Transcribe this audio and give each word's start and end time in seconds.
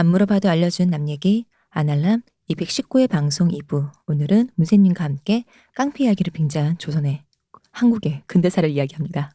안 0.00 0.06
물어봐도 0.06 0.48
알려준 0.48 0.88
남 0.88 1.10
얘기 1.10 1.44
아날람 1.68 2.22
219회 2.48 3.06
방송 3.06 3.48
2부 3.48 3.90
오늘은 4.06 4.48
문세님과 4.54 5.04
함께 5.04 5.44
깡패 5.74 6.04
이야기를 6.04 6.32
빙자한 6.32 6.78
조선의 6.78 7.22
한국의 7.70 8.22
근대사를 8.26 8.66
이야기합니다. 8.70 9.32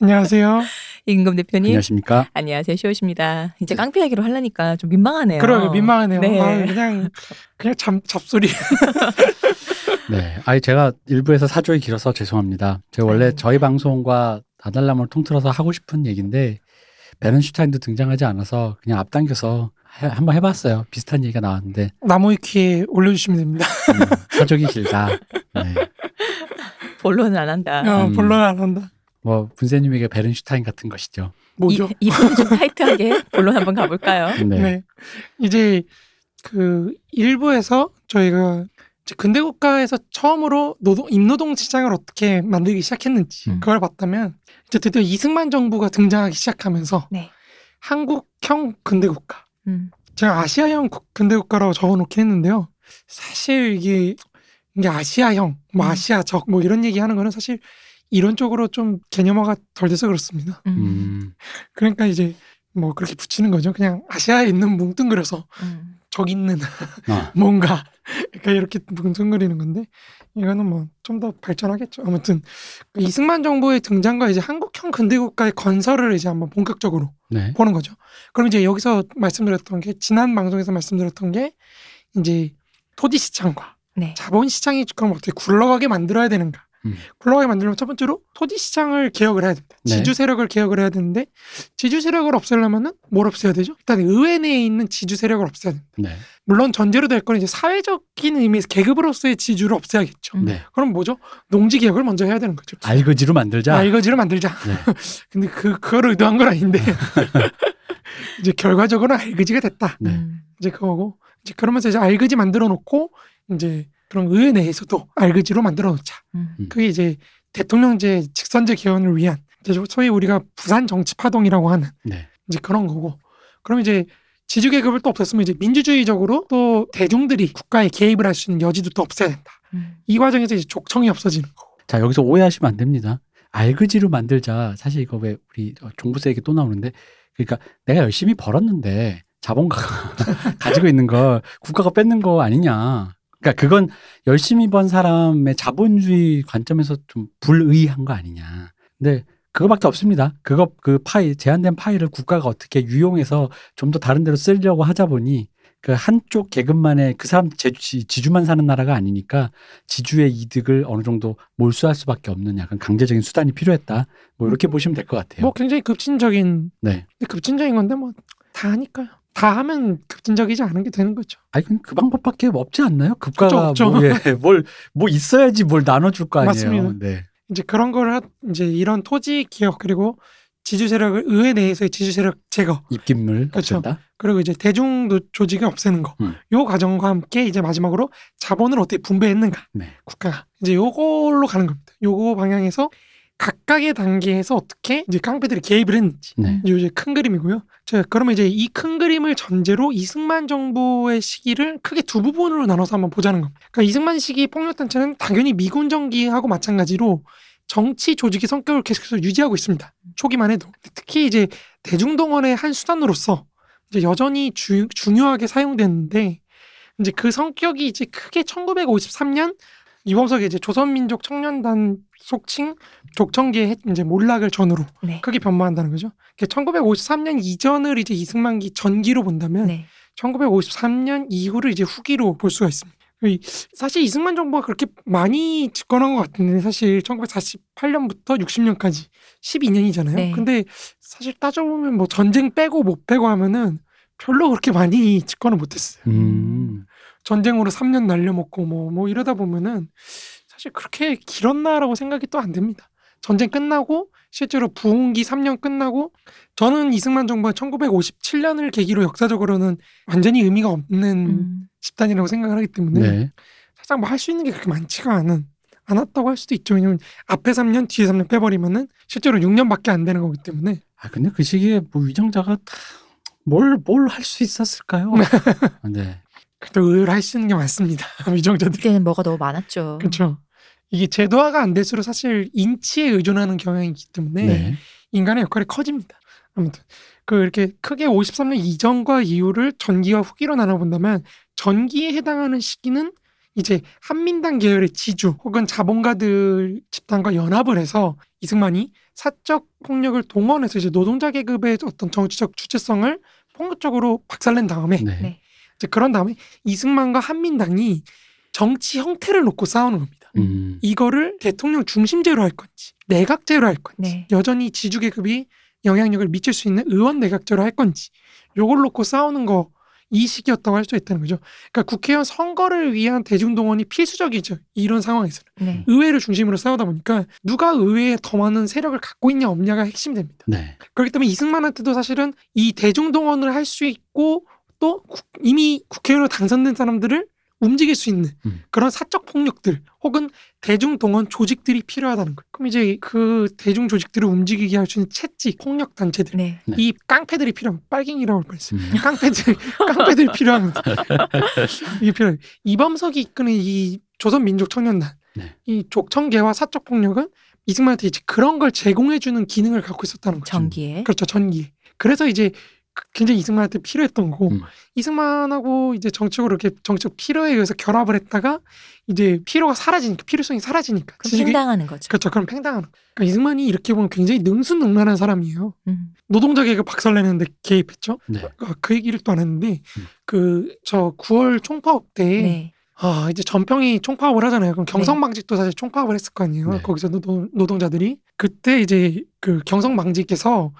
안녕하세요. 0.00 0.62
임금 1.06 1.34
대표님, 1.36 1.70
안녕하십니까? 1.70 2.28
안녕하세요 2.32 2.76
시옷입니다. 2.76 3.56
이제 3.60 3.74
깡패 3.74 4.00
이야기로 4.00 4.22
하려니까 4.22 4.76
좀 4.76 4.90
민망하네요. 4.90 5.40
그러게 5.40 5.70
민망하네요. 5.72 6.20
네. 6.20 6.40
아, 6.40 6.64
그냥 6.66 7.08
그냥 7.56 7.74
잡 7.76 7.94
잡소리. 8.06 8.46
네. 10.10 10.36
아니, 10.44 10.60
제가 10.60 10.92
일부에서 11.06 11.46
사족이 11.48 11.80
길어서 11.80 12.12
죄송합니다. 12.12 12.80
제가 12.92 13.08
원래 13.08 13.26
아유. 13.26 13.32
저희 13.36 13.58
방송과 13.58 14.40
아달람을 14.62 15.08
통틀어서 15.08 15.50
하고 15.50 15.72
싶은 15.72 16.06
얘기인데, 16.06 16.60
베른슈타인도 17.20 17.78
등장하지 17.78 18.24
않아서 18.24 18.76
그냥 18.82 18.98
앞당겨서 19.00 19.70
해- 20.02 20.06
한번 20.06 20.34
해봤어요. 20.36 20.86
비슷한 20.90 21.24
얘기가 21.24 21.40
나왔는데, 21.40 21.90
나무위키에 22.06 22.84
올려주시면 22.88 23.38
됩니다. 23.38 23.66
음, 23.92 24.16
사족이 24.38 24.66
길다. 24.68 25.08
네. 25.54 25.74
본론은 27.02 27.36
안 27.36 27.48
한다. 27.48 27.82
어, 27.86 28.06
음. 28.06 28.12
본론 28.14 28.40
안 28.40 28.58
한다. 28.58 28.90
뭐, 29.28 29.50
분세님에게 29.56 30.08
베른슈타인 30.08 30.64
같은 30.64 30.88
것이죠. 30.88 31.32
뭐죠? 31.56 31.90
이, 32.00 32.06
이분 32.06 32.34
좀 32.34 32.46
타이트하게 32.48 33.24
본론 33.30 33.54
한번 33.56 33.74
가볼까요? 33.74 34.34
네. 34.46 34.58
네. 34.58 34.82
이제 35.38 35.82
그 36.42 36.94
일부에서 37.12 37.90
저희가 38.06 38.64
근대 39.18 39.42
국가에서 39.42 39.98
처음으로 40.10 40.76
노동 40.80 41.06
임노동 41.10 41.56
시장을 41.56 41.92
어떻게 41.92 42.40
만들기 42.40 42.80
시작했는지 42.80 43.50
음. 43.50 43.60
그걸 43.60 43.80
봤다면 43.80 44.34
이제 44.66 44.78
드디어 44.78 45.02
이승만 45.02 45.50
정부가 45.50 45.90
등장하기 45.90 46.34
시작하면서 46.34 47.08
네. 47.10 47.30
한국형 47.80 48.74
근대 48.82 49.08
국가 49.08 49.44
음, 49.66 49.90
제가 50.14 50.40
아시아형 50.40 50.88
국- 50.88 51.06
근대 51.12 51.36
국가라고 51.36 51.74
적어놓긴 51.74 52.20
했는데요. 52.22 52.68
사실 53.06 53.74
이게 53.76 54.14
이게 54.74 54.88
아시아형, 54.88 55.58
뭐 55.74 55.84
음. 55.86 55.90
아시아적 55.90 56.50
뭐 56.50 56.62
이런 56.62 56.84
얘기하는 56.84 57.14
거는 57.16 57.30
사실 57.30 57.58
이론적으로 58.10 58.68
좀 58.68 58.98
개념화가 59.10 59.56
덜 59.74 59.88
돼서 59.88 60.06
그렇습니다. 60.06 60.62
음, 60.66 60.72
음, 60.72 61.32
그러니까 61.74 62.06
이제 62.06 62.34
뭐 62.72 62.94
그렇게 62.94 63.14
붙이는 63.14 63.50
거죠. 63.50 63.72
그냥 63.72 64.02
아시아에 64.08 64.46
있는 64.48 64.76
뭉뚱그려서 64.76 65.46
음. 65.62 65.98
적 66.10 66.30
있는 66.30 66.58
아, 67.08 67.32
뭔가 67.36 67.84
그러니까 68.32 68.52
이렇게 68.52 68.78
뭉뚱그리는 68.90 69.58
건데 69.58 69.84
이거는 70.34 70.66
뭐 70.66 70.88
좀 71.02 71.20
더 71.20 71.32
발전하겠죠. 71.40 72.02
아무튼 72.06 72.42
그 72.92 73.00
이승만 73.00 73.42
정부의 73.42 73.80
등장과 73.80 74.28
이제 74.28 74.40
한국형 74.40 74.90
근대국가의 74.90 75.52
건설을 75.52 76.12
이제 76.12 76.28
한번 76.28 76.50
본격적으로 76.50 77.12
네. 77.30 77.54
보는 77.54 77.72
거죠. 77.72 77.94
그럼 78.34 78.46
이제 78.48 78.62
여기서 78.62 79.04
말씀드렸던 79.16 79.80
게 79.80 79.94
지난 79.98 80.34
방송에서 80.34 80.70
말씀드렸던 80.70 81.32
게 81.32 81.52
이제 82.16 82.54
토지 82.96 83.16
시장과 83.16 83.76
네. 83.96 84.12
자본 84.18 84.48
시장이 84.48 84.84
그럼 84.94 85.12
어떻게 85.12 85.32
굴러가게 85.34 85.88
만들어야 85.88 86.28
되는가? 86.28 86.67
음. 86.88 86.96
굴러가게 87.18 87.46
만들려면 87.46 87.76
첫 87.76 87.86
번째로 87.86 88.20
토지 88.34 88.58
시장을 88.58 89.10
개혁을 89.10 89.44
해야 89.44 89.54
됩니다. 89.54 89.76
네. 89.84 89.96
지주 89.96 90.14
세력을 90.14 90.46
개혁을 90.48 90.80
해야 90.80 90.90
되는데 90.90 91.26
지주 91.76 92.00
세력을 92.00 92.34
없애려면은 92.34 92.92
뭘 93.10 93.26
없애야 93.26 93.52
되죠? 93.52 93.74
일단 93.78 94.00
의회 94.00 94.38
내에 94.38 94.64
있는 94.64 94.88
지주 94.88 95.16
세력을 95.16 95.44
없애야 95.46 95.72
됩니다. 95.72 95.90
네. 95.98 96.16
물론 96.44 96.72
전제로 96.72 97.08
될 97.08 97.20
건 97.20 97.36
이제 97.36 97.46
사회적인 97.46 98.36
의미에서 98.36 98.68
계급으로서의 98.68 99.36
지주를 99.36 99.74
없애야겠죠. 99.76 100.38
음. 100.38 100.44
네. 100.46 100.62
그럼 100.72 100.92
뭐죠? 100.92 101.18
농지 101.48 101.78
개혁을 101.78 102.04
먼저 102.04 102.24
해야 102.24 102.38
되는 102.38 102.56
거죠. 102.56 102.76
알거지로 102.84 103.34
만들자. 103.34 103.76
알거지를 103.76 104.16
만들자. 104.16 104.48
네. 104.66 104.74
근데 105.30 105.48
그 105.48 105.78
그걸 105.78 106.06
의도한 106.10 106.38
건 106.38 106.48
아닌데 106.48 106.80
이제 108.40 108.52
결과적으로 108.52 109.14
알거지가 109.14 109.60
됐다. 109.60 109.96
네. 110.00 110.10
음. 110.10 110.40
이제 110.60 110.70
그거고 110.70 111.18
이제 111.42 111.54
그러면서 111.56 111.88
이제 111.88 111.98
알거지 111.98 112.36
만들어 112.36 112.68
놓고 112.68 113.10
이제 113.54 113.88
그런 114.08 114.28
의회 114.28 114.52
내에서도 114.52 115.08
알거지로 115.16 115.62
만들어 115.62 115.90
놓자. 115.90 116.16
음. 116.34 116.48
음. 116.60 116.68
그게 116.68 116.86
이제 116.86 117.16
대통령제 117.52 118.28
직선제 118.34 118.74
개헌을 118.74 119.16
위한 119.16 119.38
소위 119.88 120.08
우리가 120.08 120.40
부산 120.56 120.86
정치 120.86 121.14
파동이라고 121.14 121.70
하는 121.70 121.88
네. 122.04 122.28
이제 122.48 122.58
그런 122.62 122.86
거고. 122.86 123.18
그럼 123.62 123.80
이제 123.80 124.06
지주 124.46 124.70
계급을 124.70 125.00
또 125.00 125.12
없앴으면 125.12 125.42
이제 125.42 125.54
민주주의적으로 125.58 126.46
또 126.48 126.86
대중들이 126.92 127.52
국가에 127.52 127.88
개입을 127.88 128.26
할 128.26 128.34
수 128.34 128.50
있는 128.50 128.66
여지도 128.66 128.90
또 128.90 129.02
없애야 129.02 129.28
된다. 129.28 129.50
음. 129.74 129.96
이 130.06 130.18
과정에서 130.18 130.54
이제 130.54 130.64
족청이 130.66 131.10
없어지는 131.10 131.48
거고. 131.54 131.76
자, 131.86 132.00
여기서 132.00 132.22
오해하시면 132.22 132.70
안 132.70 132.76
됩니다. 132.78 133.20
알그지로 133.50 134.08
만들자. 134.08 134.74
사실 134.78 135.02
이거 135.02 135.16
왜 135.18 135.36
우리 135.50 135.74
종부세 135.98 136.30
얘기 136.30 136.40
또 136.40 136.52
나오는데, 136.54 136.92
그러니까 137.34 137.58
내가 137.84 138.02
열심히 138.02 138.34
벌었는데 138.34 139.22
자본가가 139.42 140.14
가지고 140.60 140.86
있는 140.86 141.06
거 141.06 141.42
국가가 141.60 141.90
뺏는 141.90 142.20
거 142.20 142.40
아니냐. 142.40 143.14
그러니까 143.40 143.60
그건 143.60 143.88
열심히 144.26 144.68
번 144.68 144.88
사람의 144.88 145.54
자본주의 145.56 146.42
관점에서 146.42 146.96
좀 147.06 147.28
불의한 147.40 148.04
거 148.04 148.12
아니냐. 148.12 148.72
근데 148.98 149.24
그거밖에 149.52 149.86
없습니다. 149.88 150.34
그거 150.42 150.70
그 150.82 150.98
파이 151.04 151.34
제한된 151.36 151.76
파이를 151.76 152.08
국가가 152.08 152.48
어떻게 152.48 152.84
유용해서 152.84 153.50
좀 153.76 153.90
더 153.90 153.98
다른 153.98 154.24
데로 154.24 154.36
쓰려고 154.36 154.82
하자 154.84 155.06
보니 155.06 155.48
그 155.80 155.92
한쪽 155.92 156.50
계급만의 156.50 157.14
그 157.18 157.28
사람 157.28 157.50
제 157.50 157.70
지- 157.70 158.04
지주만 158.04 158.44
사는 158.44 158.64
나라가 158.66 158.94
아니니까 158.94 159.52
지주의 159.86 160.30
이득을 160.32 160.84
어느 160.88 161.02
정도 161.04 161.36
몰수할 161.56 161.94
수밖에 161.94 162.32
없는 162.32 162.58
약간 162.58 162.78
강제적인 162.80 163.22
수단이 163.22 163.52
필요했다. 163.52 164.06
뭐 164.36 164.48
이렇게 164.48 164.66
보시면 164.66 164.94
될 164.96 165.06
것 165.06 165.16
같아요. 165.16 165.42
뭐 165.42 165.52
굉장히 165.52 165.80
급진적인 165.82 166.72
네. 166.82 167.06
급진적인 167.28 167.74
건데 167.76 167.94
뭐 167.94 168.12
다 168.52 168.72
하니까요. 168.72 169.06
다 169.38 169.56
하면 169.58 169.98
급진적이지 170.08 170.62
않은 170.64 170.82
게 170.82 170.90
되는 170.90 171.14
거죠. 171.14 171.38
아니 171.52 171.64
그, 171.64 171.78
그 171.80 171.94
방법밖에 171.94 172.48
없지 172.52 172.82
않나요? 172.82 173.14
없죠. 173.20 173.90
뭐, 173.92 174.02
예, 174.04 174.10
뭘, 174.40 174.64
뭐 174.92 175.08
있어야지 175.08 175.62
뭘 175.64 175.82
나눠줄 175.84 176.28
거 176.28 176.40
아니에요. 176.40 176.48
맞습니다. 176.48 176.94
네. 177.06 177.24
이제 177.50 177.62
그런 177.66 177.92
걸 177.92 178.10
하- 178.12 178.20
이제 178.50 178.66
이런 178.66 179.02
토지 179.02 179.46
기업 179.48 179.78
그리고 179.78 180.18
지주 180.64 180.88
세력을 180.88 181.22
의회 181.26 181.52
내에서의 181.52 181.88
지주 181.90 182.12
세력 182.12 182.34
제거 182.50 182.82
입김을 182.90 183.50
그렇죠. 183.50 183.76
없앤다. 183.76 184.00
그리고 184.18 184.40
이제 184.40 184.52
대중 184.52 185.06
노- 185.08 185.20
조직을 185.32 185.66
없애는 185.68 186.02
거. 186.02 186.14
음. 186.20 186.34
요 186.52 186.64
과정과 186.64 187.06
함께 187.08 187.46
이제 187.46 187.60
마지막으로 187.62 188.10
자본을 188.40 188.78
어떻게 188.80 188.98
분배했는가 189.00 189.66
네. 189.74 189.92
국가가 190.04 190.46
이제 190.60 190.74
요걸로 190.74 191.46
가는 191.46 191.66
겁니다. 191.68 191.92
요거 192.02 192.34
방향에서 192.34 192.90
각각의 193.38 193.94
단계에서 193.94 194.56
어떻게 194.56 195.04
이제 195.08 195.18
깡패들이 195.18 195.60
개입을 195.60 195.94
했는지 195.94 196.34
네. 196.36 196.60
요 196.66 196.76
이제 196.76 196.88
큰 196.92 197.14
그림이고요. 197.14 197.62
자, 197.86 198.02
그러면 198.10 198.32
이제 198.34 198.46
이 198.46 198.68
큰 198.68 198.98
그림을 198.98 199.34
전제로 199.36 199.92
이승만 199.92 200.46
정부의 200.48 201.20
시기를 201.20 201.78
크게 201.82 202.02
두 202.02 202.20
부분으로 202.20 202.66
나눠서 202.66 202.96
한번 202.96 203.10
보자는 203.10 203.40
겁니다. 203.40 203.60
그러니까 203.70 203.88
이승만 203.88 204.18
시기 204.18 204.46
폭력단체는 204.48 205.16
당연히 205.18 205.52
미군 205.52 205.88
정기하고 205.88 206.48
마찬가지로 206.48 207.22
정치 207.68 208.16
조직의 208.16 208.48
성격을 208.48 208.82
계속해서 208.82 209.22
유지하고 209.22 209.54
있습니다. 209.54 209.92
초기만 210.16 210.50
해도. 210.50 210.70
특히 210.94 211.24
이제 211.26 211.46
대중동원의 211.84 212.56
한 212.56 212.72
수단으로서 212.72 213.46
이제 213.90 214.02
여전히 214.02 214.52
주- 214.52 214.88
중요하게 214.88 215.46
사용됐는데 215.46 216.40
이제 217.00 217.10
그 217.12 217.30
성격이 217.30 217.86
이제 217.86 218.04
크게 218.06 218.42
1953년 218.42 219.56
이범석의 220.04 220.46
이제 220.46 220.58
조선민족 220.58 221.22
청년단 221.22 221.98
속칭 222.20 222.74
족청계의 223.16 223.76
이제 223.90 224.02
몰락을 224.04 224.50
전후로 224.50 224.84
네. 225.02 225.20
크게 225.20 225.38
변모한다는 225.38 225.90
거죠. 225.90 226.12
1953년 226.38 227.38
이전을 227.42 227.98
이제 227.98 228.14
이승만기 228.14 228.72
전기로 228.72 229.22
본다면 229.24 229.66
네. 229.66 229.86
1953년 230.16 231.26
이후를 231.30 231.70
이제 231.70 231.82
후기로 231.84 232.34
볼 232.38 232.50
수가 232.50 232.68
있습니다. 232.68 232.98
이- 233.24 233.40
사실 233.74 234.02
이승만 234.02 234.36
정부가 234.36 234.64
그렇게 234.64 234.86
많이 235.04 235.70
집권한 235.72 236.14
것 236.14 236.22
같은데 236.22 236.60
사실 236.60 237.00
1948년부터 237.02 238.40
60년까지 238.40 239.06
12년이잖아요. 239.42 240.14
네. 240.14 240.32
근데 240.32 240.64
사실 241.00 241.32
따져보면 241.34 241.96
뭐 241.96 242.06
전쟁 242.06 242.52
빼고 242.54 242.82
못 242.82 243.06
빼고 243.06 243.26
하면은 243.26 243.78
별로 244.18 244.48
그렇게 244.50 244.70
많이 244.72 245.20
집권을 245.22 245.58
못했어요. 245.58 246.02
음. 246.06 246.84
전쟁으로 247.24 247.70
3년 247.70 248.06
날려먹고 248.06 248.64
뭐뭐 248.66 249.08
이러다 249.08 249.34
보면은 249.34 249.88
사실 250.48 250.72
그렇게 250.72 251.14
길었나라고 251.16 251.94
생각이 251.94 252.26
또 252.28 252.38
안 252.38 252.52
됩니다. 252.52 252.88
전쟁 253.20 253.50
끝나고 253.50 254.08
실제로 254.30 254.68
부흥기 254.68 255.22
3년 255.22 255.60
끝나고 255.60 256.12
저는 256.56 256.92
이승만 256.92 257.26
정부가 257.26 257.52
1957년을 257.52 258.70
계기로 258.72 259.02
역사적으로는 259.02 259.76
완전히 260.06 260.42
의미가 260.42 260.68
없는 260.68 261.26
음. 261.26 261.68
집단이라고 261.80 262.26
생각을 262.26 262.56
하기 262.58 262.68
때문에 262.68 263.00
네. 263.00 263.32
사실 263.76 263.96
뭐 263.98 264.08
할 264.10 264.18
수 264.18 264.30
있는 264.30 264.44
게 264.44 264.50
그렇게 264.50 264.68
많지가 264.68 265.14
않은 265.14 265.46
않았다고 265.86 266.28
할 266.28 266.36
수도 266.36 266.54
있죠. 266.54 266.74
왜냐면 266.74 266.98
앞에 267.26 267.52
3년 267.52 267.88
뒤에 267.88 268.06
3년 268.06 268.28
빼버리면은 268.28 268.88
실제로 269.06 269.38
6년밖에 269.38 269.88
안 269.88 270.04
되는 270.04 270.20
거기 270.20 270.36
때문에 270.42 270.80
아 271.00 271.08
근데 271.08 271.30
그 271.30 271.42
시기에 271.42 271.80
뭐 271.92 272.02
위정자가 272.02 272.58
뭘 273.44 273.78
뭘 273.82 274.08
할 274.10 274.22
수 274.24 274.42
있었을까요? 274.44 275.12
네. 275.90 276.20
그래도 276.60 276.80
의외로 276.82 277.12
할 277.12 277.22
수 277.22 277.38
있는 277.38 277.48
게 277.48 277.54
많습니다. 277.54 278.04
위정자들이. 278.30 278.76
그때는 278.76 279.04
뭐가 279.04 279.22
너무 279.22 279.38
많았죠. 279.38 279.98
그렇죠. 280.00 280.38
이게 280.90 281.06
제도화가 281.06 281.60
안 281.60 281.74
될수록 281.74 282.02
사실 282.02 282.50
인치에 282.52 283.08
의존하는 283.10 283.56
경향이 283.56 283.88
있기 283.88 284.06
때문에 284.12 284.46
네. 284.46 284.74
인간의 285.12 285.42
역할이 285.42 285.66
커집니다. 285.66 286.18
아무튼 286.54 286.82
그 287.24 287.36
이렇게 287.36 287.72
크게 287.80 288.06
53년 288.06 288.56
이전과 288.56 289.22
이후를 289.22 289.72
전기와 289.78 290.22
후기로 290.22 290.56
나눠본다면 290.56 291.24
전기에 291.56 292.12
해당하는 292.14 292.58
시기는 292.58 293.12
이제 293.54 293.80
한민당 294.00 294.58
계열의 294.58 294.90
지주 294.90 295.36
혹은 295.44 295.66
자본가들 295.66 296.80
집단과 296.90 297.34
연합을 297.34 297.76
해서 297.76 298.16
이승만이 298.40 298.92
사적 299.14 299.66
폭력을 299.84 300.22
동원해서 300.22 300.78
이제 300.78 300.90
노동자 300.90 301.30
계급의 301.30 301.78
어떤 301.84 302.10
정치적 302.10 302.56
주체성을 302.56 303.18
폭력적으로 303.54 304.22
박살낸 304.28 304.68
다음에 304.68 304.98
네. 305.02 305.18
네. 305.20 305.40
이제 305.76 305.86
그런 305.88 306.12
다음에 306.12 306.34
이승만과 306.64 307.18
한민당이 307.20 308.02
정치 308.52 309.00
형태를 309.00 309.42
놓고 309.42 309.66
싸우는 309.66 309.98
겁니다. 309.98 310.17
음. 310.36 310.78
이거를 310.82 311.36
대통령 311.40 311.84
중심제로 311.84 312.42
할 312.42 312.50
건지 312.50 312.92
내각제로 313.06 313.66
할 313.66 313.76
건지 313.76 313.96
네. 313.98 314.28
여전히 314.30 314.70
지주 314.70 315.00
계급이 315.00 315.46
영향력을 315.84 316.26
미칠 316.28 316.52
수 316.52 316.68
있는 316.68 316.84
의원 316.86 317.18
내각제로 317.20 317.62
할 317.62 317.70
건지 317.70 318.10
요걸 318.56 318.78
놓고 318.78 319.04
싸우는 319.04 319.46
거 319.46 319.70
이 320.10 320.26
시기였다고 320.26 320.74
할 320.74 320.84
수 320.86 320.96
있다는 320.96 321.20
거죠. 321.20 321.36
그러니까 321.70 321.82
국회의원 321.82 322.24
선거를 322.24 322.94
위한 322.94 323.22
대중동원이 323.24 323.84
필수적이죠. 323.84 324.56
이런 324.72 325.02
상황에서는 325.02 325.44
네. 325.60 325.84
의회를 325.86 326.18
중심으로 326.18 326.56
싸우다 326.56 326.86
보니까 326.86 327.26
누가 327.44 327.72
의회에 327.72 328.16
더 328.22 328.38
많은 328.38 328.66
세력을 328.66 328.98
갖고 329.00 329.30
있냐 329.30 329.50
없냐가 329.50 329.82
핵심이 329.82 330.14
됩니다. 330.14 330.46
네. 330.46 330.78
그렇기 330.94 331.12
때문에 331.12 331.28
이승만한테도 331.30 331.92
사실은 331.92 332.32
이 332.54 332.72
대중동원을 332.72 333.54
할 333.54 333.66
수 333.66 333.84
있고 333.84 334.46
또 334.78 335.02
국- 335.02 335.26
이미 335.42 335.82
국회의원으로 335.88 336.28
당선된 336.28 336.74
사람들을 336.74 337.26
움직일 337.60 337.94
수 337.96 338.08
있는 338.08 338.30
음. 338.46 338.62
그런 338.70 338.88
사적 338.90 339.26
폭력들 339.26 339.80
혹은 340.04 340.30
대중 340.60 340.98
동원 340.98 341.28
조직들이 341.28 341.82
필요하다는 341.82 342.36
거예요. 342.36 342.46
그럼 342.52 342.66
이제 342.68 342.96
그 343.00 343.48
대중 343.56 343.88
조직들을 343.88 344.28
움직이게 344.28 344.76
할 344.76 344.86
수 344.86 345.00
있는 345.00 345.10
채찍 345.10 345.58
폭력 345.58 345.94
단체들 345.96 346.36
네. 346.36 346.60
네. 346.66 346.76
이 346.78 346.92
깡패들이 347.06 347.52
필요한 347.52 347.80
빨갱이라고 347.90 348.40
할 348.40 348.44
뻔했어요. 348.46 348.80
음. 348.80 348.92
깡패들 349.02 349.56
깡패들이 349.94 350.28
필요한 350.34 350.72
이게 352.00 352.12
필요해. 352.12 352.36
이범석이 352.64 353.20
이끄는 353.20 353.52
이 353.52 353.98
조선 354.18 354.44
민족 354.44 354.70
청년단 354.70 355.10
네. 355.36 355.56
이 355.66 355.84
족청계와 355.90 356.52
사적 356.52 356.84
폭력은 356.84 357.28
이승만한테 357.66 358.06
이제 358.06 358.20
그런 358.24 358.58
걸 358.58 358.72
제공해주는 358.72 359.46
기능을 359.46 359.82
갖고 359.82 360.00
있었다는 360.04 360.40
거죠. 360.40 360.50
전기에. 360.52 361.02
그렇죠 361.02 361.26
전기. 361.26 361.70
그래서 361.98 362.26
이제 362.28 362.50
그- 362.50 362.58
굉장히 363.14 363.40
이승만한테 363.40 363.78
필요했던 363.80 364.30
거고 364.30 364.48
음. 364.50 364.60
이승만하고 364.94 365.94
이제 365.94 366.10
정치적으로 366.10 366.56
이렇게 366.60 366.74
정치적 366.82 367.16
필요에 367.16 367.52
의해서 367.52 367.74
결합을 367.74 368.14
했다가 368.14 368.60
이제 369.06 369.40
필요가 369.44 369.74
사라지니까 369.74 370.24
필요성이 370.26 370.60
사라지니까 370.60 371.16
그럼 371.18 371.30
지식이- 371.30 371.44
팽당하는 371.44 371.86
거죠. 371.86 372.08
그렇죠 372.08 372.30
그럼 372.30 372.46
팽당하는. 372.46 372.88
그러니까 373.14 373.30
이승만이 373.30 373.66
이렇게 373.66 373.94
보면 373.94 374.08
굉장히 374.10 374.40
능수능란한 374.40 375.16
사람이에요. 375.16 375.74
음. 375.88 376.12
노동자 376.28 376.62
계급 376.64 376.84
박살내는데 376.86 377.46
개입했죠. 377.62 378.18
네. 378.28 378.42
어, 378.44 378.66
그 378.80 378.94
얘기를 378.94 379.18
또 379.20 379.32
안 379.32 379.38
했는데 379.38 379.80
음. 379.98 380.06
그저 380.24 381.14
9월 381.18 381.62
총파업 381.62 382.14
때 382.14 382.24
네. 382.24 382.72
아, 383.00 383.28
이제 383.30 383.42
전평이 383.44 384.00
총파업을 384.00 384.44
하잖아요. 384.44 384.72
그럼 384.72 384.84
경성방직도 384.84 385.54
사실 385.56 385.72
총파업을 385.72 386.14
했을 386.16 386.32
거 386.32 386.44
아니에요. 386.44 386.68
네. 386.70 386.82
거기서 386.82 387.08
노동, 387.08 387.48
노동자들이 387.54 388.18
그때 388.36 388.80
이제 388.80 389.22
그 389.40 389.60
경성방직에서 389.66 390.72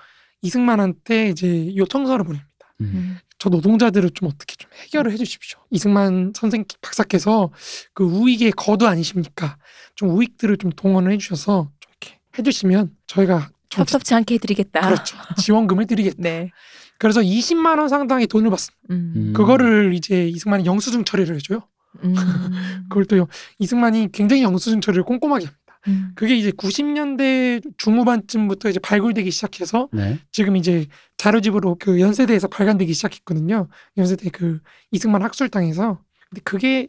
이승만한테 0.42 1.28
이제 1.30 1.74
요청서를 1.76 2.24
보냅니다. 2.24 2.48
음. 2.80 2.90
음. 2.94 3.18
저 3.38 3.48
노동자들을 3.50 4.10
좀 4.10 4.28
어떻게 4.28 4.56
좀 4.56 4.68
해결을 4.82 5.12
해주십시오. 5.12 5.58
이승만 5.70 6.32
선생 6.34 6.64
박사께서 6.82 7.50
그 7.94 8.04
우익의 8.04 8.52
거두 8.52 8.86
아니십니까? 8.86 9.56
좀 9.94 10.10
우익들을 10.10 10.56
좀 10.56 10.70
동원을 10.70 11.12
해주셔서 11.12 11.70
좀 11.78 11.92
이렇게 12.00 12.18
해주시면 12.36 12.96
저희가 13.06 13.50
좀 13.68 13.84
섭섭지 13.84 14.14
않게 14.14 14.34
해드리겠다. 14.34 14.80
그렇죠 14.80 15.16
지원금을 15.40 15.86
드리겠다. 15.86 16.16
네. 16.18 16.50
그래서 16.98 17.20
20만 17.20 17.78
원 17.78 17.88
상당의 17.88 18.26
돈을 18.26 18.50
받습니다. 18.50 18.76
음. 18.90 19.12
음. 19.14 19.32
그거를 19.32 19.94
이제 19.94 20.26
이승만이 20.28 20.64
영수증 20.64 21.04
처리를 21.04 21.36
해줘요. 21.36 21.60
음. 22.02 22.14
그걸 22.88 23.04
또 23.04 23.18
영- 23.18 23.26
이승만이 23.60 24.10
굉장히 24.10 24.42
영수증 24.42 24.80
처리를 24.80 25.04
꼼꼼하게 25.04 25.46
합니다. 25.46 25.67
음. 25.86 26.10
그게 26.16 26.36
이제 26.36 26.50
90년대 26.50 27.62
중후반쯤부터 27.78 28.68
이제 28.68 28.78
발굴되기 28.80 29.30
시작해서 29.30 29.88
네. 29.92 30.18
지금 30.32 30.56
이제 30.56 30.86
자료집으로 31.16 31.76
그 31.78 32.00
연세대에서 32.00 32.48
발간되기 32.48 32.92
시작했거든요. 32.92 33.68
연세대 33.96 34.30
그 34.30 34.60
이승만 34.90 35.22
학술당에서. 35.22 36.02
근데 36.28 36.40
그게 36.44 36.88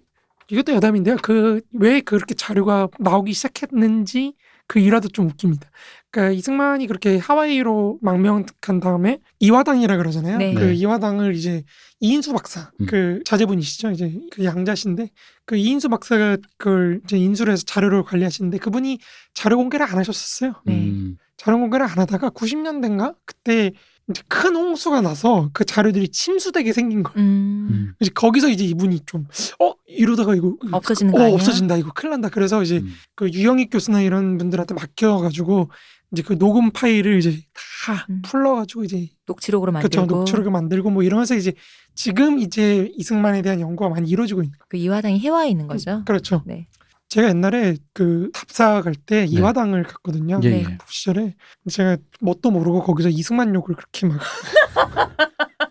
이것도 0.50 0.74
여담인데요. 0.74 1.18
그 1.18 1.62
왜 1.74 2.01
그렇게 2.01 2.33
자료가 2.33 2.89
나오기 3.00 3.33
시작했는지 3.33 4.33
그 4.68 4.80
일화도 4.80 5.09
좀 5.09 5.27
웃깁니다. 5.27 5.69
그러니까 6.11 6.35
이승만이 6.35 6.88
그렇게 6.88 7.17
하와이로 7.17 8.00
망명한 8.01 8.45
다음에 8.81 9.19
이화당이라 9.39 9.97
그러잖아요. 9.97 10.38
네. 10.38 10.53
그 10.53 10.61
네. 10.63 10.73
이화당을 10.73 11.35
이제 11.35 11.63
이인수 12.00 12.33
박사, 12.33 12.71
음. 12.81 12.85
그 12.88 13.21
자제분이시죠. 13.25 13.91
이제 13.91 14.19
그 14.31 14.44
양자신데 14.44 15.09
그 15.45 15.56
이인수 15.56 15.89
박사가 15.89 16.38
그걸 16.57 17.01
이제 17.03 17.17
인수를 17.17 17.53
해서 17.53 17.63
자료를 17.65 18.03
관리하시는데 18.03 18.57
그분이 18.57 19.00
자료 19.33 19.57
공개를 19.57 19.85
안 19.85 19.97
하셨었어요. 19.97 20.53
네. 20.65 20.73
음. 20.73 21.17
자료 21.38 21.59
공개를 21.59 21.85
안 21.85 22.00
하다가 22.00 22.31
90년대인가 22.31 23.15
그때 23.25 23.71
이제 24.09 24.23
큰 24.27 24.56
홍수가 24.56 25.01
나서 25.01 25.51
그 25.53 25.63
자료들이 25.63 26.09
침수되게 26.09 26.73
생긴 26.73 27.03
거예요. 27.03 27.19
음. 27.23 27.67
음. 27.69 27.94
이제 28.00 28.09
거기서 28.13 28.50
이제 28.50 28.63
이분이 28.63 29.01
좀 29.06 29.27
어 29.59 29.73
이러다가 29.85 30.35
이거 30.35 30.56
없어지는 30.71 31.11
거어 31.11 31.23
아니야? 31.23 31.35
없어진다 31.35 31.78
이거 31.78 31.92
큰일 31.94 32.11
난다. 32.11 32.30
그래서 32.30 32.63
이제 32.63 32.78
음. 32.78 32.94
그 33.16 33.30
유영익 33.30 33.69
교수나 33.71 34.01
이런 34.01 34.37
분들한테 34.37 34.73
맡겨가지고 34.73 35.69
이제 36.11 36.23
그 36.23 36.37
녹음 36.37 36.71
파일을 36.71 37.19
이제 37.19 37.39
다 37.85 38.06
음. 38.09 38.21
풀러가지고 38.23 38.83
이제 38.83 39.09
녹취록으로 39.28 39.71
그렇죠 39.73 40.01
만들고 40.01 40.19
녹취록을 40.19 40.51
만들고 40.51 40.89
뭐 40.89 41.04
이러면서 41.04 41.35
이제 41.35 41.54
지금 41.95 42.39
이제 42.39 42.92
이승만에 42.95 43.42
대한 43.42 43.59
연구가 43.59 43.89
많이 43.89 44.09
이루어지고 44.09 44.42
있는 44.44 44.57
그 44.68 44.78
이화당이 44.78 45.19
해와에 45.19 45.49
있는 45.49 45.68
거죠. 45.68 45.92
거죠. 45.92 46.06
그렇죠. 46.06 46.44
네. 46.45 46.68
제가 47.09 47.30
옛날에 47.30 47.75
그 47.94 48.30
답사 48.33 48.81
갈 48.81 48.94
때 48.94 49.25
이화당을 49.25 49.83
갔거든요. 49.83 50.39
예, 50.44 50.49
네. 50.49 50.59
예. 50.59 50.63
그 50.63 50.85
시절에 50.87 51.35
제가 51.69 51.97
뭣도 52.21 52.51
모르고 52.51 52.83
거기서 52.83 53.09
이승만 53.09 53.54
욕을 53.56 53.75
그렇게 53.75 54.06
막 54.07 54.19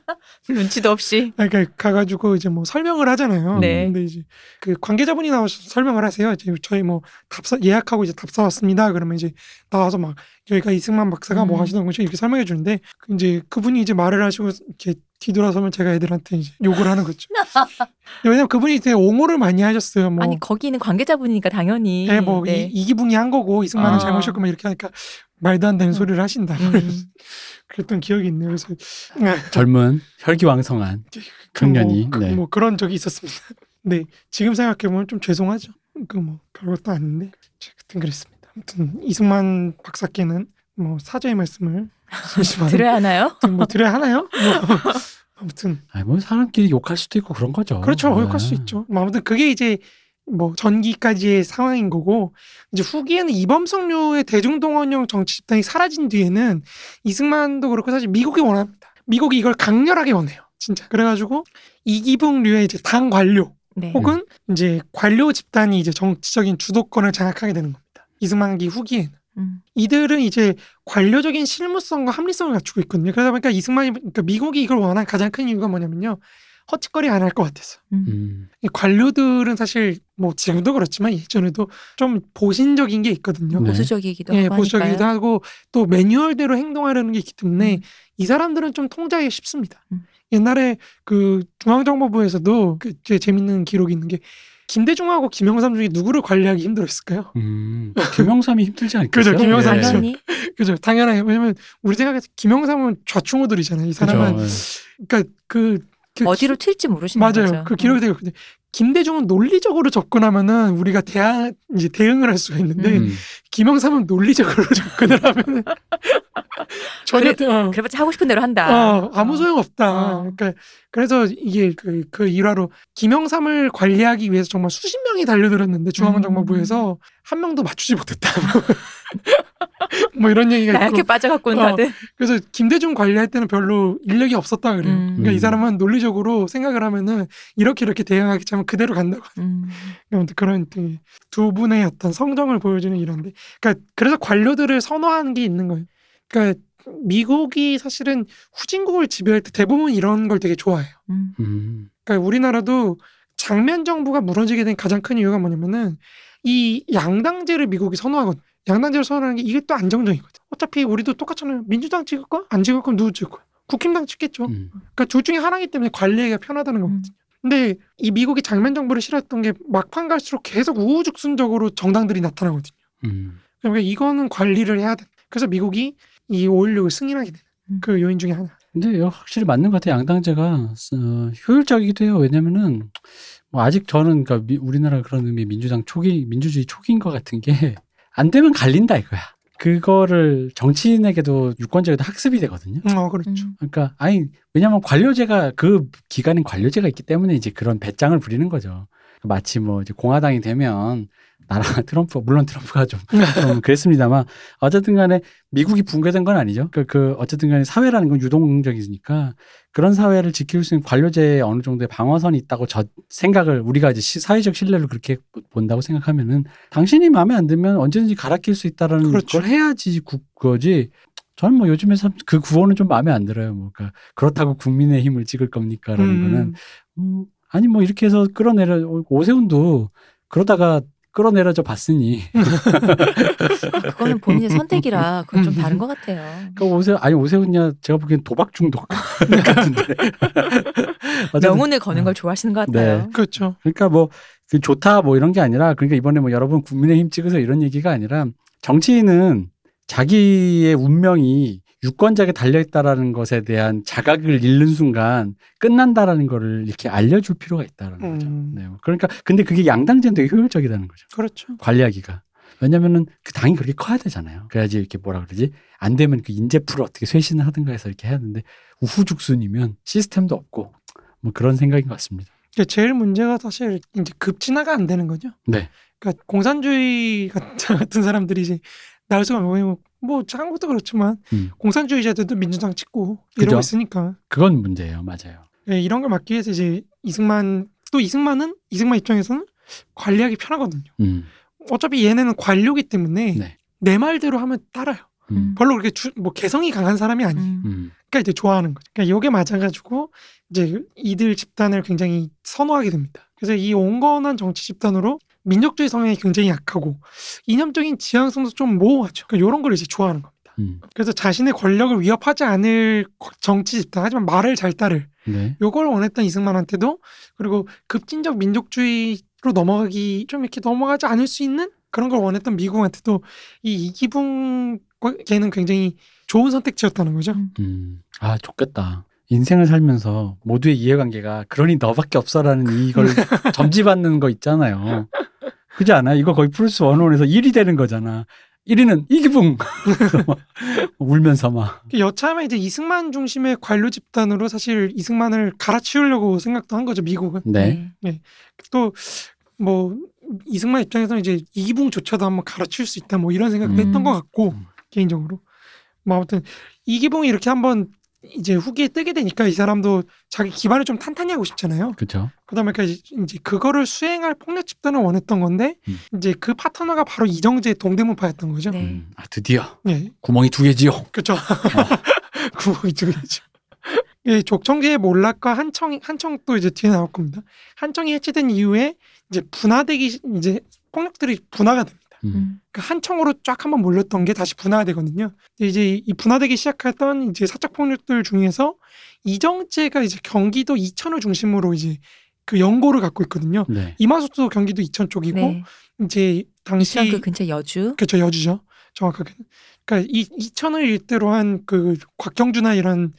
눈치도 0.48 0.90
없이. 0.90 1.32
그러니까 1.36 1.66
가가지고 1.76 2.36
이제 2.36 2.48
뭐 2.48 2.64
설명을 2.64 3.08
하잖아요. 3.10 3.58
네. 3.58 3.84
근데 3.84 4.04
이제 4.04 4.22
그 4.60 4.74
관계자분이 4.80 5.30
나와서 5.30 5.60
설명을 5.62 6.04
하세요. 6.04 6.32
이제 6.32 6.54
저희 6.62 6.82
뭐 6.82 7.02
답사 7.28 7.58
예약하고 7.62 8.04
이제 8.04 8.12
답사 8.12 8.42
왔습니다. 8.44 8.92
그러면 8.92 9.16
이제 9.16 9.32
나와서 9.70 9.98
막 9.98 10.14
여기가 10.50 10.72
이승만 10.72 11.10
박사가 11.10 11.44
뭐 11.44 11.58
음. 11.58 11.62
하시던 11.62 11.84
거죠 11.84 12.02
이렇게 12.02 12.16
설명해 12.16 12.44
주는데 12.44 12.80
그 12.98 13.14
이제 13.14 13.42
그분이 13.50 13.80
이제 13.80 13.92
말을 13.92 14.22
하시고 14.22 14.50
이렇게 14.68 14.94
뒤돌아서면 15.20 15.72
제가 15.72 15.94
애들한테 15.94 16.36
이제 16.36 16.52
욕을 16.64 16.86
하는 16.86 17.04
거죠. 17.04 17.28
왜냐면 18.24 18.48
그분이 18.48 18.78
되게 18.78 18.94
옹호를 18.94 19.36
많이 19.36 19.62
하셨어요. 19.62 20.10
뭐 20.10 20.24
아니 20.24 20.38
거기 20.38 20.68
있는 20.68 20.78
관계자분이니까 20.78 21.50
당연히. 21.50 22.08
예, 22.08 22.20
뭐 22.20 22.42
네. 22.44 22.70
이, 22.72 22.82
이기붕이 22.82 23.14
한 23.14 23.30
거고 23.30 23.64
이승만은 23.64 23.96
아. 23.96 23.98
잘못이었고 23.98 24.40
막 24.40 24.46
이렇게 24.48 24.62
하니까 24.62 24.90
말도 25.40 25.66
안 25.66 25.78
되는 25.78 25.92
음. 25.92 25.92
소리를 25.92 26.20
하신다. 26.20 26.54
음. 26.54 26.72
그랬던 27.68 28.00
기억이 28.00 28.26
있네요. 28.28 28.48
그래서 28.48 28.68
젊은 29.52 30.00
혈기왕성한 30.18 31.04
청년이 31.54 32.00
뭐, 32.02 32.10
그- 32.10 32.18
네. 32.24 32.34
뭐 32.34 32.46
그런 32.48 32.76
적이 32.78 32.94
있었습니다. 32.94 33.38
네, 33.82 34.04
지금 34.30 34.54
생각해 34.54 34.90
보면 34.92 35.06
좀 35.06 35.20
죄송하죠. 35.20 35.72
그뭐 36.08 36.40
별것도 36.52 36.90
아닌데 36.92 37.30
그땐 37.78 38.00
그랬습니다. 38.00 38.48
아무튼 38.54 39.00
이승만 39.02 39.74
박사께는 39.84 40.46
뭐 40.76 40.98
사죄의 41.00 41.34
말씀을 41.34 41.88
들어야 42.70 42.94
하나요? 42.94 43.36
뭐 43.50 43.66
드려야 43.66 43.92
하나요? 43.94 44.28
뭐 44.66 44.92
아무튼 45.36 45.80
아니 45.92 46.04
뭐 46.04 46.18
사람끼리 46.20 46.70
욕할 46.70 46.96
수도 46.96 47.18
있고 47.18 47.34
그런 47.34 47.52
거죠. 47.52 47.80
그렇죠. 47.80 48.14
네. 48.14 48.22
욕할 48.22 48.40
수 48.40 48.54
있죠. 48.54 48.86
뭐 48.88 49.02
아무튼 49.02 49.22
그게 49.24 49.50
이제 49.50 49.78
뭐 50.30 50.52
전기까지의 50.56 51.44
상황인 51.44 51.90
거고 51.90 52.34
이제 52.72 52.82
후기에는 52.82 53.30
이범석류의 53.30 54.24
대중동원형 54.24 55.06
정치 55.06 55.36
집단이 55.36 55.62
사라진 55.62 56.08
뒤에는 56.08 56.62
이승만도 57.04 57.70
그렇고 57.70 57.90
사실 57.90 58.08
미국이 58.08 58.40
원합니다. 58.40 58.94
미국이 59.06 59.38
이걸 59.38 59.54
강렬하게 59.54 60.12
원해요. 60.12 60.42
진짜. 60.58 60.86
그래가지고 60.88 61.44
이기붕류의 61.84 62.64
이제 62.64 62.78
당 62.82 63.10
관료 63.10 63.54
네. 63.74 63.92
혹은 63.92 64.24
이제 64.50 64.80
관료 64.92 65.32
집단이 65.32 65.78
이제 65.78 65.90
정치적인 65.90 66.58
주도권을 66.58 67.12
장악하게 67.12 67.52
되는 67.52 67.72
겁니다. 67.72 68.08
이승만기 68.20 68.66
후기에는. 68.66 69.10
음. 69.38 69.62
이들은 69.76 70.20
이제 70.20 70.54
관료적인 70.84 71.46
실무성과 71.46 72.10
합리성을 72.10 72.52
갖추고 72.52 72.80
있거든요. 72.82 73.12
그러다 73.12 73.30
보니까 73.30 73.50
이승만이 73.50 73.90
그러니까 73.92 74.22
미국이 74.22 74.62
이걸 74.62 74.78
원한 74.78 75.06
가장 75.06 75.30
큰 75.30 75.48
이유가 75.48 75.68
뭐냐면요. 75.68 76.18
헛짓거리 76.70 77.08
안 77.08 77.22
할 77.22 77.30
것 77.30 77.44
같아서. 77.44 77.78
음. 77.92 78.04
음. 78.08 78.48
이 78.62 78.68
관료들은 78.72 79.56
사실 79.56 79.98
뭐 80.16 80.32
지금도 80.36 80.72
그렇지만 80.74 81.12
예전에도 81.12 81.68
좀 81.96 82.20
보신적인 82.34 83.02
게 83.02 83.10
있거든요. 83.12 83.60
네. 83.60 83.70
보수적이기도 83.70 84.34
예, 84.34 84.44
하고 84.44 84.56
보수적이기도. 84.56 85.04
하고 85.04 85.42
또 85.72 85.86
매뉴얼대로 85.86 86.56
행동하려는 86.56 87.12
게 87.12 87.18
있기 87.20 87.32
때문에 87.34 87.76
음. 87.76 87.80
이 88.18 88.26
사람들은 88.26 88.74
좀 88.74 88.88
통제하기 88.88 89.30
쉽습니다. 89.30 89.84
음. 89.92 90.04
옛날에 90.32 90.76
그 91.04 91.42
중앙정보부에서도 91.58 92.76
그 92.78 92.92
되게 93.02 93.18
재밌는 93.18 93.64
기록이 93.64 93.92
있는 93.94 94.08
게 94.08 94.18
김대중하고 94.66 95.30
김영삼 95.30 95.74
중에 95.74 95.88
누구를 95.90 96.20
관리하기 96.20 96.62
힘들었을까요? 96.62 97.32
음. 97.36 97.94
김영삼이 98.14 98.64
힘들지 98.66 98.98
않겠어요? 98.98 99.32
그죠, 99.32 99.42
김영삼 99.42 99.78
예. 99.78 99.80
죠. 99.80 99.86
당연히 99.88 100.16
그죠? 100.58 100.76
당연하게 100.76 101.22
왜냐면 101.22 101.54
우리 101.82 101.96
생각에서 101.96 102.26
김영삼은 102.36 102.96
좌충우돌이잖아요. 103.06 103.86
이 103.86 103.92
사람은 103.94 104.36
그죠. 104.36 104.54
그러니까 105.08 105.30
그, 105.46 105.78
그 105.78 105.87
어디로 106.26 106.56
튈지 106.56 106.88
모르시는 106.88 107.20
맞아요. 107.20 107.46
거죠. 107.46 107.56
어. 107.60 107.64
그 107.64 107.76
기록이 107.76 108.00
되게 108.00 108.10
있거든요. 108.12 108.32
김대중은 108.72 109.26
논리적으로 109.26 109.88
접근하면은 109.90 110.70
우리가 110.76 111.00
대항 111.00 111.52
이제 111.74 111.88
대응을 111.88 112.28
할 112.28 112.36
수가 112.36 112.58
있는데 112.58 112.98
음. 112.98 113.12
김영삼은 113.50 114.04
논리적으로 114.06 114.62
접근을 114.76 115.24
하면 115.24 115.64
전혀 117.06 117.32
그래- 117.32 117.46
어, 117.46 117.70
그래봤자 117.70 117.98
하고 117.98 118.12
싶은 118.12 118.28
대로 118.28 118.42
한다. 118.42 118.68
어, 118.98 119.10
아무 119.14 119.36
소용 119.38 119.58
없다. 119.58 119.90
어. 120.18 120.30
그러니까 120.36 120.52
그래서 120.90 121.24
이게 121.26 121.72
그, 121.74 122.02
그 122.10 122.28
일화로 122.28 122.70
김영삼을 122.94 123.70
관리하기 123.70 124.30
위해서 124.32 124.48
정말 124.50 124.70
수십 124.70 124.96
명이 125.04 125.24
달려들었는데 125.24 125.90
중앙정보부에서 125.92 126.92
음. 126.92 126.96
한 127.24 127.40
명도 127.40 127.62
맞추지 127.62 127.94
못했다. 127.94 128.30
뭐 130.20 130.30
이런 130.30 130.52
얘기가 130.52 130.72
있고 130.72 130.78
나약해 130.78 131.02
빠져갖고는 131.02 131.58
어. 131.58 131.68
다들. 131.68 131.90
그래서 132.16 132.38
김대중 132.52 132.94
관리할 132.94 133.28
때는 133.28 133.48
별로 133.48 133.98
인력이 134.04 134.34
없었다 134.34 134.76
그래요. 134.76 134.92
음. 134.94 135.06
그러니까 135.16 135.32
이 135.32 135.34
음. 135.34 135.38
사람은 135.38 135.78
논리적으로 135.78 136.46
생각을 136.46 136.82
하면은 136.82 137.26
이렇게 137.56 137.84
이렇게 137.84 138.02
대응하기 138.02 138.44
하면 138.50 138.66
그대로 138.66 138.94
간다고. 138.94 139.22
음. 139.38 139.64
아무튼 140.12 140.34
그런 140.36 140.66
되게 140.68 141.00
두 141.30 141.52
분의 141.52 141.84
어떤 141.84 142.12
성정을 142.12 142.58
보여주는 142.58 142.96
이런데, 142.96 143.32
그러니까 143.60 143.84
그래서 143.94 144.16
관료들을 144.16 144.80
선호하는 144.80 145.34
게 145.34 145.44
있는 145.44 145.68
거예요. 145.68 145.84
그러니까 146.28 146.60
미국이 147.02 147.78
사실은 147.78 148.24
후진국을 148.54 149.08
지배할 149.08 149.40
때 149.40 149.50
대부분 149.50 149.92
이런 149.92 150.28
걸 150.28 150.38
되게 150.38 150.54
좋아해요. 150.54 150.90
음. 151.10 151.34
음. 151.40 151.90
그러니까 152.04 152.26
우리나라도 152.26 152.98
장면 153.36 153.84
정부가 153.84 154.20
무너지게 154.20 154.64
된 154.64 154.76
가장 154.76 155.00
큰 155.00 155.18
이유가 155.18 155.38
뭐냐면은 155.38 155.96
이 156.42 156.84
양당제를 156.92 157.66
미국이 157.66 157.96
선호하거든. 157.96 158.40
양당제를 158.68 159.04
선호하는 159.04 159.36
게 159.36 159.42
이게 159.42 159.60
또 159.60 159.74
안정적이거든. 159.74 160.32
어차피 160.50 160.84
우리도 160.84 161.14
똑같잖아요. 161.14 161.64
민주당 161.66 162.04
찍을 162.04 162.24
거? 162.28 162.44
안 162.50 162.62
찍을 162.62 162.82
거면 162.82 162.96
누구 162.96 163.12
찍을 163.12 163.30
거야? 163.30 163.42
국힘당 163.66 164.06
찍겠죠. 164.06 164.44
음. 164.46 164.70
그러니까 164.72 165.04
둘 165.06 165.22
중에 165.22 165.36
하나이기 165.36 165.70
때문에 165.70 165.90
관리하기가 165.92 166.38
편하다는 166.38 166.80
거거든요. 166.80 167.02
근데 167.42 167.74
이 167.98 168.10
미국이 168.10 168.42
장면 168.42 168.74
정부를 168.74 169.00
싫어했던 169.00 169.42
게 169.42 169.52
막판 169.68 170.08
갈수록 170.08 170.42
계속 170.42 170.78
우후죽순적으로 170.78 171.70
정당들이 171.70 172.20
나타나거든요. 172.20 172.72
음. 173.04 173.38
그러니까 173.60 173.80
이거는 173.80 174.28
관리를 174.28 174.80
해야 174.80 174.94
돼. 174.94 175.04
그래서 175.28 175.46
미국이 175.46 175.94
이 176.28 176.46
5.16을 176.48 176.90
승인하게 176.90 177.30
되는 177.30 177.40
음. 177.70 177.78
그 177.80 178.00
요인 178.00 178.18
중에 178.18 178.32
하나. 178.32 178.48
근데 178.72 179.00
확실히 179.00 179.44
맞는 179.44 179.70
것 179.70 179.80
같아요. 179.80 179.98
양당제가 179.98 180.42
어, 180.94 181.30
효율적이기도 181.48 182.04
해요. 182.04 182.18
왜냐면은 182.18 182.90
뭐 183.50 183.62
아직 183.62 183.86
저는 183.88 184.24
그러니까 184.24 184.46
미- 184.46 184.56
우리나라 184.58 185.00
그런 185.02 185.26
의미 185.26 185.44
민주당 185.46 185.84
초기 185.84 186.24
민주주의 186.26 186.64
초기인 186.66 186.98
것 186.98 187.10
같은 187.10 187.40
게 187.40 187.74
안 188.18 188.30
되면 188.30 188.52
갈린다 188.52 188.96
이거야. 188.96 189.20
그거를 189.58 190.50
정치인에게도 190.54 191.54
유권자에게도 191.58 192.04
학습이 192.04 192.38
되거든요. 192.40 192.80
음, 192.86 192.96
어, 192.96 193.08
그렇죠. 193.08 193.30
음. 193.30 193.54
그러니까 193.58 193.94
아니 193.96 194.24
왜냐면 194.54 194.80
관료제가 194.80 195.52
그 195.56 195.88
기간엔 196.08 196.44
관료제가 196.44 196.88
있기 196.88 197.02
때문에 197.02 197.34
이제 197.34 197.50
그런 197.50 197.78
배짱을 197.78 198.18
부리는 198.18 198.48
거죠. 198.48 198.86
마치 199.24 199.58
뭐 199.60 199.82
이제 199.82 199.92
공화당이 199.96 200.40
되면 200.40 201.08
나라 201.48 201.62
트럼프 201.86 202.18
물론 202.18 202.44
트럼프가 202.44 202.84
좀, 202.84 203.00
좀 203.40 203.60
그랬습니다만 203.62 204.24
어쨌든 204.58 204.94
간에 204.94 205.20
미국이 205.50 205.82
붕괴된 205.82 206.24
건 206.24 206.36
아니죠. 206.36 206.68
그, 206.70 206.84
그 206.84 207.14
어쨌든 207.18 207.48
간에 207.48 207.64
사회라는 207.64 208.08
건 208.10 208.20
유동적이니까 208.20 209.34
그런 209.72 209.94
사회를 209.94 210.32
지킬 210.32 210.62
수 210.62 210.74
있는 210.74 210.84
관료제에 210.84 211.40
어느 211.40 211.62
정도의 211.62 211.88
방어선이 211.88 212.36
있다고 212.36 212.66
저 212.66 212.84
생각을 213.08 213.60
우리가 213.60 213.90
이제 213.90 214.00
시- 214.02 214.20
사회적 214.20 214.54
신뢰를 214.56 214.88
그렇게 214.88 215.16
본다고 215.50 215.80
생각하면은 215.80 216.44
당신이 216.70 217.08
마음에 217.08 217.34
안 217.34 217.46
들면 217.46 217.78
언제든지 217.78 218.14
갈아 218.14 218.36
낄 218.36 218.54
수 218.54 218.66
있다라는 218.66 219.10
그렇죠. 219.10 219.38
걸 219.40 219.48
해야지 219.48 220.00
구, 220.00 220.18
그거지. 220.34 220.90
저는 221.36 221.56
뭐 221.56 221.68
요즘에 221.68 221.94
참그 221.94 222.40
구호는 222.40 222.74
좀 222.76 222.88
마음에 222.88 223.12
안 223.12 223.24
들어요. 223.24 223.54
뭐 223.54 223.70
그러니까 223.72 223.96
그렇다고 224.16 224.54
국민의 224.56 225.02
힘을 225.02 225.24
찍을 225.24 225.48
겁니까라는 225.50 226.10
음. 226.12 226.22
거는 226.22 226.54
음, 226.98 227.24
아니 227.48 227.66
뭐 227.68 227.82
이렇게 227.82 228.06
해서 228.06 228.26
끌어내려 228.32 229.04
오세훈도 229.08 229.90
그러다가 230.28 230.80
끌어내려져 231.12 231.62
봤으니 231.62 232.20
아, 232.34 233.80
그거는 233.90 234.20
본인의 234.20 234.50
선택이라 234.50 235.24
그건 235.26 235.42
좀 235.42 235.54
다른 235.54 235.78
것 235.78 235.86
같아요. 235.88 236.22
그러니까 236.54 236.64
오세 236.64 236.94
아니 237.00 237.14
오세훈이야 237.14 237.72
제가 237.80 237.96
보기엔 237.96 238.22
도박 238.22 238.52
중독 238.52 238.86
같은데 239.44 239.82
명운을 241.42 241.80
거는 241.80 242.04
걸 242.04 242.14
좋아하시는 242.14 242.52
것 242.52 242.66
같아요. 242.66 243.02
네. 243.02 243.08
그렇죠. 243.12 243.56
그러니까 243.62 243.88
뭐그 243.88 244.60
좋다 244.62 245.02
뭐 245.02 245.16
이런 245.16 245.32
게 245.32 245.40
아니라 245.40 245.74
그러니까 245.74 245.96
이번에 245.96 246.20
뭐 246.20 246.30
여러분 246.30 246.62
국민의힘 246.62 247.10
찍으세요 247.10 247.40
이런 247.40 247.62
얘기가 247.62 247.90
아니라 247.90 248.26
정치인은 248.62 249.48
자기의 249.88 250.74
운명이 250.74 251.62
유권자에게 251.84 252.32
달려있다라는 252.32 253.12
것에 253.12 253.42
대한 253.42 253.82
자각을 253.84 254.42
잃는 254.42 254.66
순간 254.68 255.34
끝난다라는 255.58 256.26
거를 256.26 256.64
이렇게 256.66 256.88
알려줄 256.88 257.36
필요가 257.36 257.62
있다라는 257.62 258.12
거죠. 258.14 258.26
음. 258.26 258.52
네. 258.54 258.68
그러니까 258.82 259.08
근데 259.24 259.44
그게 259.44 259.66
양당제는 259.66 260.14
되게 260.14 260.28
효율적이라는 260.34 260.88
거죠. 260.88 261.06
그렇죠. 261.14 261.56
관리하기가. 261.58 262.22
왜냐면은 262.60 263.06
그 263.22 263.32
당이 263.32 263.54
그렇게 263.54 263.72
커야 263.72 263.96
되잖아요. 263.98 264.46
그래야지 264.50 264.78
이렇게 264.78 264.98
뭐라 264.98 265.24
그러지? 265.24 265.52
안 265.78 265.94
되면 265.94 266.22
그 266.22 266.32
인재풀을 266.32 266.82
어떻게 266.84 267.06
쇄신을 267.06 267.46
하든가 267.46 267.70
해서 267.70 267.88
이렇게 267.88 268.08
해야 268.08 268.18
되는데 268.18 268.42
우후죽순이면 268.80 269.76
시스템도 269.84 270.34
없고 270.34 270.72
뭐 271.20 271.32
그런 271.32 271.54
생각인 271.56 271.86
것 271.88 271.94
같습니다. 271.94 272.32
제일 272.66 272.94
문제가 272.94 273.38
사실 273.38 273.80
이제 273.94 274.12
급진화가 274.18 274.74
안 274.74 274.88
되는 274.88 275.06
거죠. 275.06 275.28
네. 275.46 275.68
그러니까 276.00 276.24
공산주의 276.26 277.28
같은 277.28 278.02
사람들이 278.02 278.42
이제 278.42 278.58
나올 279.08 279.24
수가 279.24 279.38
없는 279.38 279.76
뭐 280.00 280.22
한국도 280.30 280.68
그렇지만 280.68 281.16
음. 281.32 281.50
공산주의자들도 281.58 282.36
민주당 282.36 282.74
찍고 282.74 283.18
그죠. 283.34 283.42
이러고 283.42 283.60
있으니까 283.60 284.16
그건 284.28 284.60
문제예요. 284.62 285.02
맞아요. 285.02 285.44
예, 285.70 285.80
이런 285.80 286.00
걸 286.00 286.10
막기 286.10 286.34
위해서 286.34 286.50
이제 286.50 286.82
이승만 287.02 287.68
또 287.92 288.00
이승만은 288.00 288.54
이승만 288.70 288.98
입장에서는 288.98 289.46
관리하기 289.94 290.36
편하거든요. 290.36 290.84
음. 291.00 291.24
어차피 291.70 292.04
얘네는 292.06 292.36
관료기 292.36 292.84
때문에 292.84 293.34
네. 293.34 293.58
내 293.78 293.98
말대로 293.98 294.38
하면 294.38 294.58
따라요. 294.72 294.98
음. 295.30 295.54
별로 295.56 295.70
그렇게 295.70 295.90
주, 295.90 296.10
뭐 296.16 296.32
개성이 296.32 296.70
강한 296.70 296.96
사람이 296.96 297.24
아니에요. 297.24 297.46
음. 297.46 297.62
음. 297.64 297.90
그러니까 298.08 298.20
이제 298.20 298.32
좋아하는 298.32 298.72
거죠. 298.72 298.86
그러니까 298.94 299.14
요게 299.14 299.30
맞아가지고 299.30 300.12
이제 300.50 300.82
이들 300.96 301.36
집단을 301.36 301.82
굉장히 301.82 302.30
선호하게 302.42 302.90
됩니다. 302.90 303.30
그래서 303.36 303.54
이 303.54 303.74
온건한 303.74 304.36
정치 304.36 304.64
집단으로 304.64 305.18
민족주의 305.48 305.88
성향이 305.88 306.16
굉장히 306.16 306.48
약하고 306.48 306.98
이념적인 307.46 307.98
지향성도 307.98 308.50
좀 308.50 308.78
모호하죠. 308.78 309.26
그러니까 309.26 309.46
이런 309.46 309.62
걸 309.62 309.72
이제 309.72 309.84
좋아하는 309.86 310.22
겁니다. 310.22 310.54
음. 310.58 310.80
그래서 310.94 311.12
자신의 311.12 311.52
권력을 311.54 312.00
위협하지 312.00 312.44
않을 312.44 313.06
정치 313.40 313.80
집단, 313.80 314.04
하지만 314.04 314.26
말을 314.26 314.56
잘 314.56 314.72
따를 314.72 315.08
네. 315.26 315.56
요걸 315.60 315.86
원했던 315.86 316.24
이승만한테도 316.24 316.98
그리고 317.36 317.68
급진적 317.86 318.38
민족주의로 318.38 319.52
넘어가기 319.54 320.26
좀 320.28 320.42
이렇게 320.42 320.60
넘어가지 320.62 321.06
않을 321.06 321.26
수 321.26 321.42
있는 321.42 321.70
그런 321.90 322.08
걸 322.08 322.20
원했던 322.20 322.56
미국한테도 322.56 323.22
이 323.62 323.86
이기붕에는 323.86 324.80
굉장히 325.52 325.96
좋은 326.26 326.50
선택지였다는 326.50 327.14
거죠. 327.14 327.32
음. 327.32 327.50
음. 327.60 328.02
아, 328.20 328.36
좋겠다. 328.38 329.04
인생을 329.30 329.66
살면서 329.66 330.36
모두의 330.42 330.78
이해관계가 330.78 331.44
그러니 331.48 331.76
너밖에 331.76 332.18
없어라는 332.18 332.66
이걸 332.88 333.08
점지받는 333.52 334.20
거 334.20 334.30
있잖아요. 334.30 335.06
그지 335.78 335.92
않아요? 335.92 336.18
이거 336.18 336.32
거의 336.32 336.50
플러스 336.50 336.82
원원에서 336.82 337.24
1이 337.24 337.54
되는 337.54 337.76
거잖아. 337.76 338.26
1위는 338.66 339.06
이기붕! 339.08 339.56
울면서 340.98 341.50
막. 341.52 341.84
여차하면 341.96 342.46
이제 342.46 342.56
이승만 342.56 343.12
중심의 343.12 343.58
관료 343.60 343.88
집단으로 343.88 344.48
사실 344.48 344.90
이승만을 344.96 345.52
갈아치우려고 345.56 346.40
생각도 346.40 346.76
한 346.76 346.84
거죠 346.84 347.02
미국은 347.02 347.42
네. 347.44 347.92
또뭐 348.72 349.96
이승만 350.46 350.82
입장에서는 350.82 351.20
이제 351.20 351.40
이기붕조차도 351.54 352.26
한번 352.26 352.44
갈아치울 352.44 352.84
수 352.84 352.98
있다 352.98 353.18
뭐 353.18 353.30
이런 353.30 353.52
생각도 353.52 353.74
음. 353.74 353.78
했던 353.78 354.02
것 354.02 354.12
같고 354.12 354.50
음. 354.50 354.66
개인적으로 354.90 355.40
뭐 356.02 356.16
아무튼 356.16 356.42
이기붕이 356.86 357.28
이렇게 357.28 357.50
한번 357.50 357.86
이제 358.22 358.54
후기에 358.54 358.88
뜨게 358.88 359.12
되니까 359.12 359.46
이 359.46 359.52
사람도 359.52 360.02
자기 360.28 360.50
기반을 360.50 360.84
좀 360.84 360.98
탄탄히 360.98 361.32
하고 361.32 361.44
싶잖아요. 361.44 361.92
그렇죠. 361.92 362.30
그러다 362.46 362.64
보니까 362.64 362.82
이제 362.82 363.38
그거를 363.42 363.86
수행할 363.86 364.34
폭력 364.34 364.66
집단을 364.66 365.00
원했던 365.00 365.40
건데 365.40 365.76
음. 365.88 365.98
이제 366.16 366.34
그 366.38 366.54
파트너가 366.54 367.04
바로 367.04 367.26
이정재 367.26 367.74
동대문파였던 367.74 368.52
거죠. 368.52 368.70
네. 368.70 368.80
음, 368.80 369.10
아 369.16 369.24
드디어 369.30 369.78
네, 369.84 370.10
구멍이 370.20 370.50
두 370.50 370.64
개지요. 370.64 371.04
그렇죠. 371.12 371.36
구멍이 372.58 372.92
두 372.92 373.06
개죠. 373.06 373.44
예, 374.26 374.42
족청지의 374.42 374.98
몰락과 374.98 375.54
한청 375.54 375.98
한청 376.02 376.38
또 376.44 376.56
이제 376.56 376.70
뒤에 376.70 376.90
나올 376.90 377.10
겁니다. 377.10 377.40
한청이 377.76 378.12
해체된 378.14 378.50
이후에 378.50 378.94
이제 379.30 379.42
분화되기 379.50 380.20
이제 380.36 380.60
폭력들이 380.90 381.38
분화가 381.50 381.84
됩니다. 381.84 382.07
음. 382.24 382.32
음. 382.34 382.60
그 382.72 382.80
한청으로 382.80 383.34
쫙 383.44 383.64
한번 383.64 383.80
몰렸던 383.82 384.24
게 384.24 384.32
다시 384.32 384.54
분화가 384.54 384.84
되거든요. 384.84 385.32
근데 385.56 385.68
이제 385.68 386.02
이 386.04 386.12
분화되기 386.14 386.56
시작했던 386.56 387.30
이제 387.30 387.46
사적 387.46 387.72
폭력들 387.72 388.22
중에서 388.22 388.74
이정재가 389.24 390.02
이제 390.02 390.18
경기도 390.22 390.76
이천을 390.76 391.20
중심으로 391.20 391.74
이제 391.74 391.98
그 392.44 392.58
연고를 392.60 393.00
갖고 393.00 393.22
있거든요. 393.24 393.64
네. 393.68 393.94
이마수도 393.98 394.48
경기도 394.48 394.80
이천 394.82 395.10
쪽이고 395.10 395.38
네. 395.38 395.62
이제 396.04 396.44
당시 396.64 396.98
이천 396.98 397.10
그 397.10 397.20
근처 397.20 397.46
여주. 397.48 397.94
그렇죠 397.96 398.18
여주죠 398.18 398.60
정확하게. 398.94 399.34
그러니까 399.84 400.10
이 400.12 400.26
이천을 400.38 400.84
일대로 400.88 401.30
한 401.30 401.64
그 401.66 401.96
곽경주나 402.16 402.74
이런 402.74 403.12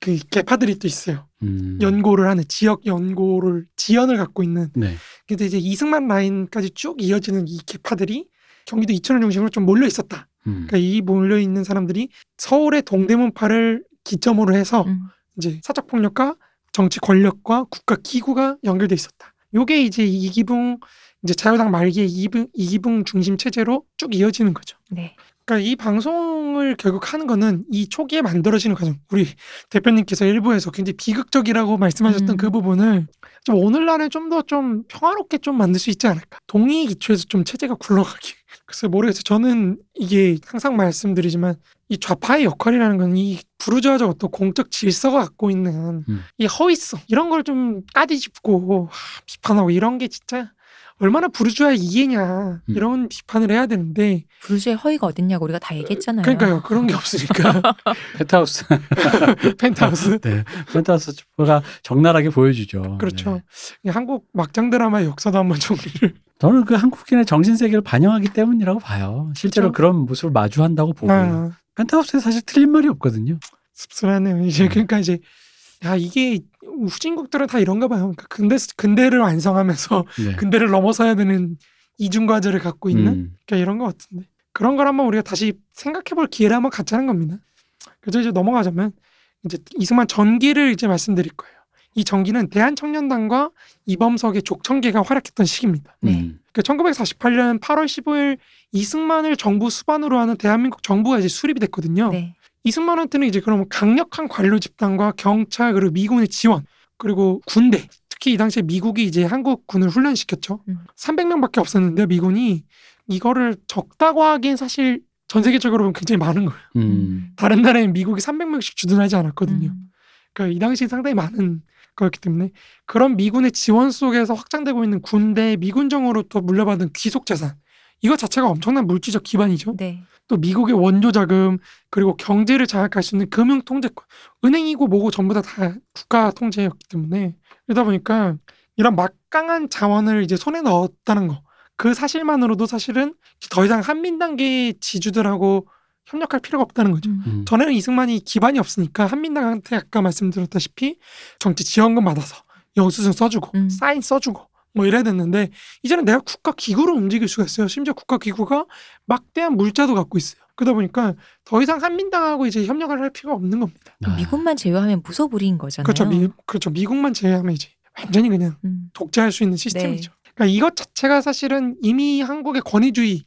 그 0.00 0.18
개파들이 0.30 0.78
또 0.80 0.88
있어요. 0.88 1.28
음. 1.42 1.78
연고를 1.80 2.28
하는 2.28 2.44
지역 2.48 2.84
연고를 2.86 3.66
지연을 3.76 4.16
갖고 4.16 4.42
있는. 4.42 4.68
네. 4.74 4.96
근데 5.28 5.46
이제 5.46 5.58
이승만 5.58 6.08
라인까지 6.08 6.70
쭉 6.70 7.00
이어지는 7.00 7.46
이 7.46 7.58
개파들이 7.64 8.26
경기도 8.66 8.92
이천을 8.92 9.20
중심으로 9.20 9.50
좀 9.50 9.64
몰려 9.64 9.86
있었다. 9.86 10.28
음. 10.46 10.66
그러니까 10.66 10.76
이 10.78 11.00
몰려 11.00 11.38
있는 11.38 11.64
사람들이 11.64 12.08
서울의 12.36 12.82
동대문파를 12.82 13.84
기점으로 14.04 14.54
해서 14.54 14.82
음. 14.86 15.02
이제 15.36 15.60
사적 15.62 15.86
폭력과 15.86 16.36
정치 16.72 17.00
권력과 17.00 17.64
국가 17.70 17.96
기구가 18.02 18.56
연결돼 18.64 18.94
있었다. 18.94 19.34
요게 19.54 19.82
이제 19.82 20.04
이기붕 20.04 20.78
이제 21.24 21.34
자유당 21.34 21.70
말기의 21.70 22.08
이기붕, 22.08 22.48
이기붕 22.52 23.04
중심 23.04 23.36
체제로 23.36 23.84
쭉 23.96 24.14
이어지는 24.14 24.54
거죠. 24.54 24.76
네. 24.90 25.14
그러니까 25.44 25.68
이 25.68 25.76
방송을 25.76 26.76
결국 26.76 27.12
하는 27.12 27.26
거는 27.26 27.64
이 27.70 27.88
초기에 27.88 28.22
만들어지는 28.22 28.76
과정. 28.76 28.98
우리 29.10 29.26
대표님께서 29.70 30.24
일부에서 30.24 30.70
굉장히 30.70 30.96
비극적이라고 30.96 31.76
말씀하셨던 31.78 32.30
음. 32.30 32.36
그 32.36 32.50
부분을 32.50 33.06
좀 33.44 33.56
오늘날에 33.56 34.08
좀 34.08 34.28
더좀 34.28 34.84
평화롭게 34.88 35.38
좀 35.38 35.58
만들 35.58 35.80
수 35.80 35.90
있지 35.90 36.06
않을까. 36.06 36.38
동의의 36.46 36.86
기초에서 36.86 37.24
좀 37.28 37.44
체제가 37.44 37.74
굴러가기. 37.74 38.34
글쎄 38.72 38.86
모르겠어요. 38.88 39.22
저는 39.22 39.76
이게 39.94 40.38
항상 40.46 40.76
말씀드리지만 40.76 41.56
이 41.90 41.98
좌파의 41.98 42.44
역할이라는 42.44 42.96
건 42.96 43.16
이 43.16 43.38
부르주아적 43.58 44.08
어떤 44.08 44.30
공적 44.30 44.70
질서가 44.70 45.20
갖고 45.20 45.50
있는 45.50 46.04
음. 46.08 46.24
이 46.38 46.46
허위성 46.46 47.00
이런 47.08 47.28
걸 47.28 47.42
좀 47.44 47.82
까디짚고 47.94 48.88
하, 48.90 49.20
비판하고 49.26 49.70
이런 49.70 49.98
게 49.98 50.08
진짜 50.08 50.50
얼마나 51.02 51.26
부르주아의 51.26 51.78
이해냐 51.78 52.60
음. 52.68 52.74
이런 52.74 53.08
비판을 53.08 53.50
해야 53.50 53.66
되는데 53.66 54.24
부르주의 54.40 54.76
허위가 54.76 55.08
어딨냐고 55.08 55.44
우리가 55.46 55.58
다 55.58 55.76
얘기했잖아요. 55.76 56.22
그러니까요 56.22 56.62
그런 56.62 56.86
게 56.86 56.94
없으니까 56.94 57.60
펜트하우스. 58.18 58.64
펜트하우스 59.58 60.20
네. 60.20 60.44
펜트하우스가 60.72 61.62
적나라하게 61.82 62.30
보여주죠. 62.30 62.98
그렇죠 62.98 63.32
네. 63.34 63.42
이 63.82 63.88
한국 63.88 64.28
막장 64.32 64.70
드라마의 64.70 65.06
역사도 65.06 65.38
한번 65.38 65.58
정리를 65.58 66.14
저는 66.38 66.64
그 66.66 66.74
한국인의 66.74 67.26
정신 67.26 67.56
세계를 67.56 67.82
반영하기 67.82 68.28
때문이라고 68.28 68.78
봐요. 68.78 69.32
실제로 69.34 69.72
그렇죠. 69.72 69.76
그런 69.76 70.06
모습을 70.06 70.30
마주한다고 70.30 70.92
보고. 70.92 71.12
아, 71.12 71.50
펜트하우스에 71.74 72.20
사실 72.20 72.42
틀린 72.46 72.70
말이 72.70 72.86
없거든요. 72.86 73.38
씁쓸하네요 73.72 74.44
이제 74.46 74.64
음. 74.64 74.68
그러니까 74.68 75.00
이제 75.00 75.18
야 75.84 75.96
이게 75.96 76.40
후진국들은 76.62 77.46
다 77.46 77.58
이런가 77.58 77.88
봐요 77.88 78.00
그러니까 78.00 78.26
근대 78.28 78.56
근대를 78.76 79.18
완성하면서 79.18 80.04
네. 80.24 80.36
근대를 80.36 80.70
넘어서야 80.70 81.14
되는 81.14 81.56
이중 81.98 82.26
과제를 82.26 82.60
갖고 82.60 82.88
있는 82.88 83.06
음. 83.06 83.36
그러니까 83.46 83.62
이런 83.62 83.78
것 83.78 83.86
같은데 83.86 84.26
그런 84.52 84.76
걸 84.76 84.86
한번 84.86 85.06
우리가 85.06 85.22
다시 85.22 85.54
생각해볼 85.72 86.28
기회를 86.28 86.54
한번 86.54 86.70
갖자는 86.70 87.06
겁니다. 87.06 87.36
그래서 88.00 88.20
이제 88.20 88.30
넘어가자면 88.30 88.92
이제 89.44 89.58
이승만 89.78 90.06
전기를 90.06 90.72
이제 90.72 90.86
말씀드릴 90.86 91.32
거예요. 91.32 91.56
이 91.94 92.04
전기는 92.04 92.48
대한청년단과 92.48 93.50
이범석의 93.86 94.42
족청계가 94.42 95.02
활약했던 95.02 95.46
시기입니다. 95.46 95.96
네. 96.00 96.20
음. 96.20 96.40
그러니까 96.52 96.90
1948년 96.90 97.60
8월 97.60 97.84
15일 97.84 98.38
이승만을 98.72 99.36
정부 99.36 99.68
수반으로 99.68 100.18
하는 100.18 100.36
대한민국 100.36 100.82
정부가 100.82 101.18
이제 101.18 101.28
수립이 101.28 101.60
됐거든요. 101.60 102.10
네. 102.10 102.34
이승만한테는 102.64 103.26
이제 103.26 103.40
그러면 103.40 103.68
강력한 103.68 104.28
관료 104.28 104.58
집단과 104.58 105.12
경찰 105.16 105.72
그리고 105.74 105.92
미군의 105.92 106.28
지원 106.28 106.64
그리고 106.96 107.40
군대 107.46 107.88
특히 108.08 108.34
이 108.34 108.36
당시에 108.36 108.62
미국이 108.62 109.04
이제 109.04 109.24
한국 109.24 109.66
군을 109.66 109.88
훈련시켰죠. 109.88 110.60
음. 110.68 110.78
300명밖에 110.96 111.58
없었는데 111.58 112.06
미군이 112.06 112.64
이거를 113.08 113.56
적다고 113.66 114.22
하기엔 114.22 114.56
사실 114.56 115.02
전 115.26 115.42
세계적으로 115.42 115.82
보면 115.82 115.92
굉장히 115.92 116.18
많은 116.18 116.44
거예요. 116.44 116.60
음. 116.76 117.32
다른 117.36 117.62
나라엔 117.62 117.92
미국이 117.92 118.20
300명씩 118.20 118.76
주둔하지 118.76 119.16
않았거든요. 119.16 119.68
음. 119.70 119.90
그러니까 120.32 120.56
이 120.56 120.58
당시 120.58 120.86
상당히 120.86 121.14
많은 121.14 121.62
거였기 121.96 122.20
때문에 122.20 122.50
그런 122.86 123.16
미군의 123.16 123.52
지원 123.52 123.90
속에서 123.90 124.34
확장되고 124.34 124.84
있는 124.84 125.02
군대 125.02 125.56
미군정으로부터 125.56 126.40
물려받은 126.40 126.90
귀속 126.94 127.26
재산 127.26 127.54
이거 128.00 128.16
자체가 128.16 128.48
엄청난 128.48 128.86
물질적 128.86 129.22
기반이죠. 129.22 129.76
네. 129.76 130.02
또 130.28 130.36
미국의 130.36 130.74
원조 130.74 131.12
자금 131.12 131.58
그리고 131.90 132.16
경제를 132.16 132.66
장악할 132.66 133.02
수 133.02 133.14
있는 133.14 133.28
금융 133.30 133.62
통제권 133.62 134.06
은행이고 134.44 134.86
뭐고 134.86 135.10
전부 135.10 135.34
다, 135.34 135.42
다 135.42 135.74
국가 135.92 136.30
통제였기 136.30 136.88
때문에 136.88 137.34
그러다 137.66 137.84
보니까 137.84 138.36
이런 138.76 138.96
막강한 138.96 139.68
자원을 139.68 140.22
이제 140.22 140.36
손에 140.36 140.62
넣었다는 140.62 141.28
거 141.28 141.42
그 141.82 141.94
사실만으로도 141.94 142.66
사실은 142.66 143.14
더 143.50 143.64
이상 143.64 143.80
한민당계 143.80 144.74
지주들하고 144.80 145.66
협력할 146.06 146.38
필요가 146.38 146.62
없다는 146.62 146.92
거죠. 146.92 147.10
음. 147.10 147.22
음. 147.26 147.44
전에는 147.44 147.72
이승만이 147.72 148.20
기반이 148.20 148.60
없으니까 148.60 149.06
한민당한테 149.06 149.74
아까 149.74 150.00
말씀드렸다시피 150.00 151.00
정치 151.40 151.64
지원금 151.64 152.04
받아서 152.04 152.36
영수증 152.76 153.10
써주고 153.10 153.50
음. 153.56 153.68
사인 153.68 154.00
써주고 154.00 154.48
뭐 154.74 154.86
이래야 154.86 155.02
됐는데 155.02 155.50
이제는 155.82 156.04
내가 156.04 156.20
국가 156.20 156.52
기구로 156.52 156.94
움직일 156.94 157.28
수가 157.28 157.44
있어요. 157.44 157.68
심지어 157.68 157.94
국가 157.94 158.18
기구가 158.18 158.66
막대한 159.06 159.56
물자도 159.56 159.94
갖고 159.94 160.18
있어요. 160.18 160.42
그러다 160.54 160.74
보니까 160.74 161.14
더 161.44 161.62
이상 161.62 161.82
한민당하고 161.82 162.46
이제 162.46 162.64
협력을 162.64 162.98
할 162.98 163.10
필요가 163.10 163.36
없는 163.36 163.60
겁니다. 163.60 163.96
아. 164.04 164.16
미국만 164.16 164.56
제외하면 164.56 165.02
무소불위인 165.04 165.58
거잖아요. 165.58 165.84
그렇죠. 165.84 166.06
미, 166.06 166.28
그렇죠. 166.46 166.70
미국만 166.70 167.14
제외하면 167.14 167.52
이제 167.52 167.68
완전히 167.98 168.28
그냥 168.28 168.56
음. 168.64 168.90
독재할 168.92 169.32
수 169.32 169.42
있는 169.42 169.56
시스템이죠. 169.56 170.12
그러니까 170.34 170.54
이것 170.54 170.76
자체가 170.76 171.20
사실은 171.20 171.76
이미 171.82 172.22
한국의 172.22 172.62
권위주의 172.62 173.24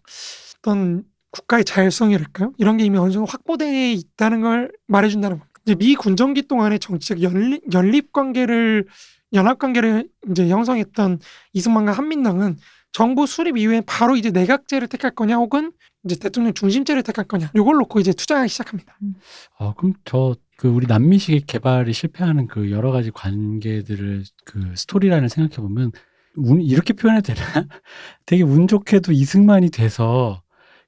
어떤 0.60 1.04
국가의 1.32 1.66
자율성이랄까요? 1.66 2.54
이런 2.58 2.78
게 2.78 2.86
이미 2.86 2.98
어느 2.98 3.12
정도 3.12 3.26
확보되어 3.26 3.92
있다는 3.92 4.42
걸 4.42 4.72
말해준다는 4.88 5.40
겁니다. 5.40 5.60
이제 5.66 5.76
미 5.76 5.96
군정기 5.96 6.44
동안의 6.44 6.80
정치적 6.80 7.22
연립, 7.22 7.62
연립 7.74 8.14
관계를 8.14 8.88
연합 9.36 9.60
관계를 9.60 10.10
이제 10.32 10.48
형성했던 10.50 11.20
이승만과 11.54 11.92
한민당은 11.92 12.58
정부 12.92 13.28
수립 13.28 13.58
이후에 13.58 13.82
바로 13.86 14.16
이제 14.16 14.32
내각제를 14.32 14.88
택할 14.88 15.12
거냐 15.12 15.36
혹은 15.38 15.74
이제 16.06 16.16
대통령 16.16 16.54
중심제를 16.54 17.04
택할 17.04 17.26
거냐 17.26 17.52
이걸 17.56 17.76
놓고 17.76 18.00
이제 18.00 18.14
투쟁하기 18.14 18.50
시작합니다. 18.50 18.98
어, 19.60 19.74
그럼 19.74 19.94
저 20.06 20.36
그 20.58 20.70
우리 20.70 20.88
남미식의 20.88 21.42
개발이 21.42 21.92
실패하는 21.92 22.48
그 22.48 22.72
여러 22.72 22.92
가지 22.92 23.12
관계들을 23.12 24.24
그 24.46 24.74
스토리라인을 24.76 25.30
생각해 25.30 25.58
보면 25.58 25.92
운 26.38 26.62
이렇게 26.62 26.94
표현해도 26.94 27.34
되나? 27.34 27.42
되게 28.26 28.44
운 28.44 28.68
좋게도 28.68 29.12
이승만이 29.12 29.72
돼서 29.72 30.42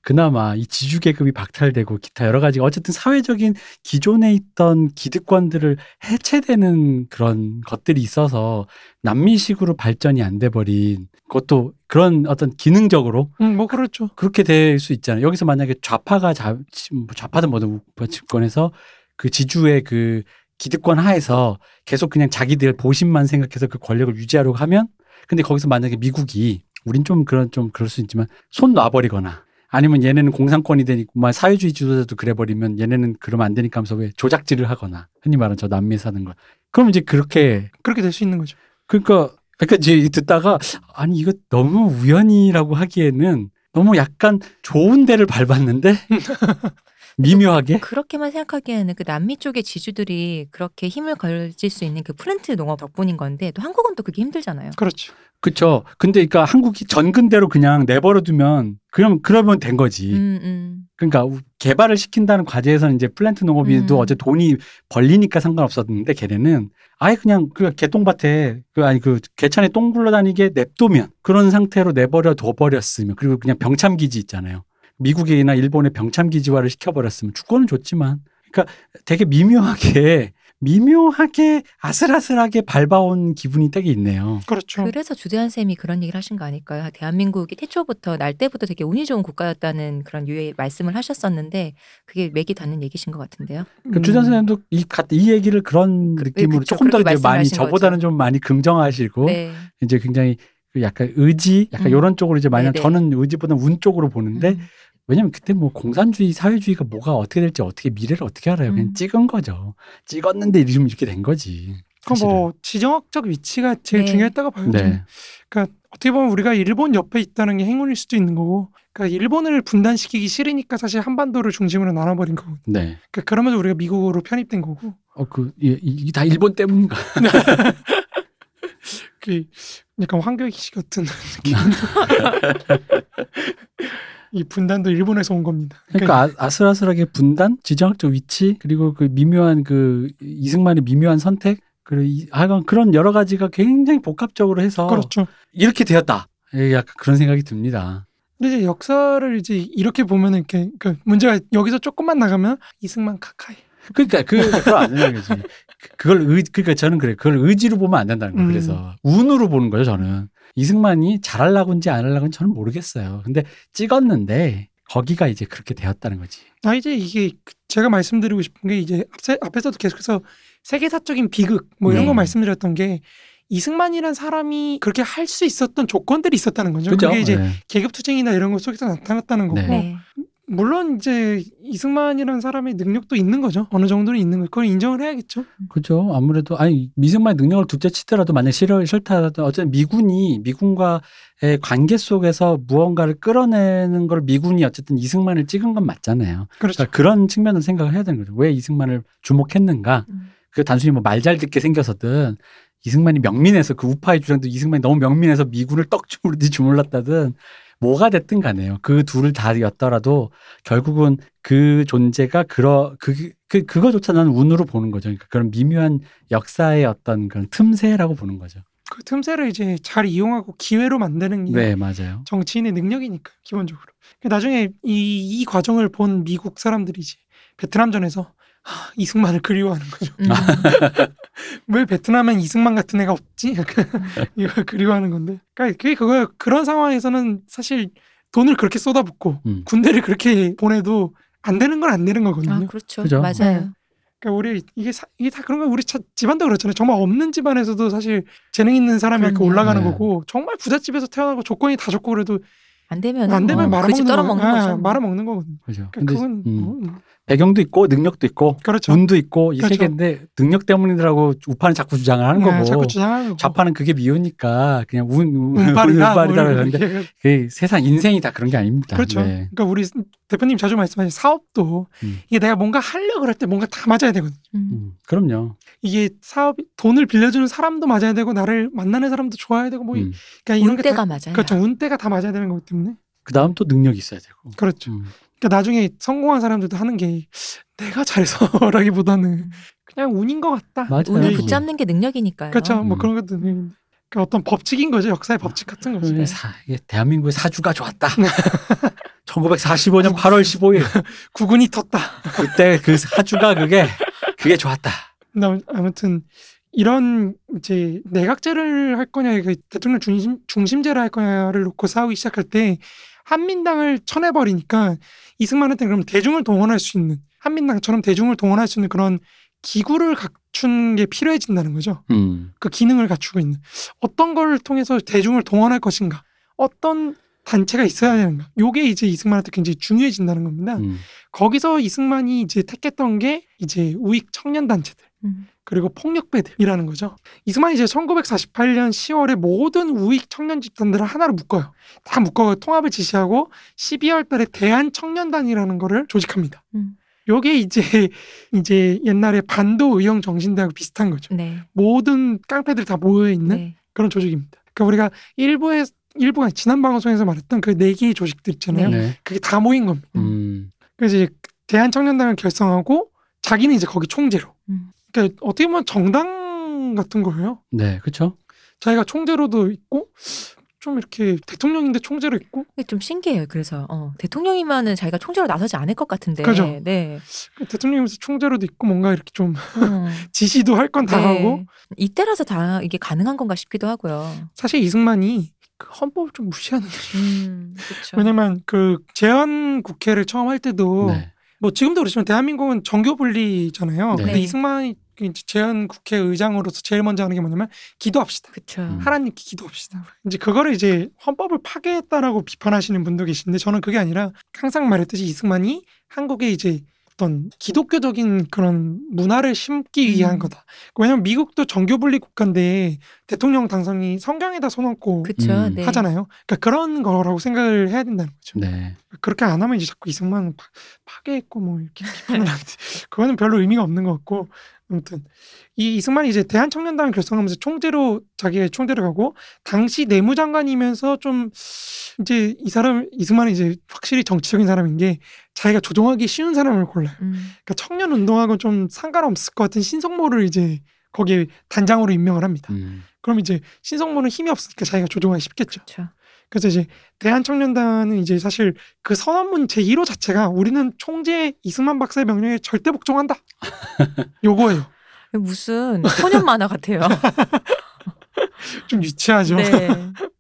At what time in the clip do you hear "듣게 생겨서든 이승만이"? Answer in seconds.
201.38-203.20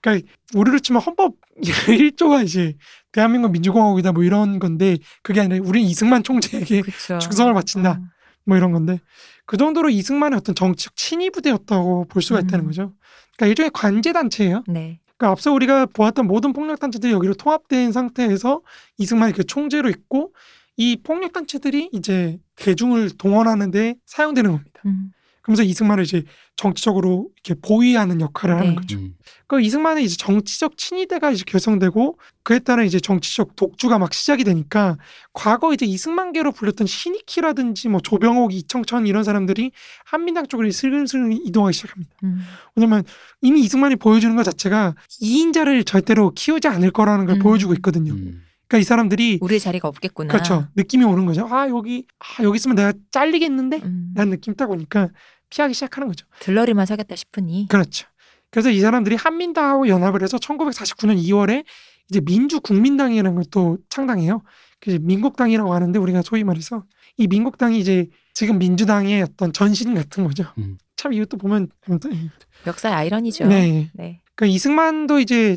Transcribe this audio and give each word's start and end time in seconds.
그러니까 0.00 0.28
우리로 0.54 0.78
치면 0.78 1.00
헌법 1.02 1.36
1조가 1.62 2.44
이제 2.44 2.76
대한민국 3.12 3.50
민주공화국이다 3.52 4.12
뭐 4.12 4.22
이런 4.22 4.58
건데 4.58 4.98
그게 5.22 5.40
아니라 5.40 5.64
우리는 5.64 5.88
이승만 5.88 6.22
총재에게 6.22 6.82
그렇죠. 6.82 7.18
충성을 7.18 7.52
바친다. 7.54 7.92
어. 7.92 8.00
뭐 8.44 8.56
이런 8.56 8.72
건데 8.72 9.00
그 9.44 9.56
정도로 9.56 9.90
이승만의 9.90 10.38
어떤 10.38 10.54
정치적 10.54 10.96
친위 10.96 11.30
부대였다고 11.30 12.06
볼 12.08 12.22
수가 12.22 12.40
있다는 12.40 12.64
음. 12.64 12.66
거죠. 12.68 12.92
그러니까 13.36 13.46
일종의 13.46 13.70
관제 13.72 14.12
단체예요. 14.12 14.64
네. 14.66 15.00
그러니까 15.18 15.32
앞서 15.32 15.52
우리가 15.52 15.86
보았던 15.86 16.26
모든 16.26 16.52
폭력 16.52 16.80
단체들이 16.80 17.12
여기로 17.12 17.34
통합된 17.34 17.92
상태에서 17.92 18.62
이승만이 18.98 19.32
그 19.32 19.44
총재로 19.44 19.88
있고 19.90 20.32
이 20.76 20.96
폭력 21.02 21.32
단체들이 21.32 21.90
이제 21.92 22.38
대중을 22.56 23.10
동원하는데 23.18 23.96
사용되는 24.06 24.50
겁니다. 24.52 24.80
음, 24.86 25.10
그러면서 25.48 25.62
이승만을 25.62 26.04
이제 26.04 26.24
정치적으로 26.56 27.30
이렇게 27.42 27.58
보위하는 27.60 28.20
역할을 28.20 28.54
하는 28.54 28.70
네. 28.70 28.74
거죠. 28.74 28.98
음. 28.98 29.14
그 29.46 29.62
이승만의 29.62 30.04
이제 30.04 30.14
정치적 30.16 30.76
친위대가 30.76 31.30
이제 31.30 31.42
결성되고 31.46 32.18
그에 32.42 32.58
따라 32.58 32.84
이제 32.84 33.00
정치적 33.00 33.56
독주가 33.56 33.98
막 33.98 34.12
시작이 34.12 34.44
되니까 34.44 34.98
과거 35.32 35.72
이제 35.72 35.86
이승만계로 35.86 36.52
불렸던 36.52 36.86
신익희라든지 36.86 37.88
뭐 37.88 38.00
조병옥, 38.00 38.52
이청천 38.52 39.06
이런 39.06 39.24
사람들이 39.24 39.72
한민당 40.04 40.46
쪽으로 40.46 40.70
슬슬슬 40.70 41.30
이동하기 41.32 41.74
시작합니다. 41.74 42.14
음. 42.24 42.40
왜냐면 42.76 43.04
이미 43.40 43.62
이승만이 43.62 43.96
보여주는 43.96 44.36
것 44.36 44.42
자체가 44.42 44.96
이인자를 45.20 45.84
절대로 45.84 46.32
키우지 46.34 46.68
않을 46.68 46.90
거라는 46.90 47.24
걸 47.24 47.36
음. 47.36 47.38
보여주고 47.38 47.72
있거든요. 47.74 48.12
음. 48.12 48.42
그러니까 48.68 48.82
이 48.82 48.84
사람들이 48.84 49.38
우리의 49.40 49.60
자리가 49.60 49.88
없겠구나. 49.88 50.30
그렇죠. 50.30 50.68
느낌이 50.76 51.02
오는 51.02 51.24
거죠. 51.24 51.48
아 51.50 51.68
여기 51.70 52.06
아 52.18 52.42
여기 52.42 52.56
있으면 52.56 52.76
내가 52.76 52.92
잘리겠는데? 53.10 53.80
음, 53.82 54.12
라는 54.14 54.30
느낌 54.30 54.54
딱 54.54 54.70
오니까 54.70 55.08
피하기 55.50 55.74
시작하는 55.74 56.08
거죠. 56.08 56.26
들러리만 56.40 56.86
사겠다 56.86 57.16
싶으니. 57.16 57.66
그렇죠. 57.68 58.06
그래서 58.50 58.70
이 58.70 58.80
사람들이 58.80 59.16
한민당하고 59.16 59.88
연합을 59.88 60.22
해서 60.22 60.38
1949년 60.38 61.22
2월에 61.22 61.64
이제 62.10 62.20
민주국민당이라는 62.20 63.34
걸 63.34 63.44
또 63.50 63.78
창당해요. 63.88 64.42
그 64.80 64.98
민국당이라고 65.00 65.74
하는데 65.74 65.98
우리가 65.98 66.22
소위 66.22 66.44
말해서 66.44 66.84
이 67.16 67.26
민국당이 67.26 67.78
이제 67.78 68.08
지금 68.32 68.58
민주당의 68.58 69.22
어떤 69.22 69.52
전신 69.52 69.94
같은 69.94 70.24
거죠. 70.24 70.44
음. 70.58 70.78
참 70.96 71.12
이것도 71.12 71.36
보면 71.36 71.68
아무튼 71.86 72.30
역사의 72.66 72.94
아이러니죠. 72.94 73.46
네. 73.46 73.90
네. 73.94 74.20
그러니까 74.34 74.54
이승만도 74.54 75.18
이제 75.20 75.56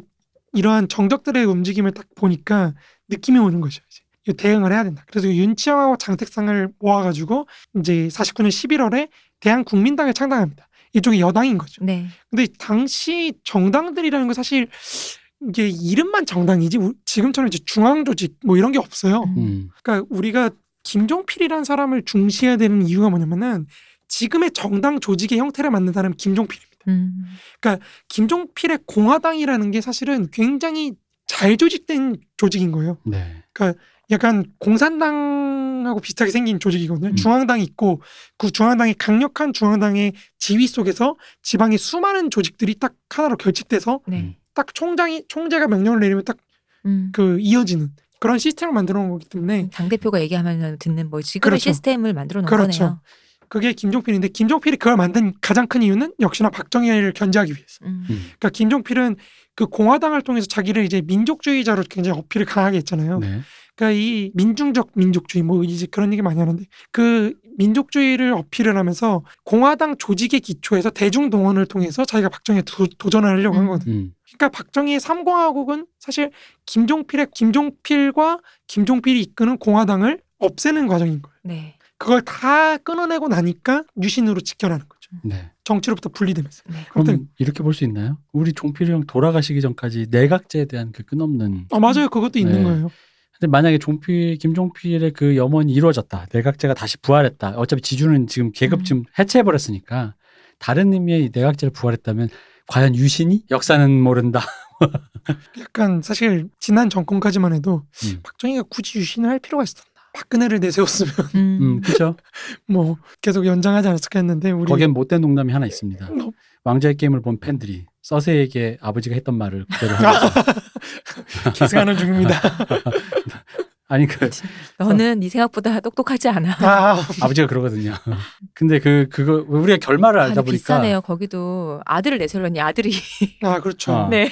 이러한 0.53 0.87
정적들의 0.87 1.45
움직임을 1.45 1.91
딱 1.91 2.07
보니까 2.15 2.73
느낌이 3.09 3.37
오는 3.39 3.61
거죠. 3.61 3.81
이제 4.23 4.33
대응을 4.33 4.71
해야 4.71 4.83
된다. 4.83 5.03
그래서 5.07 5.27
윤치영하고 5.27 5.97
장택상을 5.97 6.69
모아가지고 6.79 7.47
이제 7.79 8.07
49년 8.07 8.49
11월에 8.49 9.09
대한국민당을 9.41 10.13
창당합니다. 10.13 10.67
이쪽이 10.93 11.19
여당인 11.21 11.57
거죠. 11.57 11.83
네. 11.83 12.07
근데 12.29 12.47
당시 12.59 13.33
정당들이라는 13.43 14.27
건 14.27 14.33
사실 14.33 14.67
이게 15.47 15.67
이름만 15.69 16.25
정당이지 16.25 16.77
우- 16.77 16.93
지금처럼 17.05 17.47
이제 17.47 17.59
중앙 17.65 18.05
조직 18.05 18.37
뭐 18.45 18.57
이런 18.57 18.71
게 18.71 18.77
없어요. 18.79 19.23
음. 19.23 19.37
음. 19.37 19.69
그러니까 19.83 20.07
우리가 20.09 20.49
김종필이라는 20.83 21.63
사람을 21.63 22.03
중시해야 22.05 22.57
되는 22.57 22.85
이유가 22.85 23.09
뭐냐면은 23.09 23.67
지금의 24.07 24.51
정당 24.51 24.99
조직의 24.99 25.37
형태를 25.39 25.71
만든 25.71 25.93
사람은 25.93 26.17
김종필입니다. 26.17 26.71
음. 26.89 27.23
김종필의 28.09 28.79
공화당이라는 28.85 29.71
게 29.71 29.81
사실은 29.81 30.27
굉장히 30.31 30.93
잘 31.27 31.55
조직된 31.55 32.17
조직인 32.37 32.71
거예요. 32.71 32.97
네. 33.05 33.43
약간 34.11 34.45
공산당하고 34.59 35.99
비슷하게 36.01 36.31
생긴 36.31 36.59
조직이거든요. 36.59 37.09
음. 37.09 37.15
중앙당이 37.15 37.63
있고 37.63 38.01
그 38.37 38.51
중앙당의 38.51 38.95
강력한 38.95 39.53
중앙당의 39.53 40.13
지휘 40.37 40.67
속에서 40.67 41.15
지방의 41.41 41.77
수많은 41.77 42.29
조직들이 42.29 42.75
딱 42.75 42.93
하나로 43.09 43.37
결집돼서 43.37 44.01
네. 44.07 44.37
딱 44.53 44.73
총장이 44.73 45.25
총재가 45.27 45.67
명령을 45.67 45.99
내리면 45.99 46.25
딱그 46.25 46.41
음. 46.85 47.39
이어지는 47.39 47.91
그런 48.19 48.37
시스템을 48.37 48.73
만들어 48.73 48.99
놓은 48.99 49.09
거기 49.09 49.27
때문에 49.27 49.69
당 49.71 49.89
대표가 49.89 50.21
얘기하면 50.21 50.77
듣는 50.77 51.09
뭐 51.09 51.21
지금의 51.21 51.41
그렇죠. 51.41 51.69
시스템을 51.71 52.13
만들어 52.13 52.41
놓은 52.41 52.49
그렇죠. 52.49 52.79
거네요. 52.79 53.01
그게 53.51 53.73
김종필인데 53.73 54.29
김종필이 54.29 54.77
그걸 54.77 54.95
만든 54.95 55.33
가장 55.41 55.67
큰 55.67 55.83
이유는 55.83 56.13
역시나 56.21 56.49
박정희를 56.51 57.11
견제하기 57.11 57.51
위해서. 57.51 57.79
음. 57.83 58.05
음. 58.09 58.17
그러니까 58.39 58.49
김종필은 58.49 59.17
그 59.55 59.65
공화당을 59.65 60.21
통해서 60.21 60.47
자기를 60.47 60.85
이제 60.85 61.01
민족주의자로 61.01 61.83
굉장히 61.89 62.17
어필을 62.17 62.45
강하게 62.45 62.77
했잖아요. 62.77 63.19
네. 63.19 63.41
그러니까 63.75 63.99
이 63.99 64.31
민중적 64.35 64.91
민족주의 64.95 65.43
뭐 65.43 65.65
이제 65.65 65.85
그런 65.85 66.13
얘기 66.13 66.21
많이 66.21 66.39
하는데 66.39 66.63
그 66.93 67.33
민족주의를 67.57 68.31
어필을 68.31 68.77
하면서 68.77 69.21
공화당 69.43 69.97
조직의 69.97 70.39
기초에서 70.39 70.89
대중 70.89 71.29
동원을 71.29 71.65
통해서 71.65 72.05
자기가 72.05 72.29
박정희에 72.29 72.61
도, 72.61 72.87
도전을 72.97 73.27
하려고 73.27 73.57
한 73.57 73.63
음. 73.63 73.67
거거든요. 73.67 73.95
음. 73.95 74.13
그러니까 74.27 74.47
박정희의 74.47 75.01
삼공화국은 75.01 75.87
사실 75.99 76.31
김종필의 76.67 77.27
김종필과 77.35 78.39
김종필이 78.67 79.19
이끄는 79.19 79.57
공화당을 79.57 80.21
없애는 80.39 80.87
과정인 80.87 81.21
거예요. 81.21 81.35
네. 81.43 81.75
그걸 82.01 82.21
다 82.23 82.77
끊어내고 82.77 83.27
나니까 83.27 83.83
유신으로 84.01 84.41
지켜나는 84.41 84.85
거죠. 84.89 85.09
네. 85.23 85.51
정치로부터 85.63 86.09
분리되면서. 86.09 86.63
네. 86.67 86.73
그럼 86.89 87.07
아무튼- 87.07 87.27
이렇게 87.37 87.61
볼 87.61 87.73
수 87.73 87.83
있나요? 87.83 88.17
우리 88.33 88.53
종필이 88.53 88.91
형 88.91 89.05
돌아가시기 89.05 89.61
전까지 89.61 90.07
내각제에 90.09 90.65
대한 90.65 90.91
그 90.91 91.03
끝없는 91.03 91.67
아 91.71 91.79
맞아요, 91.79 92.09
그것도 92.09 92.39
있는 92.39 92.53
네. 92.55 92.63
거예요. 92.63 92.89
근데 93.39 93.49
만약에 93.51 93.77
종필 93.77 94.37
김종필의 94.37 95.13
그 95.13 95.35
염원이 95.37 95.71
이루어졌다. 95.73 96.25
내각제가 96.33 96.73
다시 96.73 96.97
부활했다. 96.97 97.51
어차피 97.57 97.81
지주는 97.83 98.25
지금 98.25 98.51
계급 98.51 98.79
음. 98.79 98.83
지금 98.83 99.03
해체해 99.19 99.43
버렸으니까 99.43 100.15
다른 100.57 100.93
의미의 100.93 101.25
이 101.25 101.29
내각제를 101.31 101.71
부활했다면 101.71 102.29
과연 102.67 102.95
유신이 102.95 103.43
역사는 103.51 103.91
모른다. 104.01 104.41
약간 105.59 106.01
사실 106.01 106.49
지난 106.59 106.89
정권까지만 106.89 107.53
해도 107.53 107.83
음. 108.05 108.19
박정희가 108.23 108.63
굳이 108.69 108.97
유신을 108.97 109.29
할 109.29 109.37
필요가 109.39 109.63
있었나? 109.63 109.85
박근혜를 110.13 110.59
내세웠으면 110.59 111.13
음. 111.35 111.59
음, 111.61 111.81
그렇죠. 111.81 112.15
뭐 112.67 112.97
계속 113.21 113.45
연장하지 113.45 113.87
않았을까 113.87 114.19
했는데 114.19 114.51
우리 114.51 114.67
거기엔 114.67 114.91
못된 114.91 115.21
농담이 115.21 115.51
하나 115.53 115.65
있습니다. 115.65 116.11
뭐, 116.11 116.31
왕좌의 116.63 116.95
게임을 116.95 117.21
본 117.21 117.39
팬들이 117.39 117.85
서세에게 118.01 118.77
아버지가 118.81 119.15
했던 119.15 119.35
말을 119.37 119.65
그대로 119.71 119.95
아, 119.95 120.11
하고 120.11 120.51
계승하는 121.53 121.97
중입니다. 121.97 122.39
아니 123.91 124.07
그 124.07 124.29
너는 124.79 125.19
네 125.19 125.27
생각보다 125.27 125.81
똑똑하지 125.81 126.29
않아. 126.29 126.55
아, 126.61 127.05
아버지가 127.21 127.45
그러거든요. 127.45 127.91
근데 128.55 128.79
그 128.79 129.07
그거 129.11 129.43
우리가 129.45 129.79
결말을 129.85 130.17
아, 130.17 130.23
알다 130.23 130.43
보니까 130.43 130.51
비싸네요. 130.51 131.01
거기도 131.01 131.81
아들을 131.85 132.17
내세우려니 132.17 132.61
아들이. 132.61 132.93
아 133.43 133.59
그렇죠. 133.59 133.91
아. 133.93 134.07
네. 134.09 134.29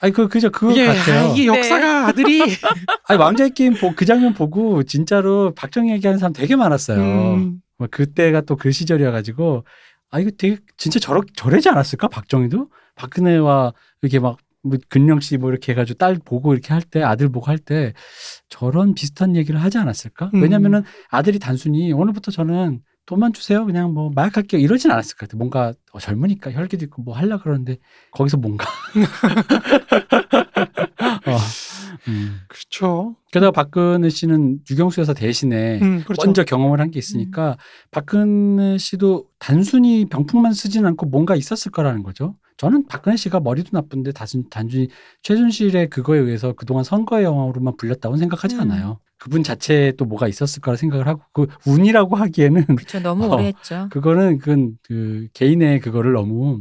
아니 0.00 0.12
그 0.12 0.28
그저 0.28 0.50
그거 0.50 0.72
이게, 0.72 0.84
같아요. 0.86 1.30
아, 1.30 1.32
이게 1.32 1.46
역사가 1.46 2.08
아들이 2.08 2.42
아니 3.08 3.18
왕좌의 3.18 3.52
게임 3.54 3.72
보, 3.72 3.94
그 3.94 4.04
장면 4.04 4.34
보고 4.34 4.82
진짜로 4.82 5.54
박정희 5.54 5.90
얘기하는 5.92 6.18
사람 6.18 6.34
되게 6.34 6.54
많았어요. 6.54 7.00
음, 7.00 7.62
뭐 7.78 7.88
그때가 7.90 8.42
또 8.42 8.56
그 8.56 8.70
시절이어가지고 8.70 9.64
아 10.10 10.20
이거 10.20 10.30
되게 10.36 10.58
진짜 10.76 10.98
저러 11.00 11.22
저러지 11.34 11.70
않았을까 11.70 12.08
박정희도 12.08 12.68
박근혜와 12.96 13.72
이렇게 14.02 14.18
막 14.18 14.36
뭐 14.62 14.76
근영 14.88 15.20
씨 15.20 15.36
뭐 15.38 15.50
이렇게 15.50 15.72
해가지고 15.72 15.96
딸 15.98 16.16
보고 16.24 16.52
이렇게 16.52 16.72
할 16.72 16.82
때 16.82 17.02
아들 17.02 17.28
보고 17.30 17.46
할 17.46 17.58
때 17.58 17.92
저런 18.48 18.94
비슷한 18.94 19.36
얘기를 19.36 19.62
하지 19.62 19.78
않았을까? 19.78 20.30
음. 20.34 20.42
왜냐면은 20.42 20.82
아들이 21.10 21.38
단순히 21.38 21.92
오늘부터 21.92 22.30
저는 22.30 22.80
돈만 23.06 23.32
주세요 23.32 23.64
그냥 23.66 23.92
뭐 23.94 24.10
마약 24.14 24.36
할게요 24.36 24.60
이러진 24.60 24.90
않았을 24.90 25.16
것 25.16 25.28
같아. 25.28 25.36
뭔가 25.38 25.72
어, 25.92 25.98
젊으니까 25.98 26.52
혈기도 26.52 26.84
있고 26.84 27.02
뭐 27.02 27.16
하려 27.16 27.40
그러는데 27.42 27.78
거기서 28.12 28.36
뭔가 28.36 28.66
어, 31.26 31.36
음. 32.08 32.40
그렇죠. 32.48 33.16
게다가 33.32 33.50
박근혜 33.52 34.08
씨는 34.08 34.60
유경수 34.70 35.00
여사 35.00 35.12
대신에 35.14 35.78
음, 35.80 36.02
그렇죠. 36.04 36.22
먼저 36.26 36.44
경험을 36.44 36.80
한 36.80 36.90
게 36.90 36.98
있으니까 36.98 37.56
박근혜 37.90 38.78
씨도 38.78 39.26
단순히 39.38 40.04
병풍만 40.06 40.52
쓰진 40.52 40.86
않고 40.86 41.06
뭔가 41.06 41.36
있었을 41.36 41.70
거라는 41.72 42.02
거죠. 42.02 42.36
저는 42.60 42.86
박근혜 42.88 43.16
씨가 43.16 43.40
머리도 43.40 43.70
나쁜데 43.72 44.12
단순, 44.12 44.44
단순히 44.50 44.88
최순실의 45.22 45.88
그거에 45.88 46.18
의해서 46.18 46.52
그동안 46.52 46.84
선거의 46.84 47.24
영화로만 47.24 47.78
불렸다고 47.78 48.18
생각하지 48.18 48.56
음. 48.56 48.60
않아요. 48.60 49.00
그분 49.16 49.42
자체에 49.42 49.92
또 49.92 50.04
뭐가 50.04 50.28
있었을 50.28 50.60
거라 50.60 50.76
생각을 50.76 51.06
하고 51.08 51.22
그 51.32 51.46
운이라고 51.66 52.16
하기에는 52.16 52.66
그렇죠. 52.76 53.00
너무 53.00 53.24
어. 53.24 53.34
오래 53.34 53.46
했죠. 53.46 53.88
그거는 53.90 54.36
그건 54.36 54.76
그 54.82 55.28
개인의 55.32 55.80
그거를 55.80 56.12
너무 56.12 56.60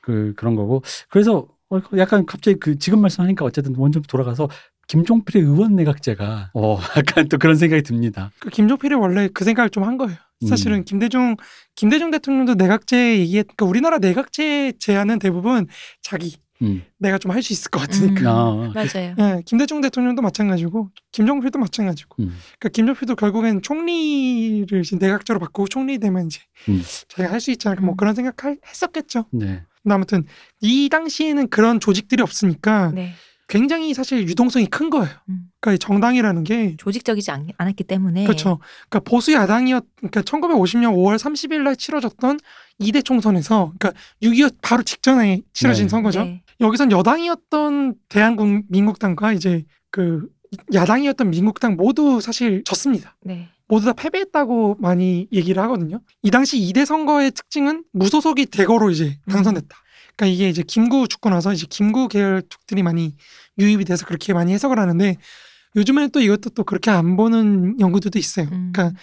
그 0.00 0.34
그런 0.36 0.56
거고 0.56 0.82
그래서 1.10 1.46
어, 1.70 1.80
약간 1.96 2.26
갑자기 2.26 2.58
그 2.58 2.76
지금 2.80 3.00
말씀하니까 3.00 3.44
어쨌든 3.44 3.72
원좀 3.76 4.02
돌아가서 4.02 4.48
김종필의 4.88 5.46
의원 5.46 5.76
내각제가 5.76 6.50
어 6.54 6.76
약간 6.98 7.28
또 7.28 7.38
그런 7.38 7.54
생각이 7.54 7.82
듭니다. 7.82 8.32
그 8.40 8.50
김종필이 8.50 8.96
원래 8.96 9.28
그 9.32 9.44
생각을 9.44 9.70
좀 9.70 9.84
한 9.84 9.96
거예요. 9.96 10.16
사실은 10.48 10.78
음. 10.78 10.84
김대중 10.84 11.36
김대중 11.74 12.10
대통령도 12.10 12.54
내각제 12.54 13.18
얘기했. 13.20 13.46
그러니까 13.46 13.66
우리나라 13.66 13.98
내각제 13.98 14.74
제안은 14.78 15.18
대부분 15.18 15.66
자기 16.02 16.36
음. 16.62 16.82
내가 16.98 17.18
좀 17.18 17.32
할 17.32 17.42
수 17.42 17.52
있을 17.52 17.70
것 17.70 17.80
같으니까. 17.80 18.52
음, 18.52 18.70
아, 18.70 18.72
맞아요. 18.74 19.14
예, 19.18 19.42
김대중 19.44 19.80
대통령도 19.82 20.22
마찬가지고 20.22 20.90
김종필도 21.12 21.58
마찬가지고. 21.58 22.22
음. 22.22 22.36
그러니까 22.58 22.68
김종필도 22.70 23.16
결국엔 23.16 23.60
총리를 23.62 24.80
이제 24.80 24.96
내각제로 24.96 25.38
바꾸고 25.38 25.68
총리 25.68 25.98
되면 25.98 26.26
이제 26.26 26.40
음. 26.68 26.82
자기가 27.08 27.32
할 27.32 27.40
수 27.40 27.50
있지 27.50 27.68
않을까 27.68 27.82
뭐 27.84 27.94
음. 27.94 27.96
그런 27.96 28.14
생각 28.14 28.36
했었겠죠. 28.44 29.26
네. 29.32 29.62
근데 29.82 29.94
아무튼 29.94 30.24
이 30.60 30.88
당시에는 30.88 31.48
그런 31.48 31.78
조직들이 31.78 32.22
없으니까 32.22 32.92
네. 32.94 33.12
굉장히 33.48 33.94
사실 33.94 34.26
유동성이 34.28 34.66
큰 34.66 34.90
거예요. 34.90 35.14
음. 35.28 35.50
그러니까 35.60 35.74
이 35.74 35.78
정당이라는 35.78 36.44
게 36.44 36.76
조직적이지 36.78 37.30
않, 37.30 37.48
않았기 37.56 37.84
때문에. 37.84 38.24
그렇죠. 38.24 38.58
그러니까 38.88 39.10
보수 39.10 39.32
야당이었 39.32 39.84
그러니까 39.96 40.22
1950년 40.22 40.94
5월 40.94 41.16
30일 41.16 41.62
날 41.62 41.76
치러졌던 41.76 42.40
2대 42.80 43.04
총선에서 43.04 43.72
그러니까 43.78 44.00
6.25 44.22 44.54
바로 44.62 44.82
직전에 44.82 45.42
치러진 45.52 45.84
네. 45.84 45.88
선거죠. 45.88 46.24
네. 46.24 46.42
여기선 46.60 46.90
여당이었던 46.90 47.94
대한민국당과 48.08 49.32
이제 49.32 49.64
그 49.90 50.28
야당이었던 50.72 51.30
민국당 51.30 51.76
모두 51.76 52.20
사실 52.20 52.64
졌습니다. 52.64 53.16
네. 53.22 53.48
모두 53.68 53.86
다 53.86 53.92
패배했다고 53.92 54.76
많이 54.78 55.28
얘기를 55.32 55.62
하거든요. 55.64 56.00
이 56.22 56.30
당시 56.30 56.58
2대 56.58 56.84
선거의 56.84 57.30
특징은 57.32 57.84
무소속이 57.92 58.46
대거로 58.46 58.90
이제 58.90 59.18
음. 59.28 59.32
당선됐다. 59.32 59.76
그러니까 60.16 60.34
이게 60.34 60.48
이제 60.48 60.62
김구 60.62 61.08
죽고 61.08 61.30
나서 61.30 61.52
이제 61.52 61.66
김구 61.68 62.08
계열 62.08 62.42
툭들이 62.48 62.82
많이 62.82 63.14
유입이 63.58 63.84
돼서 63.84 64.06
그렇게 64.06 64.32
많이 64.32 64.52
해석을 64.52 64.78
하는데 64.78 65.16
요즘에는 65.76 66.10
또 66.10 66.20
이것도 66.20 66.50
또 66.50 66.64
그렇게 66.64 66.90
안 66.90 67.16
보는 67.16 67.78
연구들도 67.80 68.18
있어요. 68.18 68.48
음. 68.50 68.72
그러니까 68.72 68.98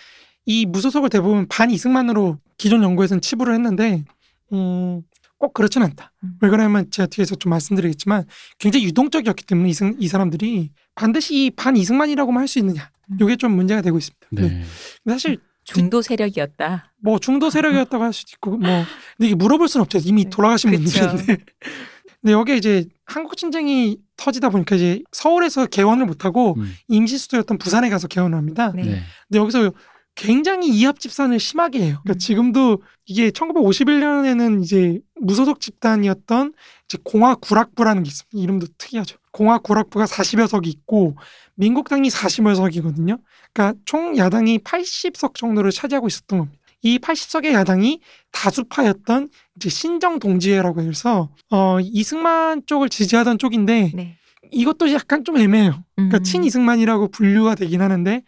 이 0.46 0.66
무소속을 0.66 1.10
대부분 1.10 1.48
반 1.48 1.70
이승만으로 1.72 2.40
기존 2.58 2.84
연구에서는 2.84 3.22
치부를 3.22 3.54
했는데 3.54 4.04
음, 4.52 5.02
꼭 5.38 5.54
그렇진 5.54 5.84
않다. 5.84 6.12
음. 6.24 6.34
왜 6.42 6.50
그러냐면 6.50 6.90
제가 6.90 7.08
뒤에서 7.08 7.36
좀 7.36 7.52
말씀드리겠지만 7.52 8.26
굉장히 8.58 8.86
유동적이었기 8.86 9.46
때문에 9.46 9.70
이승, 9.70 9.96
이 10.00 10.08
사람들이 10.08 10.72
반드시 10.96 11.52
반 11.56 11.78
이승만이라고만 11.78 12.42
할 12.42 12.48
수 12.48 12.60
있느냐. 12.60 12.90
음. 13.12 13.18
이게 13.22 13.36
좀 13.36 13.52
문제가 13.56 13.82
되고 13.82 13.98
있습니다. 13.98 14.28
네. 14.32 14.42
네. 14.42 14.48
근데 15.04 15.14
사실 15.14 15.38
중도 15.64 16.02
세력이었다. 16.02 16.92
뭐 17.02 17.20
중도 17.20 17.50
세력이었다고 17.50 18.04
할 18.04 18.14
수도 18.14 18.32
있고 18.34 18.52
뭐 18.58 18.86
근데 19.18 19.28
이게 19.28 19.36
물어볼 19.36 19.68
수는 19.68 19.84
없죠. 19.84 20.00
이미 20.04 20.26
네. 20.26 20.30
돌아가신 20.30 20.72
그쵸. 20.72 20.84
분들인데. 20.84 21.44
근데 22.22 22.34
여기에 22.34 22.56
이제 22.56 22.86
한국 23.06 23.36
전쟁이 23.36 23.98
터지다 24.16 24.50
보니까 24.50 24.76
이제 24.78 25.02
서울에서 25.12 25.66
개원을 25.66 26.06
못하고 26.06 26.56
음. 26.58 26.74
임시 26.88 27.18
수도였던 27.18 27.58
부산에 27.58 27.90
가서 27.90 28.08
개원을 28.08 28.38
합니다. 28.38 28.72
네. 28.74 28.84
네. 28.84 29.02
근데 29.28 29.40
여기서 29.40 29.72
굉장히 30.16 30.70
이합 30.70 31.00
집산을 31.00 31.40
심하게 31.40 31.80
해요. 31.80 32.00
그러니까 32.04 32.14
음. 32.14 32.20
지금도 32.20 32.82
이게 33.06 33.32
1951년에는 33.32 34.64
이제 34.64 35.00
무소속 35.20 35.60
집단이었던 35.60 36.54
이제 36.88 36.98
공화 37.04 37.36
구락부라는 37.36 38.04
게 38.04 38.10
있습니다. 38.10 38.42
이름도 38.42 38.68
특이하죠. 38.78 39.18
공화 39.32 39.58
구락부가 39.58 40.06
40여 40.06 40.48
석이 40.48 40.70
있고 40.70 41.18
민국당이 41.56 42.10
40여 42.10 42.56
석이거든요. 42.56 43.18
그러니까 43.54 43.80
총 43.86 44.18
야당이 44.18 44.60
80석 44.60 45.36
정도를 45.36 45.72
차지하고 45.72 46.08
있었던 46.08 46.40
겁니다. 46.40 46.60
이 46.82 47.00
80석의 47.00 47.54
야당이 47.54 48.02
다수파였던 48.32 49.30
이제 49.56 49.70
신정 49.70 50.20
동지회라고 50.20 50.82
해서 50.82 51.30
어 51.50 51.80
이승만 51.80 52.64
쪽을 52.66 52.90
지지하던 52.90 53.38
쪽인데 53.38 53.92
네. 53.94 54.18
이것도 54.52 54.92
약간 54.92 55.24
좀 55.24 55.38
애매해요. 55.38 55.84
그러니까 55.96 56.18
음. 56.18 56.24
친이승만이라고 56.24 57.08
분류가 57.10 57.56
되긴 57.56 57.82
하는데 57.82 58.24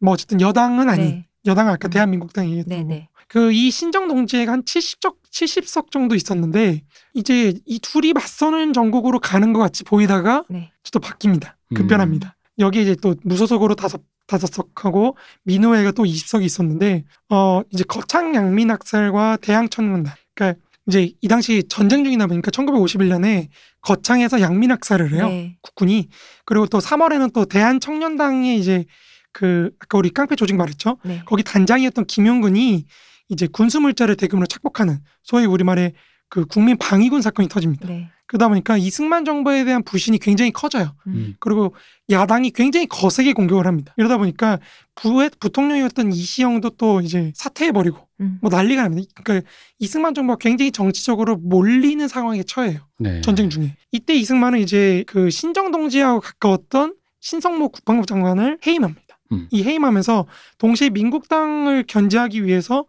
뭐 0.00 0.14
어쨌든 0.14 0.40
여당은 0.40 0.88
아닌 0.88 1.04
네. 1.06 1.26
여당은 1.44 1.72
아까 1.72 1.88
음. 1.88 1.90
대한민국당 1.90 2.46
얘기했던 2.46 2.78
네, 2.78 2.82
거. 2.82 2.88
네. 2.88 3.08
그이 3.28 3.70
신정 3.70 4.08
동지회가 4.08 4.52
한 4.52 4.62
70석 4.62 5.16
70석 5.30 5.90
정도 5.90 6.14
있었는데 6.14 6.82
이제 7.12 7.52
이 7.66 7.78
둘이 7.78 8.14
맞서는 8.14 8.72
전국으로 8.72 9.20
가는 9.20 9.52
것 9.52 9.60
같이 9.60 9.84
보이다가 9.84 10.44
네. 10.48 10.72
또 10.90 10.98
바뀝니다. 10.98 11.52
음. 11.72 11.74
급변합니다. 11.74 12.36
여기 12.58 12.82
이제 12.82 12.94
또 13.00 13.14
무소속으로 13.22 13.74
다섯 13.74 14.02
다섯 14.26 14.46
석하고 14.46 15.16
민우회가 15.44 15.92
또 15.92 16.04
20석이 16.04 16.42
있었는데 16.42 17.04
어 17.30 17.62
이제 17.70 17.82
거창 17.84 18.34
양민 18.34 18.70
학살과 18.70 19.38
대항 19.40 19.68
천문단 19.68 20.14
그러니까 20.34 20.60
이제 20.86 21.12
이 21.20 21.28
당시 21.28 21.62
전쟁 21.68 22.04
중이다 22.04 22.26
보니까 22.26 22.50
1951년에 22.50 23.48
거창에서 23.80 24.40
양민 24.40 24.70
학살을 24.70 25.12
해요. 25.12 25.28
네. 25.28 25.56
국군이 25.62 26.08
그리고 26.44 26.66
또 26.66 26.78
3월에는 26.78 27.32
또 27.32 27.44
대한 27.44 27.80
청년당의 27.80 28.58
이제 28.58 28.84
그 29.32 29.70
아까 29.78 29.98
우리 29.98 30.10
깡패 30.10 30.34
조직 30.36 30.56
말했죠. 30.56 30.98
네. 31.04 31.22
거기 31.26 31.42
단장이었던 31.42 32.06
김용근이 32.06 32.86
이제 33.28 33.46
군수 33.46 33.80
물자를 33.80 34.16
대금으로 34.16 34.46
착복하는 34.46 34.98
소위 35.22 35.44
우리말의 35.46 35.92
그 36.28 36.44
국민 36.46 36.76
방위군 36.76 37.22
사건이 37.22 37.48
터집니다. 37.48 37.88
네. 37.88 38.08
그러다 38.26 38.48
보니까 38.48 38.76
이승만 38.76 39.24
정부에 39.24 39.64
대한 39.64 39.82
불신이 39.82 40.18
굉장히 40.18 40.52
커져요. 40.52 40.94
음. 41.06 41.34
그리고 41.40 41.74
야당이 42.10 42.50
굉장히 42.50 42.86
거세게 42.86 43.32
공격을 43.32 43.66
합니다. 43.66 43.94
이러다 43.96 44.18
보니까 44.18 44.58
부의 44.94 45.30
부통령이었던 45.40 46.12
이시영도 46.12 46.70
또 46.70 47.00
이제 47.00 47.32
사퇴해버리고 47.34 47.96
음. 48.20 48.38
뭐 48.42 48.50
난리가 48.50 48.82
납니다. 48.82 49.08
그러니까 49.24 49.48
이승만 49.78 50.12
정부가 50.12 50.36
굉장히 50.36 50.70
정치적으로 50.72 51.36
몰리는 51.36 52.06
상황에 52.06 52.42
처해요. 52.42 52.80
네. 52.98 53.22
전쟁 53.22 53.48
중에. 53.48 53.74
이때 53.92 54.14
이승만은 54.14 54.58
이제 54.58 55.04
그 55.06 55.30
신정동지하고 55.30 56.20
가까웠던 56.20 56.96
신성모 57.20 57.70
국방부 57.70 58.04
장관을 58.04 58.58
해임합니다. 58.66 59.18
음. 59.32 59.48
이 59.50 59.62
해임하면서 59.62 60.26
동시에 60.58 60.90
민국당을 60.90 61.84
견제하기 61.86 62.44
위해서 62.44 62.84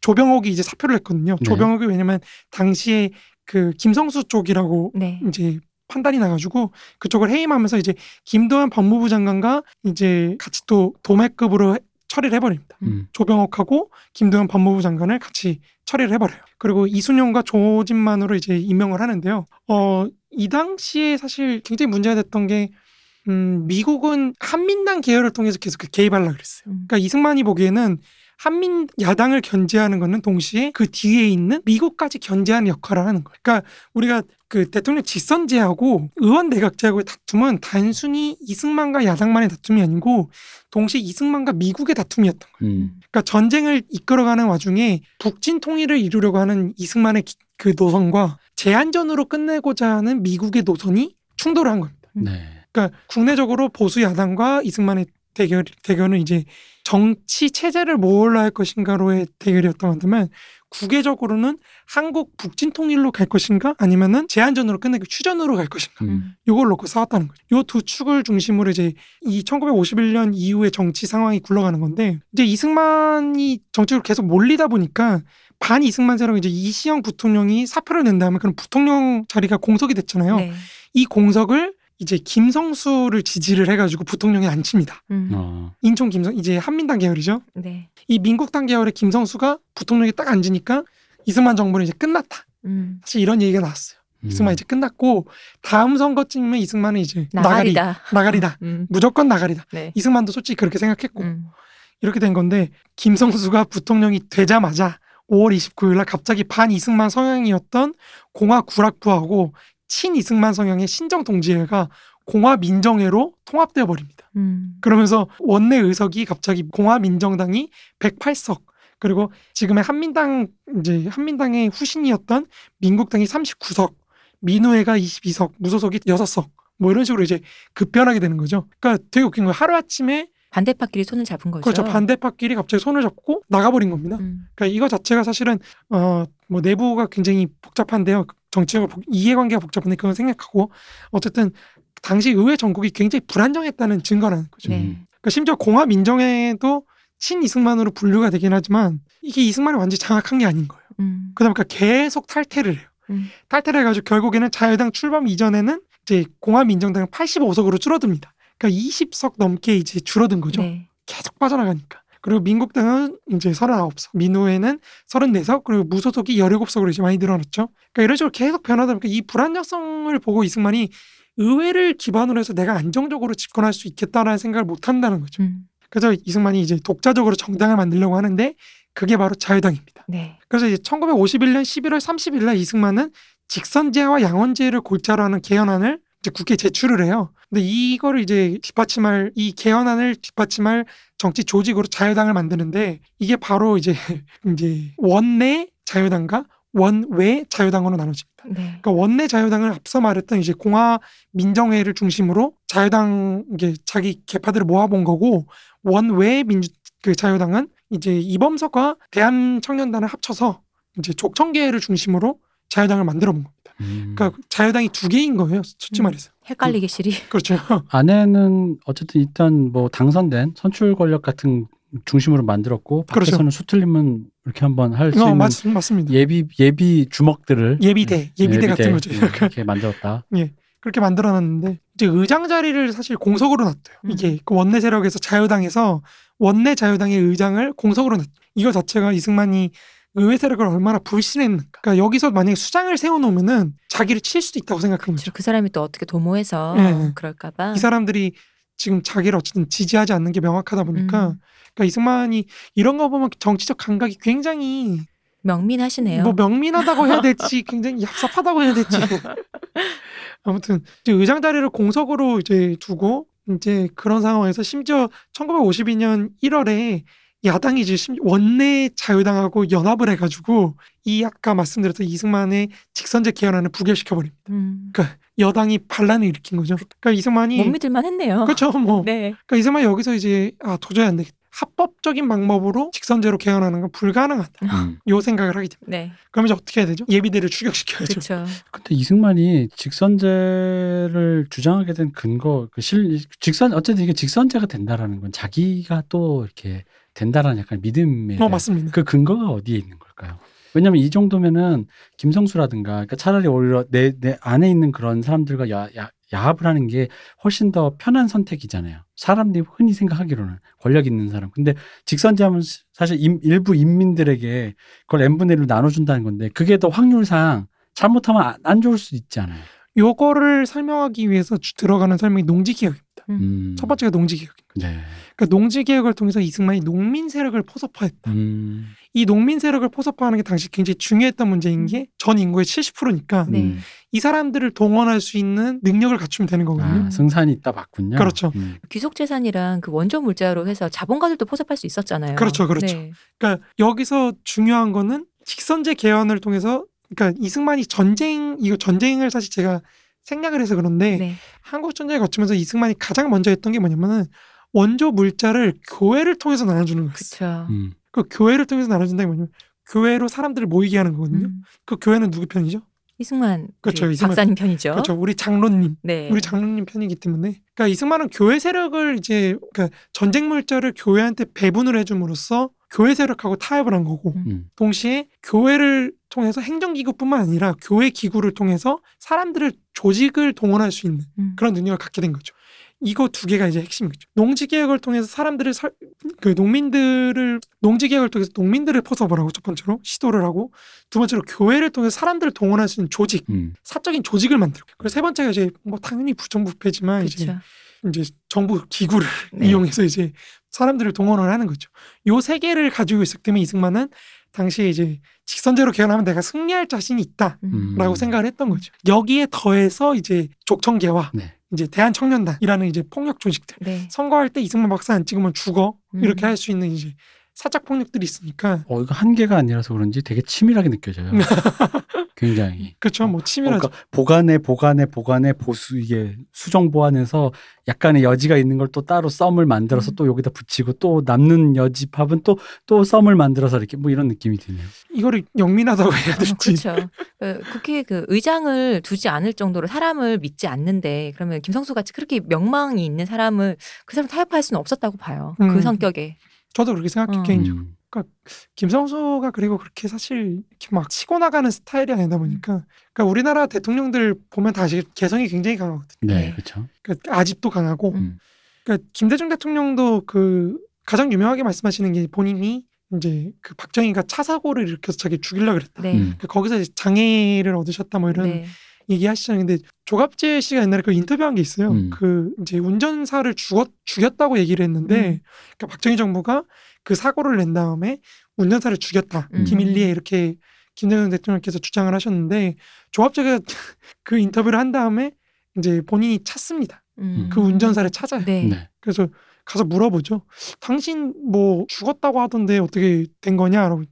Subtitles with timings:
[0.00, 1.36] 조병옥이 이제 사표를 했거든요.
[1.40, 1.44] 네.
[1.44, 2.20] 조병옥이 왜냐면
[2.50, 3.10] 당시에
[3.44, 5.20] 그 김성수 쪽이라고 네.
[5.28, 7.94] 이제 판단이 나가지고 그쪽을 해임하면서 이제
[8.24, 11.78] 김도한 법무부 장관과 이제 같이 또 도매급으로 해-
[12.08, 12.76] 처리를 해버립니다.
[12.82, 13.06] 음.
[13.12, 16.38] 조병옥하고 김도현 법무부 장관을 같이 처리를 해버려요.
[16.58, 19.46] 그리고 이순용과 조진만으로 이제 임명을 하는데요.
[19.68, 22.70] 어, 이 당시에 사실 굉장히 문제가 됐던 게,
[23.28, 26.64] 음, 미국은 한민당 계열을 통해서 계속 그 개입하려고 그랬어요.
[26.66, 26.84] 음.
[26.88, 27.98] 그러니까 이승만이 보기에는
[28.38, 33.36] 한민 야당을 견제하는 거는 동시에 그 뒤에 있는 미국까지 견제하는 역할을 하는 거예요.
[33.42, 40.30] 그러니까 우리가 그 대통령 직선제하고 의원 내각제하고의 다툼은 단순히 이승만과 야당만의 다툼이 아니고
[40.70, 42.72] 동시에 이승만과 미국의 다툼이었던 거예요.
[42.74, 42.90] 음.
[43.10, 50.22] 그러니까 전쟁을 이끌어가는 와중에 북진 통일을 이루려고 하는 이승만의 기- 그 노선과 제한전으로 끝내고자 하는
[50.22, 52.08] 미국의 노선이 충돌한 겁니다.
[52.14, 52.40] 네.
[52.72, 56.44] 그러니까 국내적으로 보수 야당과 이승만의 대결 대결은 이제
[56.88, 60.28] 정치 체제를 뭘로 할 것인가로의 대결이었던 건데만
[60.70, 66.32] 국외적으로는 한국 북진 통일로 갈 것인가 아니면은 제한전으로 끝내고 휴전으로 갈 것인가 음.
[66.46, 67.42] 요걸 놓고 싸웠다는 거죠.
[67.52, 74.00] 요 두 축을 중심으로 이제 이 1951년 이후의 정치 상황이 굴러가는 건데 이제 이승만이 정치로
[74.00, 75.20] 계속 몰리다 보니까
[75.58, 80.36] 반 이승만 세력 이제 이시영 부통령이 사표를 낸 다음에 그럼 부통령 자리가 공석이 됐잖아요.
[80.36, 80.52] 네.
[80.94, 85.02] 이 공석을 이제 김성수를 지지를 해가지고 부통령에 앉힙니다.
[85.10, 85.30] 음.
[85.32, 85.72] 어.
[85.82, 87.42] 인천 김성 이제 한민당 계열이죠.
[87.54, 87.88] 네.
[88.06, 90.84] 이 민국당 계열의 김성수가 부통령에 딱 앉으니까
[91.26, 92.46] 이승만 정부는 이제 끝났다.
[92.66, 93.00] 음.
[93.04, 93.98] 사실 이런 얘기가 나왔어요.
[94.24, 94.28] 음.
[94.28, 95.26] 이승만 이제 끝났고
[95.60, 98.00] 다음 선거쯤이면 이승만은 이제 나가리 나가리다.
[98.12, 98.58] 나가리다.
[98.62, 98.86] 음.
[98.88, 99.64] 무조건 나가리다.
[99.72, 99.92] 네.
[99.94, 101.46] 이승만도 솔직히 그렇게 생각했고 음.
[102.00, 107.94] 이렇게 된 건데 김성수가 부통령이 되자마자 5월 29일 날 갑자기 반 이승만 성향이었던
[108.32, 109.52] 공화 구락부하고
[109.88, 111.88] 친 이승만 성향의 신정 동지회가
[112.24, 114.30] 공화 민정회로 통합되어 버립니다.
[114.36, 114.76] 음.
[114.80, 118.60] 그러면서 원내 의석이 갑자기 공화 민정당이 108석
[118.98, 122.46] 그리고 지금의 한민당 이제 한민당의 후신이었던
[122.78, 123.94] 민국당이 39석,
[124.40, 127.40] 민우회가 22석, 무소속이 6석 뭐 이런 식으로 이제
[127.72, 128.66] 급변하게 되는 거죠.
[128.78, 129.52] 그러니까 되게 웃긴 거예요.
[129.52, 131.62] 하루 아침에 반대파끼리 손을 잡은 거죠.
[131.62, 131.84] 그렇죠.
[131.84, 134.16] 반대파끼리 갑자기 손을 잡고 나가버린 겁니다.
[134.20, 134.48] 음.
[134.54, 135.58] 그러니까 이거 자체가 사실은
[135.88, 138.26] 어 뭐 내부가 굉장히 복잡한데요.
[138.50, 140.70] 복- 이해관계가 복잡한데 그건 생략하고
[141.10, 141.50] 어쨌든
[142.02, 144.70] 당시 의회 전국이 굉장히 불안정했다는 증거라는 거죠.
[144.70, 144.78] 네.
[144.80, 145.04] 음.
[145.10, 146.84] 그러니까 심지어 공화 민정회도
[147.18, 150.82] 친 이승만으로 분류가 되긴 하지만 이게 이승만이 완전히 장악한 게 아닌 거예요.
[151.00, 151.32] 음.
[151.34, 152.86] 그러다 보니까 계속 탈퇴를 해요.
[153.10, 153.26] 음.
[153.48, 158.32] 탈퇴를 해가지고 결국에는 자유당 출범 이전에는 이제 공화 민정당은 85석으로 줄어듭니다.
[158.58, 160.62] 그러니까 20석 넘게 이제 줄어든 거죠.
[160.62, 160.88] 네.
[161.06, 162.00] 계속 빠져나가니까.
[162.28, 167.68] 그리고 민국당은 이제 39석, 민우회는 34석, 그리고 무소속이 17석으로 이제 많이 늘어났죠.
[167.94, 170.90] 그러니까 이런 식으로 계속 변하다 보니까 이 불안정성을 보고 이승만이
[171.38, 175.42] 의회를 기반으로 해서 내가 안정적으로 집권할 수 있겠다라는 생각을 못 한다는 거죠.
[175.42, 175.62] 음.
[175.88, 178.54] 그래서 이승만이 이제 독자적으로 정당을 만들려고 하는데
[178.92, 180.04] 그게 바로 자유당입니다.
[180.08, 180.38] 네.
[180.48, 183.10] 그래서 이제 1951년 11월 30일 날 이승만은
[183.48, 187.32] 직선제와 양원제를 골자로 하는 개헌안을 이제 국회에 제출을 해요.
[187.48, 190.84] 근데 이거를 이제 뒷받침할 이 개헌안을 뒷받침할
[191.18, 193.94] 정치 조직으로 자유당을 만드는데 이게 바로 이제
[194.52, 198.44] 이제 원내 자유당과 원외 자유당으로 나눠집니다.
[198.46, 198.54] 네.
[198.54, 201.00] 그러니까 원내 자유당을 앞서 말했던 이제 공화
[201.32, 205.46] 민정회를 중심으로 자유당 이게 자기 개파들을 모아본 거고
[205.82, 206.70] 원외 민주
[207.02, 210.62] 그 자유당은 이제 이범석과 대한청년단을 합쳐서
[210.98, 212.38] 이제 족청계를 중심으로
[212.68, 213.57] 자유당을 만들어 본 겁니다.
[213.80, 214.14] 음.
[214.16, 215.62] 그러니까 자유당이 두 개인 거예요.
[215.62, 216.04] 솔직히 음.
[216.04, 216.30] 말해서.
[216.48, 217.12] 헷갈리게 시리.
[217.28, 217.56] 그렇죠.
[217.90, 221.66] 안에는 어쨌든 일단 뭐 당선된 선출 권력 같은
[222.04, 223.30] 중심으로 만들었고 그렇죠.
[223.30, 226.12] 밖에서는 수틀림은 이렇게 한번 할수 어, 있는 맞, 맞습니다.
[226.12, 229.10] 예비 예비 주먹들을 예비대, 예비대 같은 거죠.
[229.12, 230.24] 예, 이렇게 만들었다.
[230.80, 233.96] 그렇게 만들어놨는데 이제 의장 자리를 사실 공석으로 놨대요.
[234.04, 234.10] 음.
[234.10, 236.02] 이게 그 원내 세력에서 자유당에서
[236.38, 238.26] 원내 자유당의 의장을 공석으로 놨.
[238.54, 239.70] 이거 자체가 이승만이
[240.14, 241.64] 의회 세력을 얼마나 불신했는가.
[241.82, 245.24] 그러니까 여기서 만약에 수장을 세워놓으면은 자기를 칠 수도 있다고 생각한 거죠.
[245.24, 245.32] 그렇죠.
[245.32, 247.12] 그 사람이 또 어떻게 도모해서 네.
[247.14, 247.74] 그럴까봐.
[247.76, 248.32] 이 사람들이
[248.76, 251.40] 지금 자기를 어쨌든 지지하지 않는 게 명확하다 보니까 음.
[251.74, 255.00] 그러니까 이승만이 이런 거 보면 정치적 감각이 굉장히
[255.42, 256.22] 명민하시네요.
[256.22, 258.96] 뭐 명민하다고 해야 될지 굉장히 얍삽하다고 해야 될지
[260.42, 267.04] 아무튼 이제 의장 자리를 공석으로 이제 두고 이제 그런 상황에서 심지어 1952년 1월에
[267.44, 270.74] 야당이 이제 심- 원내 자유당하고 연합을 해가지고
[271.04, 274.36] 이 아까 말씀드렸던 이승만의 직선제 개헌안을 부결시켜 버립니다.
[274.50, 274.92] 음.
[275.38, 276.74] 여당이 반란을 일으킨 거죠.
[276.76, 278.44] 그러니까 이승만이 못 믿을만 했네요.
[278.44, 278.72] 그렇죠.
[278.72, 279.34] 뭐 네.
[279.46, 281.36] 그러니까 이승만이 여기서 이제 아 도저히 안 되겠다.
[281.50, 284.52] 합법적인 방법으로 직선제로 개헌하는 건 불가능하다.
[284.66, 284.98] 음.
[285.08, 285.86] 요 생각을 하게 됩니다.
[285.88, 286.12] 네.
[286.30, 287.04] 그럼 이제 어떻게 해야 되죠?
[287.08, 288.06] 예비대를 추격시켜야죠.
[288.06, 288.44] 그렇죠.
[288.70, 296.04] 근데 이승만이 직선제를 주장하게 된 근거, 그 실, 직선, 어쨌든 이게 직선제가 된다라는 건 자기가
[296.08, 296.84] 또 이렇게
[297.18, 298.92] 된다라는 약간 믿음에 어 맞습니다.
[298.92, 300.38] 그 근거가 어디에 있는 걸까요?
[300.74, 301.86] 왜냐면 이 정도면은
[302.18, 307.08] 김성수라든가 그러니까 차라리 오히려 내, 내 안에 있는 그런 사람들과 야, 야, 야합을 하는 게
[307.42, 309.00] 훨씬 더 편한 선택이잖아요.
[309.16, 311.50] 사람들이 흔히 생각하기로는 권력 있는 사람.
[311.50, 312.60] 근데 직선제하면
[312.92, 314.74] 사실 임- 일부 인민들에게
[315.06, 319.58] 그걸 n분의 1로 나눠준다는 건데 그게 더 확률상 잘못하면 안, 안 좋을 수도 있지 않아요.
[319.96, 323.04] 요거를 설명하기 위해서 주- 들어가는 설명이 농지개혁입니다.
[323.30, 323.74] 음.
[323.78, 324.54] 첫 번째가 농지개혁.
[324.76, 324.98] 네.
[325.38, 328.32] 그러니까 농지 개혁을 통해서 이승만이 농민 세력을 포섭화했다.
[328.32, 328.88] 음.
[329.14, 333.62] 이 농민 세력을 포섭화하는 게 당시 굉장히 중요했던 문제인 게 전 인구의 70%니까 네.
[333.62, 333.78] 음.
[334.10, 337.06] 이 사람들을 동원할 수 있는 능력을 갖추면 되는 거거든요.
[337.06, 338.16] 아, 승산이 있다 봤군요.
[338.18, 338.50] 그렇죠.
[338.56, 338.78] 음.
[338.88, 342.34] 귀속 재산이랑 그 원조 물자로 해서 자본가들도 포섭할 수 있었잖아요.
[342.34, 342.86] 그렇죠, 그렇죠.
[342.96, 343.12] 네.
[343.38, 346.84] 그러니까 여기서 중요한 거는 직선제 개헌을 통해서
[347.14, 349.82] 그러니까 이승만이 전쟁 이거 전쟁을 사실 제가
[350.24, 351.34] 생략을 해서 그런데 네.
[351.62, 354.26] 한국 전쟁을 거치면서 이승만이 가장 먼저 했던 게 뭐냐면은
[354.72, 357.14] 원조 물자를 교회를 통해서 나눠주는 거예요.
[357.14, 357.66] 그렇죠.
[357.70, 357.92] 음.
[358.10, 359.52] 그 교회를 통해서 나눠준다는 게 뭐냐면
[359.90, 361.46] 교회로 사람들을 모이게 하는 거거든요.
[361.46, 361.62] 음.
[361.84, 362.82] 그 교회는 누구 편이죠?
[363.20, 364.30] 이승만 그렇죠, 우리 이승만.
[364.30, 364.92] 박사님 편이죠.
[364.92, 365.14] 그렇죠.
[365.14, 366.28] 우리 장로님, 네.
[366.30, 367.60] 우리 장로님 편이기 때문에.
[367.74, 374.04] 그러니까 이승만은 교회 세력을 이제 그러니까 전쟁 물자를 교회한테 배분을 해줌으로써 교회 세력하고 타협을 한
[374.04, 374.68] 거고 음.
[374.76, 381.54] 동시에 교회를 통해서 행정기구뿐만 아니라 교회 기구를 통해서 사람들을 조직을 동원할 수 있는 음.
[381.56, 382.54] 그런 능력을 갖게 된 거죠.
[383.00, 384.28] 이거 두 개가 이제 핵심이죠.
[384.34, 385.92] 농지개혁을 통해서 사람들을 설,
[386.40, 390.72] 그 농민들을 농지개혁을 통해서 농민들을 포섭을 하고 첫 번째로 시도를 하고
[391.10, 393.74] 두 번째로 교회를 통해서 사람들을 동원할 수 있는 조직, 음.
[393.84, 397.60] 사적인 조직을 만들고 그리고 세 번째가 이제 뭐 당연히 부정부패지만 이제 그렇죠.
[398.08, 399.68] 이제 정부 기구를 네.
[399.68, 400.32] 이용해서 이제
[400.70, 401.88] 사람들을 동원을 하는 거죠.
[402.26, 404.08] 요 세 개를 가지고 있었기 때문에 이승만은
[404.52, 407.96] 당시에 이제 직선제로 개헌하면 내가 승리할 자신이 있다라고 음.
[408.00, 408.14] 음.
[408.14, 408.92] 생각을 했던 거죠.
[409.06, 411.54] 여기에 더해서 이제 족청계와 네.
[411.72, 414.08] 이제 대한청년단이라는 이제 폭력 조직들 네.
[414.10, 416.48] 선거할 때 이승만 박사 안 찍으면 죽어 이렇게 음.
[416.48, 417.14] 할수 있는 이제
[417.58, 421.32] 사적 폭력들이 있으니까 어, 이거 한 개가 아니라서 그런지 되게 치밀하게 느껴져요.
[422.36, 422.94] 굉장히.
[423.00, 423.26] 그렇죠.
[423.26, 423.80] 뭐 치밀하죠.
[423.80, 427.50] 그러니까 보관에 보관에 보관에 보수 이게 수정 보완해서
[427.88, 430.14] 약간의 여지가 있는 걸 또 따로 썸을 만들어서 음.
[430.14, 432.56] 또 여기다 붙이고 또 남는 여지팝은 또
[432.86, 434.84] 또 썸을 만들어서 이렇게 뭐 이런 느낌이 드네요.
[435.12, 436.74] 이거를 영민하다고 해야 어, 될지.
[436.74, 437.08] 그렇죠.
[437.40, 443.04] 그 국회 그 의장을 두지 않을 정도로 사람을 믿지 않는데 그러면 김성수 같이 그렇게 명망이
[443.04, 445.56] 있는 사람을 그 사람 타협할 수는 없었다고 봐요.
[445.60, 445.74] 음.
[445.74, 446.36] 그 성격에.
[446.74, 447.42] 저도 그렇게 생각해요.
[447.42, 447.46] 음.
[447.46, 447.84] 개인적으로.
[447.84, 447.94] 음.
[448.74, 454.72] 김성수가 그리고 그렇게 사실 이렇게 막 치고 나가는 스타일이 아니다 보니까 그러니까 우리나라 대통령들 보면
[454.72, 456.08] 다 아시- 개성이 굉장히 강하거든요.
[456.22, 456.52] 네, 네.
[456.52, 456.86] 그렇죠.
[457.02, 458.38] 그러니까 아집도 강하고 음.
[458.84, 465.18] 그러니까 김대중 대통령도 그 가장 유명하게 말씀하시는 게 본인이 이제 그 박정희가 차 사고를 일으켜서
[465.18, 466.02] 자기 죽이려 그랬다.
[466.02, 466.14] 네.
[466.14, 466.34] 음.
[466.38, 468.64] 그 거기서 이제 장애를 얻으셨다 뭐 이런 네.
[469.08, 469.66] 얘기하시잖아요.
[469.66, 471.90] 근데 조갑재 씨가 옛날에 그 인터뷰한 게 있어요.
[471.90, 472.10] 음.
[472.10, 475.40] 그 이제 운전사를 죽었 죽였다고 얘기를 했는데 음.
[475.76, 476.64] 그러니까 박정희 정부가
[477.04, 478.18] 그 사고를 낸 다음에
[478.56, 479.48] 운전사를 죽였다.
[479.54, 479.64] 음.
[479.64, 480.56] 기밀리에 이렇게
[480.94, 482.76] 김대중 대통령께서 주장을 하셨는데
[483.12, 483.60] 조합재가
[484.24, 485.32] 그 인터뷰를 한 다음에
[485.76, 487.02] 이제 본인이 찾습니다.
[487.18, 487.48] 음.
[487.52, 488.44] 그 운전사를 찾아요.
[488.44, 488.64] 네.
[488.64, 488.88] 네.
[489.00, 489.28] 그래서
[489.64, 490.42] 가서 물어보죠.
[490.80, 494.02] 당신 뭐 죽었다고 하던데 어떻게 된 거냐라고.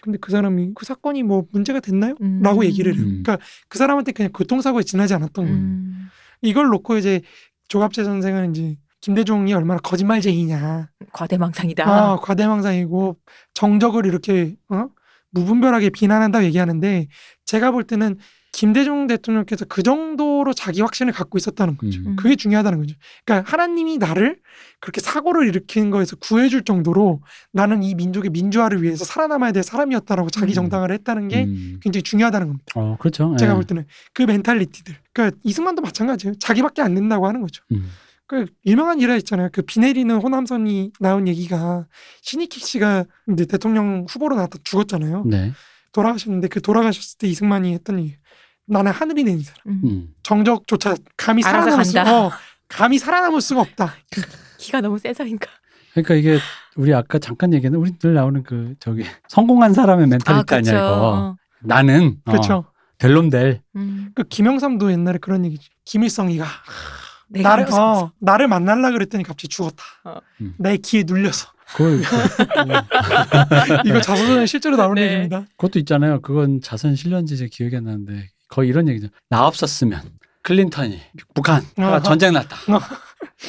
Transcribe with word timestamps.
근데 0.00 0.18
그 0.18 0.30
사람이 0.30 0.72
그 0.74 0.84
사건이 0.84 1.22
뭐 1.22 1.46
문제가 1.52 1.80
됐나요? 1.80 2.14
음. 2.20 2.40
라고 2.42 2.64
얘기를 2.64 2.94
해요. 2.94 3.02
음. 3.02 3.22
그러니까 3.22 3.38
그 3.68 3.78
사람한테 3.78 4.12
그냥 4.12 4.32
교통사고에 4.32 4.82
지나지 4.82 5.14
않았던 5.14 5.44
거예요. 5.44 5.58
음. 5.58 6.08
이걸 6.42 6.66
놓고 6.66 6.98
이제 6.98 7.22
조갑재 7.68 8.04
선생은 8.04 8.54
이제 8.54 8.76
김대중이 9.00 9.52
얼마나 9.52 9.80
거짓말쟁이냐. 9.80 10.90
과대망상이다. 11.12 11.84
아, 11.86 12.16
과대망상이고 12.16 13.16
정적을 13.54 14.06
이렇게 14.06 14.56
어? 14.68 14.88
무분별하게 15.30 15.90
비난한다고 15.90 16.44
얘기하는데 16.46 17.08
제가 17.44 17.70
볼 17.70 17.84
때는 17.84 18.16
김대중 18.56 19.06
대통령께서 19.06 19.66
그 19.66 19.82
정도로 19.82 20.54
자기 20.54 20.80
확신을 20.80 21.12
갖고 21.12 21.36
있었다는 21.36 21.76
거죠. 21.76 22.00
음. 22.00 22.16
그게 22.16 22.36
중요하다는 22.36 22.78
거죠. 22.78 22.94
그러니까 23.26 23.50
하나님이 23.50 23.98
나를 23.98 24.38
그렇게 24.80 25.02
사고를 25.02 25.46
일으키는 25.48 25.90
거에서 25.90 26.16
구해줄 26.16 26.64
정도로 26.64 27.20
나는 27.52 27.82
이 27.82 27.94
민족의 27.94 28.30
민주화를 28.30 28.82
위해서 28.82 29.04
살아남아야 29.04 29.52
될 29.52 29.62
사람이었다라고 29.62 30.30
자기 30.30 30.52
음. 30.52 30.54
정당을 30.54 30.90
했다는 30.90 31.28
게 31.28 31.44
음. 31.44 31.80
굉장히 31.82 32.02
중요하다는 32.02 32.46
겁니다. 32.46 32.64
어, 32.76 32.96
그렇죠. 32.98 33.36
제가 33.38 33.52
예. 33.52 33.54
볼 33.56 33.64
때는 33.64 33.84
그 34.14 34.22
멘탈리티들. 34.22 34.94
그러니까 35.12 35.36
이승만도 35.42 35.82
마찬가지예요. 35.82 36.36
자기밖에 36.38 36.80
안 36.80 36.94
된다고 36.94 37.26
하는 37.26 37.42
거죠. 37.42 37.62
음. 37.72 37.90
그 38.26 38.46
유명한 38.64 39.00
일화 39.00 39.16
있잖아요. 39.16 39.50
그 39.52 39.60
비 39.60 39.80
내리는 39.80 40.16
호남선이 40.16 40.92
나온 40.98 41.28
얘기가 41.28 41.86
신익희 42.22 42.58
씨가 42.60 43.04
이제 43.34 43.44
대통령 43.44 44.06
후보로 44.08 44.34
나왔다 44.34 44.56
죽었잖아요. 44.64 45.24
네. 45.26 45.52
돌아가셨는데 45.92 46.48
그 46.48 46.62
돌아가셨을 46.62 47.18
때 47.18 47.26
이승만이 47.28 47.74
했던 47.74 47.98
얘기. 47.98 48.16
나는 48.66 48.92
하늘이 48.92 49.24
내린 49.24 49.40
사람. 49.42 49.58
음. 49.66 49.80
음. 49.84 50.08
정적조차 50.22 50.96
감히 51.16 51.42
살아남을 51.42 51.84
수. 51.84 51.98
어, 52.00 52.30
감히 52.68 52.98
살아남을 52.98 53.40
수가 53.40 53.60
없다. 53.62 53.94
기가 54.58 54.80
너무 54.80 54.98
세서인가. 54.98 55.46
그러니까 55.92 56.14
이게 56.14 56.38
우리 56.76 56.92
아까 56.92 57.18
잠깐 57.18 57.54
얘기했는 57.54 57.78
우리 57.78 57.96
늘 57.98 58.14
나오는 58.14 58.42
그 58.42 58.74
저기 58.80 59.04
성공한 59.28 59.72
사람의 59.72 60.08
멘탈리티 60.08 60.54
아, 60.54 60.60
니야 60.60 60.72
이거. 60.72 60.92
어. 60.92 61.36
나는 61.60 62.18
어, 62.24 62.30
그렇죠. 62.32 62.64
델론델. 62.98 63.62
음. 63.76 64.10
그 64.14 64.24
김영삼도 64.24 64.90
옛날에 64.92 65.18
그런 65.18 65.44
얘기지. 65.44 65.68
김일성이가 65.84 66.44
내가 67.28 67.48
나를 67.50 67.64
무슨- 67.66 67.80
어, 67.80 68.12
나를 68.20 68.48
만날라 68.48 68.90
그랬더니 68.90 69.22
갑자기 69.24 69.48
죽었다. 69.48 69.82
어. 70.04 70.16
음. 70.40 70.54
내 70.58 70.76
기에 70.76 71.04
눌려서. 71.06 71.48
그걸 71.76 72.00
이거 73.86 74.00
자서전에 74.00 74.46
실제로 74.46 74.76
나오는 74.76 74.94
네. 74.94 75.02
얘기입니다. 75.04 75.44
그것도 75.56 75.78
있잖아요. 75.80 76.20
그건 76.20 76.60
자선 76.60 76.94
실련지 76.94 77.36
제 77.36 77.48
기억이 77.48 77.76
안 77.76 77.84
나는데 77.84 78.28
거의 78.48 78.68
이런 78.68 78.88
얘기죠. 78.88 79.08
나 79.28 79.46
없었으면 79.46 80.02
클린턴이 80.42 81.00
북한 81.34 81.62
어허. 81.76 82.02
전쟁 82.02 82.32
났다. 82.34 82.56
어. 82.72 82.80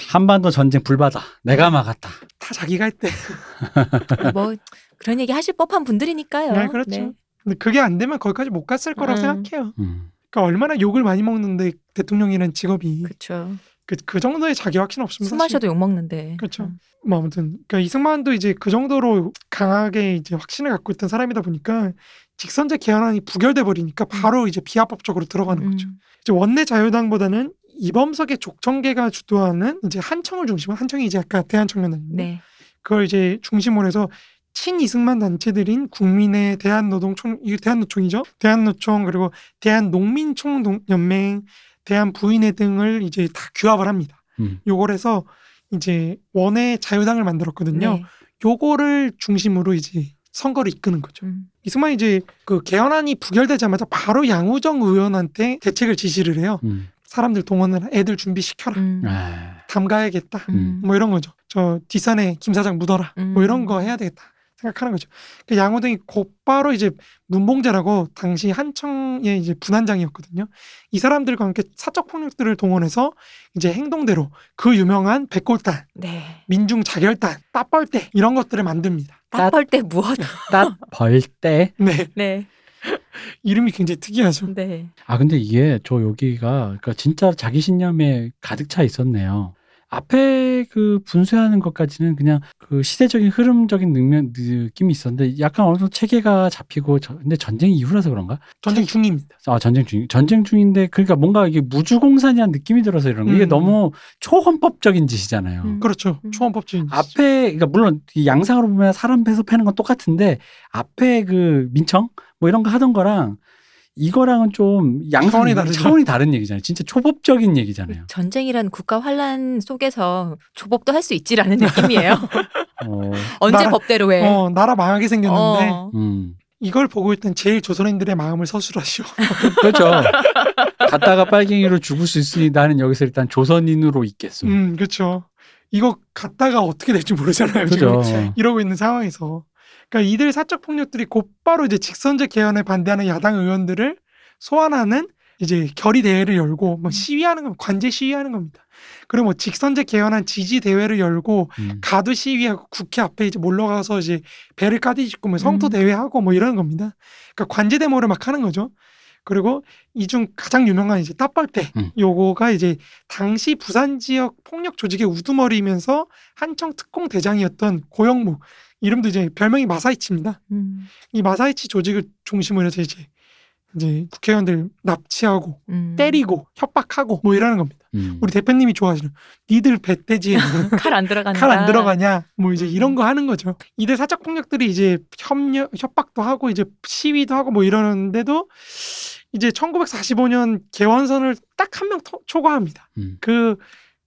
한반도 0.10 0.50
전쟁 0.50 0.84
불바다. 0.84 1.22
내가 1.44 1.70
막았다. 1.70 2.10
다 2.40 2.54
자기가 2.54 2.86
했대. 2.86 3.10
뭐 4.34 4.56
그런 4.98 5.20
얘기 5.20 5.32
하실 5.32 5.54
법한 5.54 5.84
분들이니까요. 5.84 6.54
네, 6.54 6.68
그렇죠. 6.68 7.14
근데 7.44 7.58
그게 7.60 7.80
안 7.80 7.98
되면 7.98 8.20
거기까지 8.20 8.50
못 8.50 8.66
갔을 8.66 8.94
거라고 8.94 9.20
음. 9.20 9.22
생각해요. 9.22 9.74
음. 9.80 10.12
그러니까 10.30 10.42
얼마나 10.48 10.80
욕을 10.80 11.04
많이 11.04 11.24
먹는데 11.24 11.72
대통령이라는 11.94 12.54
직업이 12.54 13.04
그렇죠. 13.04 13.56
그, 13.86 13.96
그 14.06 14.20
정도의 14.20 14.54
자기 14.54 14.78
확신 14.78 15.02
없으면 15.02 15.30
술 15.30 15.38
사실 15.38 15.56
마셔도 15.56 15.68
욕 15.68 15.78
먹는데. 15.78 16.36
그렇죠. 16.38 16.64
음. 16.66 16.80
뭐 17.08 17.20
아무튼 17.20 17.58
그러니까 17.68 17.80
이승만도 17.80 18.34
이제 18.34 18.54
그 18.60 18.70
정도로 18.70 19.32
강하게 19.50 20.16
이제 20.16 20.36
확신을 20.36 20.72
갖고 20.72 20.92
있던 20.92 21.08
사람이다 21.08 21.42
보니까 21.42 21.94
직선제 22.38 22.78
개헌안이 22.78 23.22
부결돼 23.22 23.64
버리니까 23.64 24.06
바로 24.06 24.48
이제 24.48 24.62
비합법적으로 24.62 25.26
들어가는 25.26 25.72
거죠. 25.72 25.88
음. 25.88 26.00
이제 26.22 26.32
원내 26.32 26.66
자유당보다는 26.66 27.52
이범석의 27.80 28.38
족청계가 28.40 29.10
주도하는 29.10 29.80
이제 29.86 30.00
한청을 30.00 30.48
중심으로 30.48 30.78
한청이 30.78 31.06
이제 31.06 31.18
아까 31.18 31.42
대한청년단인데 31.42 32.24
네. 32.24 32.42
그걸 32.82 33.06
이제 33.06 33.40
중심으로 33.42 33.88
해서 33.88 34.10
친 34.54 34.82
이승만 34.82 35.20
단체들인 35.20 35.90
국민의 35.90 36.58
대한노동총 36.58 37.40
이게 37.44 37.58
대한노총이죠. 37.58 38.24
대한노총 38.40 39.06
그리고 39.06 39.32
대한농민총연맹, 39.60 41.44
대한부인회 41.86 42.52
등을 42.54 43.04
이제 43.04 43.28
다 43.34 43.50
규합을 43.54 43.88
합니다. 43.88 44.24
음. 44.40 44.60
요걸 44.66 44.92
해서 44.92 45.26
이제 45.72 46.18
원의 46.34 46.80
자유당을 46.80 47.24
만들었거든요. 47.24 47.94
네. 47.94 48.04
요거를 48.44 49.14
중심으로 49.20 49.74
이제 49.74 50.08
선거를 50.38 50.72
이끄는 50.72 51.02
거죠. 51.02 51.26
음. 51.26 51.50
이승만이 51.64 51.96
이제 51.96 52.22
그 52.46 52.62
개헌안이 52.62 53.16
부결되자마자 53.16 53.86
바로 53.90 54.28
양우정 54.28 54.82
의원한테 54.84 55.58
대책을 55.62 55.96
지시를 55.96 56.38
해요. 56.38 56.60
음. 56.64 56.90
사람들 57.04 57.42
동원을 57.42 57.90
애들 57.92 58.18
준비시켜라. 58.18 58.80
음. 58.80 59.02
아, 59.06 59.64
담가야겠다. 59.68 60.40
음. 60.50 60.82
뭐 60.84 60.96
이런 60.96 61.10
거죠. 61.10 61.32
저 61.48 61.80
뒷산에 61.88 62.36
김 62.40 62.54
사장 62.54 62.78
묻어라. 62.78 63.14
뭐 63.34 63.44
이런 63.44 63.62
음. 63.62 63.66
거 63.66 63.80
해야 63.80 63.98
되겠다. 63.98 64.24
생각하는 64.58 64.92
거죠. 64.92 65.10
그 65.46 65.56
양호등이 65.56 65.98
곧바로 66.06 66.74
이제 66.74 66.92
문봉재라고 67.28 68.08
당시 68.16 68.50
한청의 68.50 69.40
이제 69.40 69.54
분한장이었거든요. 69.60 70.48
이 70.92 71.00
사람들과 71.00 71.46
함께 71.46 71.64
사적 71.76 72.08
폭력들을 72.08 72.56
동원해서 72.56 73.14
이제 73.56 73.72
행동대로 73.72 74.32
그 74.56 74.76
유명한 74.76 75.28
백골단, 75.28 75.86
네. 75.94 76.24
민중 76.48 76.84
자결단, 76.84 77.38
따뻘대 77.52 78.10
이런 78.14 78.36
것들을 78.36 78.64
만듭니다. 78.64 79.16
따벌 79.30 79.66
때 79.66 79.82
무엇? 79.82 80.18
벌때 80.92 81.74
네, 81.78 82.08
네. 82.16 82.48
이름이 83.44 83.72
굉장히 83.72 84.00
특이하죠. 84.00 84.54
네. 84.54 84.88
아 85.06 85.18
근데 85.18 85.38
이게 85.38 85.80
저 85.84 86.02
여기가 86.02 86.78
그러니까 86.80 86.94
진짜 86.94 87.32
자기 87.34 87.60
신념에 87.62 88.32
가득 88.42 88.70
차 88.70 88.84
있었네요. 88.84 89.54
앞에 89.90 90.66
그 90.70 91.00
분쇄하는 91.06 91.60
것까지는 91.60 92.16
그냥 92.18 92.42
그 92.58 92.84
시대적인 92.84 93.30
흐름적인 93.30 93.94
능력 93.94 94.26
느낌이 94.36 94.92
있었는데 94.92 95.40
약간 95.40 95.66
어느 95.66 95.78
정도 95.78 95.90
체계가 95.90 96.50
잡히고 96.50 97.00
저, 97.00 97.18
근데 97.18 97.38
전쟁 97.38 97.72
이후라서 97.72 98.10
그런가? 98.10 98.40
전쟁 98.62 98.86
중입니다. 98.86 99.28
아 99.46 99.60
전쟁 99.60 99.86
중 99.86 100.06
전쟁 100.10 100.44
중인데 100.44 100.88
그러니까 100.88 101.16
뭔가 101.16 101.48
이게 101.48 101.62
무주공산이라는 101.62 102.52
느낌이 102.52 102.82
들어서 102.82 103.10
이런 103.10 103.28
거 103.28 103.34
이게 103.34 103.46
음. 103.46 103.50
너무 103.50 103.92
초헌법적인 104.20 105.08
짓이잖아요. 105.08 105.62
음. 105.64 105.80
그렇죠. 105.80 106.20
음. 106.26 106.32
초원법주의. 106.32 106.88
앞에 106.90 107.54
그러니까 107.54 107.66
물론 107.68 108.02
이 108.14 108.28
양상으로 108.28 108.68
보면 108.68 108.92
사람 108.92 109.24
배서 109.24 109.44
패는 109.44 109.64
건 109.64 109.74
똑같은데 109.76 110.40
앞에 110.72 111.24
그 111.24 111.70
민청 111.72 112.10
뭐 112.40 112.50
이런 112.50 112.62
거 112.62 112.70
하던 112.70 112.92
거랑 112.92 113.38
이거랑은 113.98 114.52
좀 114.54 115.02
양상 115.12 115.32
차원이 115.32 115.56
다르죠. 115.56 115.82
차원이 115.82 116.06
다른 116.06 116.34
얘기잖아요. 116.34 116.62
진짜 116.62 116.84
초법적인 116.86 117.58
얘기잖아요. 117.58 118.04
전쟁이란 118.08 118.70
국가 118.70 119.00
환란 119.00 119.60
속에서 119.60 120.38
조법도 120.54 120.94
할 120.94 121.02
수 121.02 121.14
있지라는 121.14 121.58
느낌이에요. 121.58 122.14
어, 122.86 123.12
언제 123.40 123.58
나라- 123.58 123.70
법대로 123.72 124.12
해? 124.14 124.22
어, 124.28 124.50
나라 124.50 124.76
망하게 124.76 125.08
생겼는데 125.08 125.70
어. 125.72 125.92
음. 125.96 126.34
이걸 126.60 126.88
보고 126.88 127.14
있던 127.14 127.36
제일 127.36 127.62
조선인들의 127.62 128.16
마음을 128.16 128.46
서술하시오. 128.48 129.06
그렇죠. 129.62 129.92
갔다가 130.90 131.26
빨갱이로 131.26 131.80
죽을 131.80 132.08
수 132.08 132.20
있으니 132.20 132.50
나는 132.50 132.80
여기서 132.80 133.06
일단 133.06 133.30
조선인으로 133.30 134.04
있겠어. 134.04 134.48
음, 134.48 134.76
그렇죠. 134.76 135.26
이거 135.72 135.98
갔다가 136.14 136.62
어떻게 136.62 136.94
될지 136.94 137.14
모르잖아요. 137.14 137.66
그죠. 137.66 138.02
지금 138.04 138.32
이러고 138.36 138.60
있는 138.62 138.76
상황에서. 138.76 139.44
그러니까 139.90 140.12
이들 140.14 140.34
사적 140.34 140.62
폭력들이 140.62 141.06
곧바로 141.06 141.66
이제 141.66 141.78
직선제 141.78 142.28
개헌에 142.28 142.64
반대하는 142.64 143.08
야당 143.08 143.36
의원들을 143.36 143.98
소환하는 144.40 145.08
이제 145.40 145.70
결의 145.76 146.02
대회를 146.02 146.36
열고 146.36 146.78
뭐 146.78 146.90
시위하는 146.92 147.44
건 147.44 147.56
관제 147.58 147.90
시위하는 147.92 148.32
겁니다. 148.32 148.66
그리고 149.08 149.26
뭐 149.26 149.34
직선제 149.34 149.84
개헌안 149.84 150.26
지지 150.26 150.60
대회를 150.60 151.00
열고 151.00 151.50
음. 151.60 151.80
가두 151.82 152.14
시위하고 152.16 152.68
국회 152.70 153.02
앞에 153.02 153.28
이제 153.28 153.38
몰러가서 153.40 154.00
이제 154.00 154.22
배를 154.56 154.80
까디짓고 154.80 155.30
뭐 155.30 155.38
성토 155.38 155.68
음. 155.68 155.70
대회하고 155.70 156.22
뭐 156.22 156.34
이러는 156.34 156.56
겁니다. 156.56 156.96
그러니까 157.36 157.54
관제 157.54 157.78
데모를 157.78 158.08
막 158.08 158.28
하는 158.28 158.42
거죠. 158.42 158.72
그리고 159.24 159.64
이 159.94 160.08
중 160.08 160.28
가장 160.36 160.68
유명한 160.68 161.00
이제 161.02 161.14
따뻘대 161.14 161.72
음. 161.76 161.92
요거가 161.98 162.50
이제 162.52 162.78
당시 163.08 163.56
부산 163.56 164.00
지역 164.00 164.36
폭력 164.44 164.78
조직의 164.78 165.06
우두머리이면서 165.06 166.08
한청 166.36 166.74
특공 166.76 167.10
대장이었던 167.10 167.84
고영무 167.90 168.40
이름도 168.82 169.10
이제 169.10 169.30
별명이 169.34 169.66
마사이치입니다. 169.66 170.42
음. 170.52 170.88
이 171.14 171.22
마사이치 171.22 171.68
조직을 171.68 172.04
중심으로 172.26 172.68
해서 172.68 172.82
이제 172.82 173.08
이제 173.76 174.08
국회의원들 174.12 174.70
납치하고 174.84 175.60
음. 175.70 175.96
때리고 175.98 176.48
협박하고 176.56 177.20
뭐 177.24 177.36
이러는 177.36 177.58
겁니다. 177.58 177.78
음. 177.96 178.18
우리 178.22 178.32
대표님이 178.32 178.74
좋아하시는 178.74 179.12
니들 179.52 179.78
배돼지에 179.80 180.38
칼안 180.80 181.08
들어간다. 181.08 181.40
칼 181.40 181.52
안 181.52 181.66
들어가냐 181.66 182.26
뭐 182.38 182.54
이제 182.54 182.66
음. 182.66 182.70
이런 182.72 182.96
거 182.96 183.04
하는 183.06 183.28
거죠. 183.28 183.56
이들 183.78 183.98
사적 183.98 184.24
폭력들이 184.24 184.68
이제 184.70 184.98
협력 185.20 185.72
협박도 185.78 186.22
하고 186.22 186.50
이제 186.50 186.64
시위도 186.88 187.36
하고 187.36 187.52
뭐 187.52 187.64
이러는데도 187.64 188.48
이제 189.34 189.50
1945년 189.50 190.62
개원선을 190.72 191.36
딱 191.58 191.70
한 191.82 191.90
명 191.90 192.00
초과합니다. 192.26 192.90
음. 192.98 193.18
그 193.22 193.58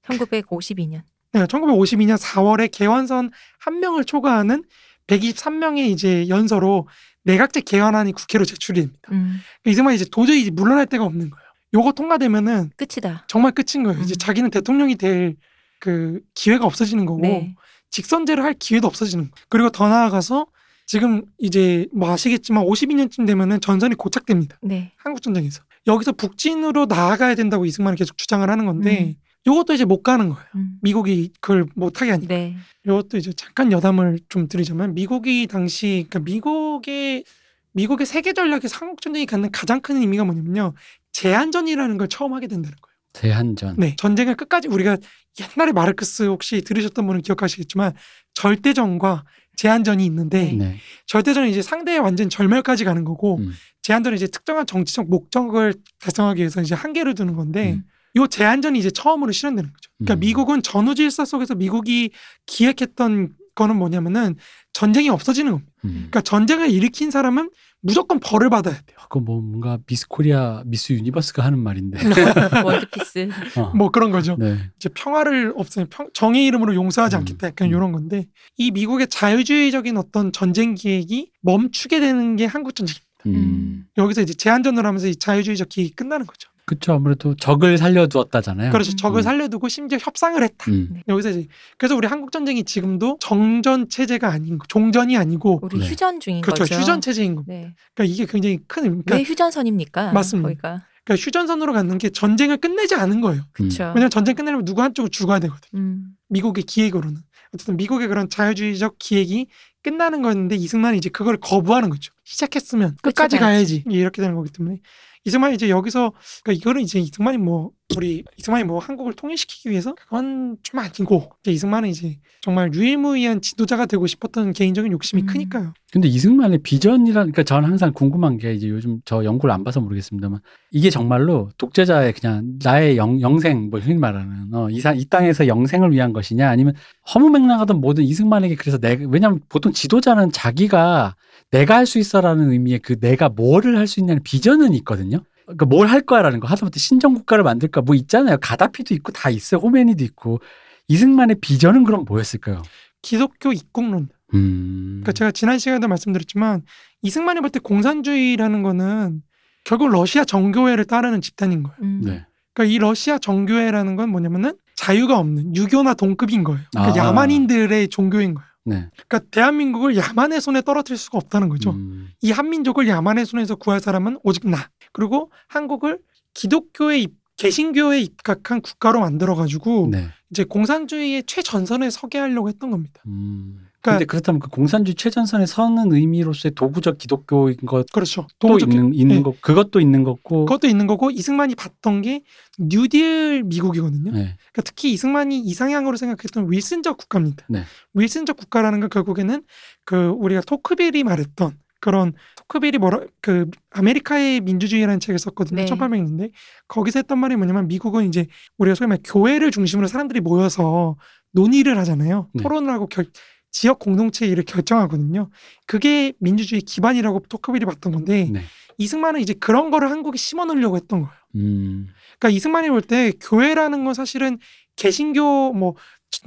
1952년. 0.07 1.03
네, 1.33 1.45
1952년 1.47 2.19
4월에 2.19 2.71
개원선 2.71 3.31
한 3.59 3.81
명을 3.81 4.05
초과하는 4.05 4.65
123명의 5.07 5.91
이제 5.91 6.29
연서로 6.29 6.89
내각제 7.25 7.61
개헌안이 7.63 8.13
국회로 8.13 8.45
제출이 8.45 8.81
됩니다. 8.81 9.09
음. 9.13 9.41
이승만이 9.67 9.97
이제 9.97 10.07
도저히 10.11 10.43
이제 10.43 10.51
물러날 10.51 10.87
데가 10.87 11.05
없는 11.05 11.31
거예요. 11.31 11.45
요거 11.75 11.93
통과되면은 11.93 12.71
끝이다. 12.77 13.25
정말 13.29 13.53
끝인 13.53 13.85
거예요. 13.85 14.01
이제 14.03 14.15
음. 14.15 14.19
자기는 14.19 14.51
대통령이 14.51 14.97
될 14.97 15.37
그 15.81 16.21
기회가 16.35 16.67
없어지는 16.67 17.07
거고 17.07 17.23
네. 17.23 17.57
직선제를 17.91 18.45
할 18.45 18.55
기회도 18.55 18.87
없어지는 18.87 19.25
거예요. 19.25 19.47
그리고 19.49 19.71
더 19.71 19.89
나아가서 19.89 20.47
지금 20.87 21.25
이제 21.39 21.87
뭐 21.93 22.13
아시겠지만 22.13 22.65
52년쯤 22.65 23.27
되면은 23.27 23.61
전선이 23.61 23.97
고착됩니다. 23.97 24.59
네. 24.63 24.93
한국 24.97 25.23
전쟁에서 25.23 25.63
여기서 25.87 26.13
북진으로 26.13 26.87
나아가야 26.87 27.35
된다고 27.35 27.65
이승만은 27.65 27.97
계속 27.97 28.17
주장을 28.19 28.49
하는 28.49 28.67
건데 28.67 29.17
요것도 29.47 29.73
이제 29.73 29.85
못 29.85 30.03
가는 30.03 30.29
거예요. 30.29 30.47
음. 30.55 30.79
미국이 30.83 31.33
그걸 31.41 31.67
못 31.75 32.01
하게 32.01 32.13
하니까. 32.13 32.35
네. 32.35 32.57
이것도 32.85 33.17
이제 33.17 33.33
잠깐 33.33 33.73
여담을 33.73 34.19
좀 34.29 34.49
드리자면 34.49 34.95
미국이 34.95 35.47
당시 35.47 36.07
그러니까 36.09 36.19
미국의 36.21 37.25
미국의 37.73 38.07
세계 38.07 38.33
전략에서 38.33 38.77
한국 38.79 39.01
전쟁이 39.01 39.27
갖는 39.27 39.51
가장 39.53 39.81
큰 39.81 39.97
의미가 39.97 40.25
뭐냐면요 40.25 40.75
제한전이라는 41.13 41.99
걸 41.99 42.09
처음 42.09 42.35
하게 42.35 42.49
된다는 42.49 42.77
거예요. 42.81 42.91
대한전. 43.13 43.77
네, 43.79 43.97
전쟁을 43.97 44.37
끝까지 44.37 44.69
우리가 44.69 44.97
옛날에 45.41 45.73
마르크스 45.73 46.25
혹시 46.25 46.63
들으셨던 46.63 47.07
분은 47.07 47.23
기억하시겠지만 47.23 47.93
절대전과 48.35 49.25
제한전이 49.57 50.05
있는데 50.07 50.53
네. 50.53 50.77
절대전은 51.07 51.49
이제 51.49 51.61
상대의 51.61 51.99
완전 51.99 52.29
절멸까지 52.29 52.85
가는 52.85 53.05
거고 53.05 53.39
음. 53.39 53.53
제한전은 53.83 54.17
이제 54.17 54.27
특정한 54.27 54.67
정치적 54.67 55.09
목적을 55.09 55.75
달성하기 55.99 56.41
위해서 56.41 56.61
이제 56.63 56.75
한계를 56.75 57.15
두는 57.15 57.35
건데 57.35 57.73
음. 57.75 57.85
요 58.17 58.27
제한전이 58.27 58.79
이제 58.79 58.91
처음으로 58.91 59.33
실현되는 59.33 59.73
거죠. 59.73 59.91
그러니까 59.99 60.15
음. 60.15 60.21
미국은 60.21 60.63
전후 60.63 60.95
질서 60.95 61.25
속에서 61.25 61.55
미국이 61.55 62.11
기획했던 62.47 63.35
거는 63.55 63.77
뭐냐면은 63.77 64.37
전쟁이 64.73 65.11
없어지는 65.11 65.53
겁니다. 65.53 65.73
음. 65.85 65.91
그러니까 65.91 66.21
전쟁을 66.23 66.71
일으킨 66.71 67.11
사람은 67.11 67.51
무조건 67.83 68.21
벌을 68.21 68.51
받아야 68.51 68.75
돼요. 68.75 68.97
그거 69.03 69.21
뭐 69.21 69.41
뭔가 69.41 69.79
미스 69.87 70.07
코리아 70.07 70.63
미스 70.67 70.93
유니버스가 70.93 71.43
하는 71.43 71.59
말인데. 71.59 71.99
World 72.65 72.94
peace. 72.94 73.29
어. 73.57 73.73
뭐 73.75 73.91
그런 73.91 74.11
거죠. 74.11 74.37
네. 74.39 74.59
이제 74.77 74.89
평화를 74.91 75.55
없애면 75.57 75.89
평, 75.91 76.09
정의 76.13 76.45
이름으로 76.47 76.75
용서하지 76.75 77.17
음. 77.17 77.21
않겠다. 77.21 77.49
약간 77.49 77.69
음. 77.69 77.73
이런 77.73 77.93
건데 77.93 78.27
이 78.57 78.71
미국의 78.71 79.09
자유주의적인 79.09 79.97
어떤 79.97 80.33
전쟁 80.33 80.75
기획이 80.75 81.31
멈추게 81.43 82.01
되는 82.01 82.37
게 82.37 82.45
한국 82.45 82.75
전쟁입니다. 82.75 83.07
음. 83.27 83.87
여기서 83.97 84.23
이제 84.23 84.35
제한전을 84.35 84.85
하면서 84.87 85.07
이 85.07 85.17
자유주의적 85.17 85.69
기획이 85.69 85.95
끝나는 85.95 86.27
거죠. 86.27 86.50
그쵸 86.71 86.93
아무래도 86.93 87.35
적을 87.35 87.79
살려두었다잖아요. 87.79 88.71
그래서 88.71 88.93
음. 88.93 88.97
적을 88.97 89.21
음. 89.21 89.23
살려두고 89.23 89.69
심지어 89.69 89.99
협상을 90.01 90.41
했다. 90.41 90.71
음. 90.71 91.03
여기서 91.09 91.31
이제 91.31 91.49
그래서 91.77 91.97
우리 91.97 92.07
한국 92.07 92.31
전쟁이 92.31 92.63
지금도 92.63 93.17
정전 93.21 93.89
체제가 93.89 94.29
아닌 94.29 94.57
거, 94.57 94.65
종전이 94.69 95.17
아니고 95.17 95.59
우리 95.65 95.81
네. 95.81 95.89
휴전 95.89 96.21
중인 96.21 96.43
그렇죠 96.43 96.63
거죠. 96.63 96.77
휴전 96.77 97.01
체제인 97.01 97.35
겁니다. 97.35 97.53
네. 97.53 97.75
그러니까 97.93 98.15
이게 98.15 98.25
굉장히 98.25 98.61
큰 98.69 98.85
의미. 98.85 99.03
그러니까, 99.03 99.17
왜 99.17 99.23
휴전선입니까? 99.25 100.13
맞습니다. 100.13 100.49
거기가. 100.49 100.85
그러니까 101.05 101.25
휴전선으로 101.25 101.73
갖는 101.73 101.99
게 101.99 102.09
전쟁을 102.11 102.59
끝내지 102.59 102.95
않은 102.95 103.21
거예요. 103.21 103.43
그렇죠. 103.51 103.83
왜냐하면 103.87 104.11
전쟁 104.11 104.37
끝내려면 104.37 104.65
누구 104.65 104.81
한쪽은 104.81 105.11
죽어야 105.11 105.41
되거든. 105.41 105.61
요 105.77 105.83
음. 105.83 106.05
미국의 106.29 106.63
기획으로는 106.63 107.17
어쨌든 107.53 107.77
미국의 107.79 108.07
그런 108.07 108.29
자유주의적 108.29 108.95
기획이 109.01 109.49
끝나는 109.83 110.23
거였는데 110.23 110.55
이승만이 110.55 110.99
이제 110.99 111.09
그걸 111.09 111.37
거부하는 111.37 111.91
거죠. 111.91 112.13
시작했으면 112.23 112.97
끝까지 113.03 113.39
가야지. 113.39 113.83
가야지 113.83 113.99
이렇게 113.99 114.23
되는 114.23 114.37
거기 114.37 114.53
때문에 114.53 114.79
이승만이 115.25 115.55
이제 115.55 115.69
여기서 115.69 116.13
그러니까 116.43 116.61
이거는 116.61 116.83
이제 116.83 116.99
이승만이 116.99 117.39
뭐 117.39 117.71
우리 117.97 118.25
이승만이 118.37 118.65
뭐 118.65 118.79
한국을 118.79 119.13
통일시키기 119.15 119.71
위해서 119.71 119.95
그건 119.95 120.57
좀 120.63 120.81
아니고 120.81 121.31
이제 121.43 121.53
이승만은 121.53 121.89
이제 121.89 122.19
정말 122.41 122.73
유일무이한 122.73 123.41
지도자가 123.41 123.87
되고 123.87 124.07
싶었던 124.07 124.53
개인적인 124.53 124.93
욕심이 124.93 125.23
음. 125.23 125.27
크니까요. 125.27 125.75
근데 125.93 126.09
이승만의 126.09 126.59
비전이란 126.63 127.33
그러니까 127.33 127.43
저는 127.43 127.69
항상 127.69 127.93
궁금한 127.93 128.39
게 128.39 128.55
이제 128.55 128.69
요즘 128.69 129.01
저 129.05 129.25
연구를 129.25 129.53
안 129.53 129.65
봐서 129.65 129.81
모르겠습니다만 129.81 130.41
이게 130.71 130.89
정말로 130.89 131.51
독재자의 131.59 132.13
그냥 132.13 132.59
나의 132.63 132.97
영, 132.97 133.21
영생 133.21 133.71
뭐 133.71 133.81
흔히 133.81 133.99
말하는 133.99 134.55
어, 134.55 134.71
이, 134.71 134.81
사, 134.81 134.93
이 134.93 135.05
땅에서 135.05 135.47
영생을 135.49 135.93
위한 135.93 136.13
것이냐 136.13 136.49
아니면 136.49 136.75
허무맹랑하던 137.13 137.81
모든 137.81 138.05
이승만에게 138.05 138.55
그래서 138.55 138.79
내가 138.79 139.05
왜냐하면 139.09 139.41
보통 139.49 139.73
지도자는 139.73 140.31
자기가 140.33 141.17
내가 141.51 141.77
할 141.77 141.87
수 141.87 141.99
있어라는 141.99 142.53
의미의 142.53 142.79
그 142.79 142.99
내가 143.01 143.29
뭐를 143.29 143.77
할 143.77 143.89
수 143.89 143.99
있냐는 143.99 144.23
비전은 144.23 144.73
있거든요. 144.75 145.19
그러니까 145.57 145.67
뭘 145.67 145.87
할 145.89 146.01
거야라는 146.03 146.41
거 146.41 146.47
하다못해 146.49 146.79
신정 146.79 147.15
국가를 147.15 147.45
만들까 147.45 147.81
뭐 147.83 147.95
있잖아요. 147.95 148.37
가다피도 148.41 148.95
있고 148.95 149.13
다 149.13 149.31
있어요. 149.31 149.61
호메니도 149.61 150.05
있고 150.05 150.41
이승만의 150.89 151.37
비전은 151.41 151.85
그럼 151.85 152.05
뭐였을까요? 152.07 152.63
기독교 153.03 153.53
입국론. 153.53 154.09
음. 154.35 155.01
그러니까 155.03 155.13
제가 155.13 155.33
지난 155.33 155.59
시간에도 155.59 155.89
말씀드렸지만 155.89 156.63
이승만이 157.03 157.41
볼 157.41 157.51
때 157.51 157.59
공산주의라는 157.61 158.63
거는 158.63 159.23
결국 159.65 159.89
러시아 159.89 160.25
정교회를 160.25 160.85
따르는 160.85 161.21
집단인 161.21 161.63
거예요. 161.63 161.77
음. 161.83 162.01
네. 162.05 162.25
그러니까 162.55 162.73
이 162.75 162.79
러시아 162.79 163.19
정교회라는 163.19 163.97
건 163.97 164.11
뭐냐면은 164.11 164.55
자유가 164.77 165.19
없는 165.19 165.57
유교나 165.57 165.95
동급인 165.95 166.45
거예요. 166.45 166.61
그러니까 166.73 167.03
아. 167.03 167.07
야만인들의 167.09 167.89
종교인 167.89 168.35
거예요. 168.35 168.49
네. 168.67 168.89
그러니까 169.09 169.31
대한민국을 169.31 169.97
야만의 169.97 170.41
손에 170.41 170.63
떨어뜨릴 170.63 170.99
수가 170.99 171.19
없다는 171.19 171.49
거죠. 171.49 171.71
음. 171.71 172.11
이 172.23 172.31
한민족을 172.31 172.87
야만의 172.89 173.27
손에서 173.27 173.55
구할 173.57 173.81
사람은 173.81 174.19
오직 174.23 174.49
나. 174.49 174.69
그리고 174.93 175.31
한국을 175.49 175.99
기독교에 176.35 176.99
입, 177.01 177.15
개신교에 177.37 178.01
입각한 178.01 178.61
국가로 178.61 179.01
만들어 179.01 179.35
가지고 179.35 179.89
네. 179.91 180.09
이제 180.31 180.45
공산주의의 180.45 181.25
최전선에 181.25 181.91
서게 181.91 182.19
하려고 182.19 182.49
했던 182.49 182.71
겁니다. 182.71 183.01
음. 183.07 183.67
그러니까- 183.81 183.99
근데 183.99 184.05
그렇다면 184.05 184.41
그 184.41 184.49
공산주의 184.51 184.95
최전선에 184.95 185.47
서는 185.47 185.91
의미로서의 185.91 186.53
도구적 186.55 186.99
기독교인 186.99 187.57
것도 187.65 187.87
그렇죠. 187.95 188.27
도덕적 188.39 188.71
있는 188.75 188.93
있는 188.93 189.17
네. 189.17 189.23
거 189.23 189.33
그것도 189.41 189.81
있는 189.81 190.05
거고. 190.05 190.45
그것도 190.45 190.67
있는 190.69 190.87
거고 190.87 191.11
이승만이 191.11 191.55
봤던 191.55 192.03
게 192.03 192.23
뉴딜 192.59 193.45
미국이거든요. 193.45 194.13
네. 194.13 194.37
그러니까 194.53 194.63
특히 194.65 194.93
이승만이 194.93 195.41
이상향으로 195.41 195.97
생각했던 195.97 196.53
윌슨적 196.53 196.99
국가입니다. 196.99 197.47
네. 197.49 197.63
윌슨적 197.95 198.37
국가라는 198.37 198.81
건 198.81 198.91
결국에는 198.91 199.43
그 199.87 200.09
우리가 200.09 200.43
토크빌이 200.43 201.03
말했던 201.03 201.57
그런 201.81 202.13
토크빌이 202.37 202.79
뭐라 202.79 203.01
그 203.21 203.51
아메리카의 203.71 204.41
민주주의라는 204.41 205.01
책을 205.01 205.19
썼거든요. 205.19 205.65
네. 205.65 205.67
1800년대 205.67 206.31
거기서 206.69 206.99
했던 207.01 207.19
말이 207.19 207.37
뭐냐면 207.37 207.69
미국은 207.69 208.07
이제 208.07 208.27
우리가 208.59 208.75
소위 208.75 208.89
말 208.89 208.99
교회를 209.03 209.51
중심으로 209.51 209.89
사람들이 209.89 210.21
모여서 210.21 210.97
논의를 211.33 211.79
하잖아요. 211.79 212.29
네. 212.35 212.43
토론을 212.43 212.71
하고 212.71 212.87
결, 212.87 213.07
지역 213.51 213.79
공동체 213.79 214.27
일을 214.27 214.45
결정하거든요. 214.45 215.31
그게 215.67 216.13
민주주의 216.21 216.61
기반이라고 216.61 217.21
토크빌이 217.29 217.65
봤던 217.65 217.93
건데 217.93 218.29
네. 218.31 218.43
이승만은 218.79 219.21
이제 219.21 219.35
그런 219.35 219.71
거를 219.71 219.91
한국에 219.91 220.17
심어 220.17 220.45
놓으려고 220.45 220.77
했던 220.77 221.03
거예요. 221.03 221.15
음. 221.37 221.89
그러니까 222.19 222.37
이승만이 222.37 222.69
볼 222.71 222.83
때 222.83 223.13
교회라는 223.21 223.85
건 223.85 223.95
사실은 223.95 224.39
개신교 224.77 225.53
뭐 225.53 225.75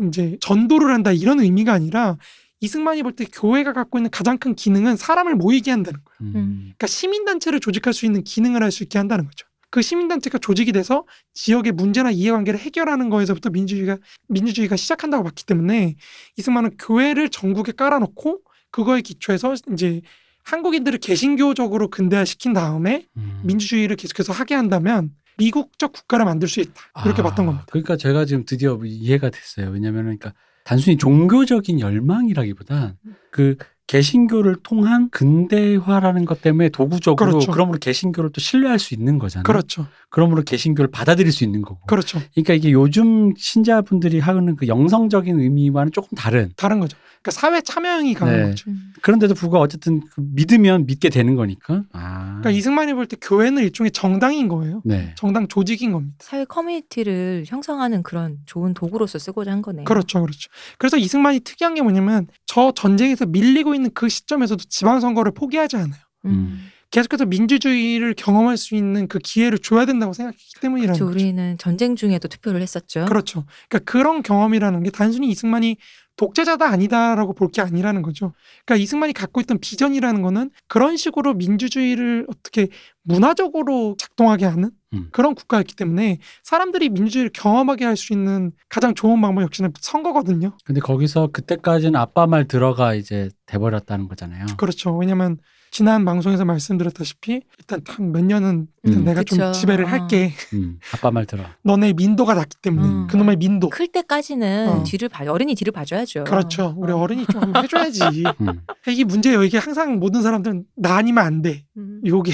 이제 0.07 0.37
전도를 0.39 0.93
한다 0.93 1.11
이런 1.11 1.39
의미가 1.39 1.73
아니라 1.73 2.17
이승만이 2.63 3.03
볼 3.03 3.13
때 3.13 3.25
교회가 3.25 3.73
갖고 3.73 3.97
있는 3.99 4.09
가장 4.09 4.37
큰 4.37 4.55
기능은 4.55 4.95
사람을 4.95 5.35
모이게 5.35 5.69
한다는 5.69 5.99
거예요. 6.03 6.33
음. 6.35 6.57
그러니까 6.63 6.87
시민단체를 6.87 7.59
조직할 7.59 7.93
수 7.93 8.05
있는 8.05 8.23
기능을 8.23 8.63
할 8.63 8.71
수 8.71 8.83
있게 8.83 8.97
한다는 8.97 9.25
거죠. 9.25 9.45
그 9.69 9.81
시민단체가 9.81 10.37
조직이 10.37 10.71
돼서 10.71 11.05
지역의 11.33 11.73
문제나 11.73 12.11
이해관계를 12.11 12.59
해결하는 12.59 13.09
거에서부터 13.09 13.49
민주주의가 13.49 13.97
민주주의가 14.29 14.77
시작한다고 14.77 15.23
봤기 15.25 15.45
때문에 15.45 15.95
이승만은 16.37 16.77
교회를 16.77 17.29
전국에 17.29 17.73
깔아놓고 17.73 18.39
그거에 18.71 19.01
기초해서 19.01 19.55
이제 19.73 20.01
한국인들을 20.43 20.99
개신교적으로 20.99 21.89
근대화시킨 21.89 22.53
다음에 22.53 23.05
음. 23.17 23.41
민주주의를 23.43 23.95
계속해서 23.97 24.31
하게 24.31 24.55
한다면 24.55 25.11
미국적 25.37 25.91
국가를 25.91 26.25
만들 26.25 26.47
수 26.47 26.59
있다 26.61 26.73
이렇게 27.05 27.21
아, 27.21 27.25
봤던 27.25 27.45
겁니다. 27.45 27.65
그러니까 27.69 27.97
제가 27.97 28.25
지금 28.25 28.45
드디어 28.45 28.79
이해가 28.83 29.29
됐어요. 29.31 29.69
왜냐하면 29.71 30.03
그러니까 30.03 30.33
단순히 30.63 30.97
종교적인 30.97 31.79
열망이라기보다 31.79 32.95
그 33.31 33.57
개신교를 33.87 34.57
통한 34.63 35.09
근대화라는 35.09 36.25
것 36.25 36.41
때문에 36.41 36.69
도구적으로 36.69 37.31
그렇죠. 37.31 37.51
그러므로 37.51 37.77
개신교를 37.79 38.31
또 38.31 38.39
신뢰할 38.39 38.79
수 38.79 38.93
있는 38.93 39.19
거잖아요. 39.19 39.43
그렇죠, 39.43 39.87
그러므로 40.09 40.43
개신교를 40.43 40.89
받아들일 40.89 41.31
수 41.31 41.43
있는 41.43 41.61
거고. 41.61 41.85
그렇죠. 41.85 42.19
그러니까 42.33 42.53
이게 42.53 42.71
요즘 42.71 43.33
신자분들이 43.37 44.19
하는 44.19 44.55
그 44.55 44.67
영성적인 44.67 45.39
의미와는 45.39 45.91
조금 45.91 46.15
다른. 46.15 46.51
다른 46.55 46.79
거죠. 46.79 46.97
그러니까 47.21 47.39
사회 47.39 47.61
참여형이 47.61 48.13
강한 48.15 48.35
네. 48.37 48.43
거죠. 48.49 48.69
음. 48.69 48.91
그런데도 49.01 49.33
불구하고 49.33 49.63
어쨌든 49.63 50.01
그 50.01 50.21
믿으면 50.33 50.85
믿게 50.85 51.09
되는 51.09 51.35
거니까. 51.35 51.83
아. 51.93 52.39
그러니까 52.41 52.51
이승만이 52.51 52.93
볼 52.93 53.05
때 53.05 53.15
교회는 53.21 53.63
일종의 53.63 53.91
정당인 53.91 54.47
거예요. 54.49 54.81
네. 54.85 55.13
정당 55.15 55.47
조직인 55.47 55.91
겁니다. 55.93 56.15
사회 56.19 56.43
커뮤니티를 56.45 57.43
형성하는 57.47 58.03
그런 58.03 58.37
좋은 58.45 58.73
도구로서 58.73 59.19
쓰고자 59.19 59.51
한 59.51 59.61
거네요. 59.61 59.85
그렇죠, 59.85 60.21
그렇죠. 60.21 60.49
그래서 60.77 60.97
이승만이 60.97 61.41
특이한 61.41 61.75
게 61.75 61.81
뭐냐면 61.81 62.27
저 62.45 62.71
전쟁에서 62.73 63.25
밀리고 63.25 63.72
있는 63.75 63.91
그 63.93 64.09
시점에서도 64.09 64.63
지방선거를 64.69 65.33
포기하지 65.33 65.77
않아요. 65.77 66.01
음. 66.25 66.69
계속해서 66.93 67.25
민주주의를 67.25 68.13
경험할 68.13 68.55
수 68.55 68.75
있는 68.75 69.07
그 69.07 69.17
기회를 69.17 69.57
줘야 69.57 69.85
된다고 69.85 70.13
생각했기 70.13 70.59
때문이라는 70.61 70.93
그렇죠. 70.93 71.05
거죠. 71.05 71.19
우리는 71.19 71.57
전쟁 71.57 71.95
중에도 71.95 72.27
투표를 72.27 72.61
했었죠. 72.61 73.05
그렇죠. 73.05 73.45
그러니까 73.67 73.91
그런 73.91 74.21
경험이라는 74.21 74.83
게 74.83 74.91
단순히 74.91 75.29
이승만이 75.29 75.77
독재자다 76.15 76.67
아니다라고 76.67 77.33
볼 77.33 77.49
게 77.49 77.61
아니라는 77.61 78.01
거죠. 78.01 78.33
그러니까 78.65 78.83
이승만이 78.83 79.13
갖고 79.13 79.41
있던 79.41 79.59
비전이라는 79.59 80.21
거는 80.21 80.51
그런 80.67 80.97
식으로 80.97 81.33
민주주의를 81.33 82.25
어떻게 82.29 82.67
문화적으로 83.03 83.95
작동하게 83.99 84.45
하는 84.45 84.71
음. 84.93 85.09
그런 85.11 85.35
국가였기 85.35 85.75
때문에 85.75 86.19
사람들이 86.43 86.89
민주주의를 86.89 87.31
경험하게 87.33 87.85
할 87.85 87.95
수 87.97 88.13
있는 88.13 88.51
가장 88.69 88.93
좋은 88.95 89.21
방법 89.21 89.43
역시는 89.43 89.71
선거거든요. 89.79 90.55
근데 90.65 90.81
거기서 90.81 91.27
그때까지는 91.31 91.95
아빠 91.95 92.25
말 92.27 92.47
들어가 92.47 92.93
이제 92.95 93.29
돼버렸다는 93.45 94.07
거잖아요. 94.07 94.45
그렇죠. 94.57 94.95
왜냐면 94.97 95.37
지난 95.73 96.05
방송에서 96.05 96.45
말씀드렸다시피 96.45 97.41
일단 97.57 97.81
한몇 97.87 98.25
년은 98.25 98.67
일단 98.83 99.01
음. 99.01 99.05
내가 99.05 99.23
좀 99.23 99.39
그쵸. 99.39 99.51
지배를 99.53 99.85
어. 99.85 99.87
할게. 99.87 100.31
음, 100.53 100.77
아빠 100.93 101.09
말 101.09 101.25
들어. 101.25 101.43
너네 101.63 101.93
민도가 101.93 102.35
낮기 102.35 102.57
때문에 102.61 102.87
음. 102.87 103.07
그놈의 103.07 103.37
민도. 103.37 103.69
클 103.69 103.87
때까지는 103.87 104.69
어. 104.69 104.83
뒤를 104.83 105.09
봐 105.09 105.25
어른이 105.27 105.55
뒤를 105.55 105.73
봐줘야죠. 105.73 106.25
그렇죠. 106.25 106.75
우리 106.77 106.91
어. 106.91 106.97
어른이 106.97 107.25
좀 107.25 107.41
한번 107.41 107.63
해줘야지. 107.63 108.01
음. 108.41 108.61
이게 108.87 109.03
문제예요. 109.03 109.43
이게 109.43 109.57
항상 109.57 109.97
모든 109.97 110.21
사람들은 110.21 110.65
나 110.75 110.95
아니면 110.95 111.25
안 111.25 111.41
돼. 111.41 111.65
음. 111.75 112.01
요게 112.05 112.31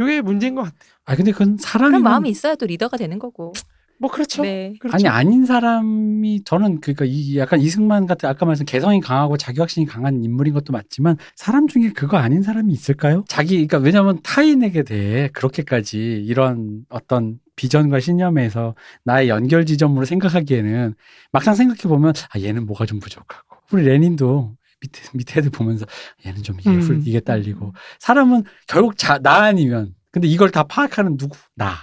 요게 0.00 0.22
문제인 0.22 0.54
것 0.54 0.62
같아요. 0.62 0.80
아 1.04 1.14
근데 1.14 1.30
그건 1.32 1.58
사람이 1.60 1.90
그런 1.90 2.02
마음이 2.02 2.30
있어야 2.30 2.54
또 2.54 2.64
리더가 2.64 2.96
되는 2.96 3.18
거고. 3.18 3.52
뭐 4.00 4.10
그렇죠. 4.10 4.42
네. 4.42 4.74
그렇죠. 4.78 4.94
아니 4.94 5.08
아닌 5.08 5.44
사람이 5.44 6.44
저는 6.44 6.80
그러니까 6.80 7.04
이 7.04 7.36
약간 7.38 7.60
이승만 7.60 8.06
같은 8.06 8.28
아까 8.28 8.46
말씀 8.46 8.64
개성이 8.64 9.00
강하고 9.00 9.36
자기 9.36 9.60
확신이 9.60 9.86
강한 9.86 10.22
인물인 10.22 10.54
것도 10.54 10.72
맞지만 10.72 11.16
사람 11.34 11.66
중에 11.66 11.90
그거 11.92 12.16
아닌 12.16 12.42
사람이 12.42 12.72
있을까요? 12.72 13.24
자기 13.28 13.54
그러니까 13.66 13.78
왜냐하면 13.78 14.20
타인에게 14.22 14.84
대해 14.84 15.28
그렇게까지 15.32 15.98
이런 16.26 16.84
어떤 16.88 17.38
비전과 17.56 17.98
신념에서 18.00 18.76
나의 19.04 19.28
연결 19.28 19.66
지점으로 19.66 20.04
생각하기에는 20.04 20.94
막상 21.32 21.54
생각해 21.54 21.80
보면 21.82 22.12
아 22.32 22.38
얘는 22.40 22.66
뭐가 22.66 22.86
좀 22.86 23.00
부족하고 23.00 23.56
우리 23.72 23.82
레닌도 23.84 24.54
밑에 24.80 25.02
밑에 25.14 25.40
애들 25.40 25.50
보면서 25.50 25.86
얘는 26.24 26.44
좀 26.44 26.56
이게 26.60 26.70
음. 26.70 26.80
훌- 26.80 27.02
이게 27.04 27.18
딸리고 27.18 27.72
사람은 27.98 28.44
결국 28.68 28.96
자, 28.96 29.18
나 29.18 29.42
아니면 29.42 29.92
근데 30.18 30.28
이걸 30.28 30.50
다 30.50 30.64
파악하는 30.64 31.16
누구 31.16 31.36
나 31.54 31.74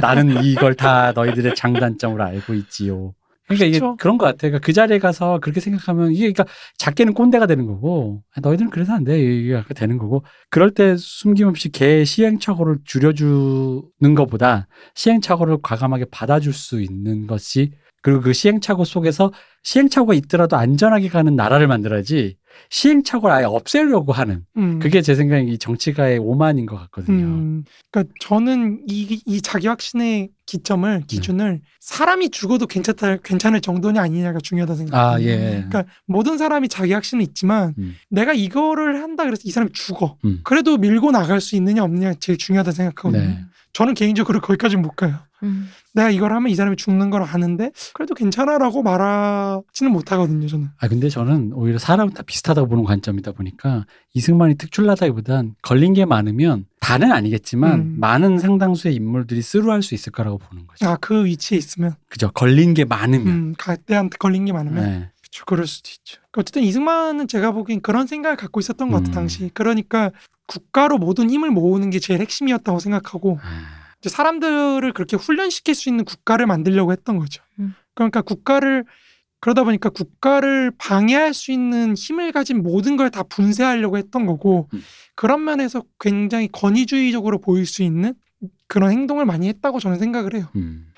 나는 0.00 0.42
이걸 0.42 0.74
다 0.74 1.12
너희들의 1.12 1.54
장단점으로 1.54 2.24
알고 2.24 2.54
있지요. 2.54 3.12
그러니까 3.46 3.66
이게 3.66 3.78
그렇죠. 3.78 3.96
그런 3.98 4.16
것 4.16 4.24
같아. 4.24 4.38
그러니까 4.38 4.60
그 4.60 4.72
자리에 4.72 4.98
가서 4.98 5.38
그렇게 5.40 5.60
생각하면 5.60 6.12
이게 6.12 6.32
그러니까 6.32 6.46
작게는 6.78 7.12
꼰대가 7.12 7.46
되는 7.46 7.66
거고 7.66 8.22
아, 8.34 8.40
너희들은 8.40 8.70
그래서 8.70 8.94
안 8.94 9.04
돼. 9.04 9.20
이게 9.20 9.62
되는 9.74 9.98
거고 9.98 10.24
그럴 10.48 10.70
때 10.70 10.96
숨김없이 10.96 11.68
개의 11.70 12.06
시행착오를 12.06 12.78
줄여주는 12.84 14.14
것보다 14.16 14.66
시행착오를 14.94 15.58
과감하게 15.62 16.06
받아줄 16.10 16.54
수 16.54 16.80
있는 16.80 17.26
것이 17.26 17.72
그리고 18.00 18.22
그 18.22 18.32
시행착오 18.32 18.84
속에서 18.84 19.30
시행착오가 19.62 20.14
있더라도 20.14 20.56
안전하게 20.56 21.08
가는 21.08 21.36
나라를 21.36 21.66
만들어야지 21.66 22.36
시행착오를 22.70 23.34
아예 23.34 23.44
없애려고 23.44 24.12
하는 24.12 24.44
음. 24.56 24.78
그게 24.78 25.02
제 25.02 25.14
생각에 25.14 25.42
이 25.42 25.58
정치가의 25.58 26.18
오만인 26.18 26.66
것 26.66 26.76
같거든요. 26.76 27.24
음, 27.24 27.64
그러니까 27.90 28.12
저는 28.20 28.82
이, 28.88 29.20
이 29.26 29.40
자기 29.40 29.66
확신의 29.68 30.30
기점을 30.46 31.00
네. 31.00 31.04
기준을 31.06 31.60
사람이 31.80 32.30
죽어도 32.30 32.66
괜찮다 32.66 33.16
괜찮을 33.18 33.60
정도냐 33.60 34.00
아니냐가 34.02 34.38
중요하다 34.40 34.74
생각해요. 34.74 35.16
아 35.16 35.20
예. 35.22 35.64
그러니까 35.68 35.84
모든 36.06 36.36
사람이 36.36 36.68
자기 36.68 36.92
확신은 36.92 37.22
있지만 37.24 37.74
음. 37.78 37.94
내가 38.10 38.32
이거를 38.32 39.02
한다 39.02 39.24
그래서 39.24 39.42
이 39.44 39.50
사람이 39.50 39.72
죽어. 39.72 40.16
음. 40.24 40.40
그래도 40.44 40.76
밀고 40.76 41.12
나갈 41.12 41.40
수 41.40 41.56
있느냐 41.56 41.82
없느냐 41.82 42.14
제일 42.20 42.38
중요하다 42.38 42.72
생각하거든요. 42.72 43.22
네. 43.22 43.44
저는 43.74 43.94
개인적으로 43.94 44.40
거기까지는 44.40 44.82
못 44.82 44.92
가요. 44.92 45.18
음. 45.42 45.68
내가 45.92 46.10
이걸 46.10 46.32
하면 46.32 46.50
이 46.50 46.54
사람이 46.54 46.76
죽는 46.76 47.10
걸 47.10 47.22
아는데 47.22 47.70
그래도 47.92 48.14
괜찮아라고 48.14 48.82
말하지는 48.82 49.92
못하거든요. 49.92 50.46
저는. 50.46 50.68
아 50.78 50.88
근데 50.88 51.08
저는 51.08 51.52
오히려 51.54 51.78
사람은 51.78 52.14
다 52.14 52.22
비슷하다고 52.22 52.68
보는 52.68 52.84
관점이다 52.84 53.32
보니까 53.32 53.84
이승만이 54.14 54.54
특출나다기보단 54.56 55.56
걸린 55.60 55.92
게 55.92 56.04
많으면 56.06 56.66
다는 56.80 57.12
아니겠지만 57.12 57.80
음. 57.80 57.96
많은 57.98 58.38
상당수의 58.38 58.94
인물들이 58.94 59.42
쓰루할 59.42 59.82
수 59.82 59.94
있을 59.94 60.12
거라고 60.12 60.38
보는 60.38 60.66
거죠. 60.66 60.88
아그 60.88 61.24
위치에 61.26 61.58
있으면 61.58 61.96
그죠? 62.08 62.30
걸린 62.32 62.74
게 62.74 62.84
많으면. 62.84 63.26
음, 63.26 63.54
가대한테 63.58 64.16
걸린 64.18 64.44
게 64.44 64.52
많으면 64.52 64.84
네. 64.84 65.10
그쵸, 65.20 65.44
그럴 65.46 65.66
수도 65.66 65.90
있죠. 65.90 66.20
어쨌든 66.36 66.62
이승만은 66.62 67.26
제가 67.26 67.50
보기엔 67.50 67.80
그런 67.80 68.06
생각을 68.06 68.36
갖고 68.36 68.60
있었던 68.60 68.88
것 68.88 68.98
같아요, 68.98 69.12
음. 69.12 69.14
당시. 69.14 69.50
그러니까 69.52 70.10
국가로 70.46 70.98
모든 70.98 71.30
힘을 71.30 71.50
모으는 71.50 71.90
게 71.90 71.98
제일 71.98 72.20
핵심이었다고 72.20 72.78
생각하고 72.78 73.38
아, 73.42 73.94
이제 74.00 74.08
사람들을 74.10 74.92
그렇게 74.92 75.16
훈련시킬 75.16 75.74
수 75.74 75.88
있는 75.88 76.04
국가를 76.04 76.46
만들려고 76.46 76.92
했던 76.92 77.18
거죠. 77.18 77.42
음. 77.58 77.74
그러니까 77.94 78.22
국가를 78.22 78.84
그러다 79.40 79.64
보니까 79.64 79.90
국가를 79.90 80.72
방해할 80.78 81.34
수 81.34 81.52
있는 81.52 81.94
힘을 81.94 82.32
가진 82.32 82.62
모든 82.62 82.96
걸 82.96 83.10
다 83.10 83.22
분쇄하려고 83.22 83.98
했던 83.98 84.26
거고 84.26 84.68
음. 84.72 84.82
그런 85.14 85.44
면에서 85.44 85.82
굉장히 86.00 86.48
권위주의적으로 86.50 87.38
보일 87.38 87.66
수 87.66 87.82
있는 87.82 88.14
그런 88.66 88.90
행동을 88.90 89.24
많이 89.26 89.48
했다고 89.48 89.80
저는 89.80 89.98
생각을 89.98 90.34
해요. 90.34 90.48
음. 90.56 90.90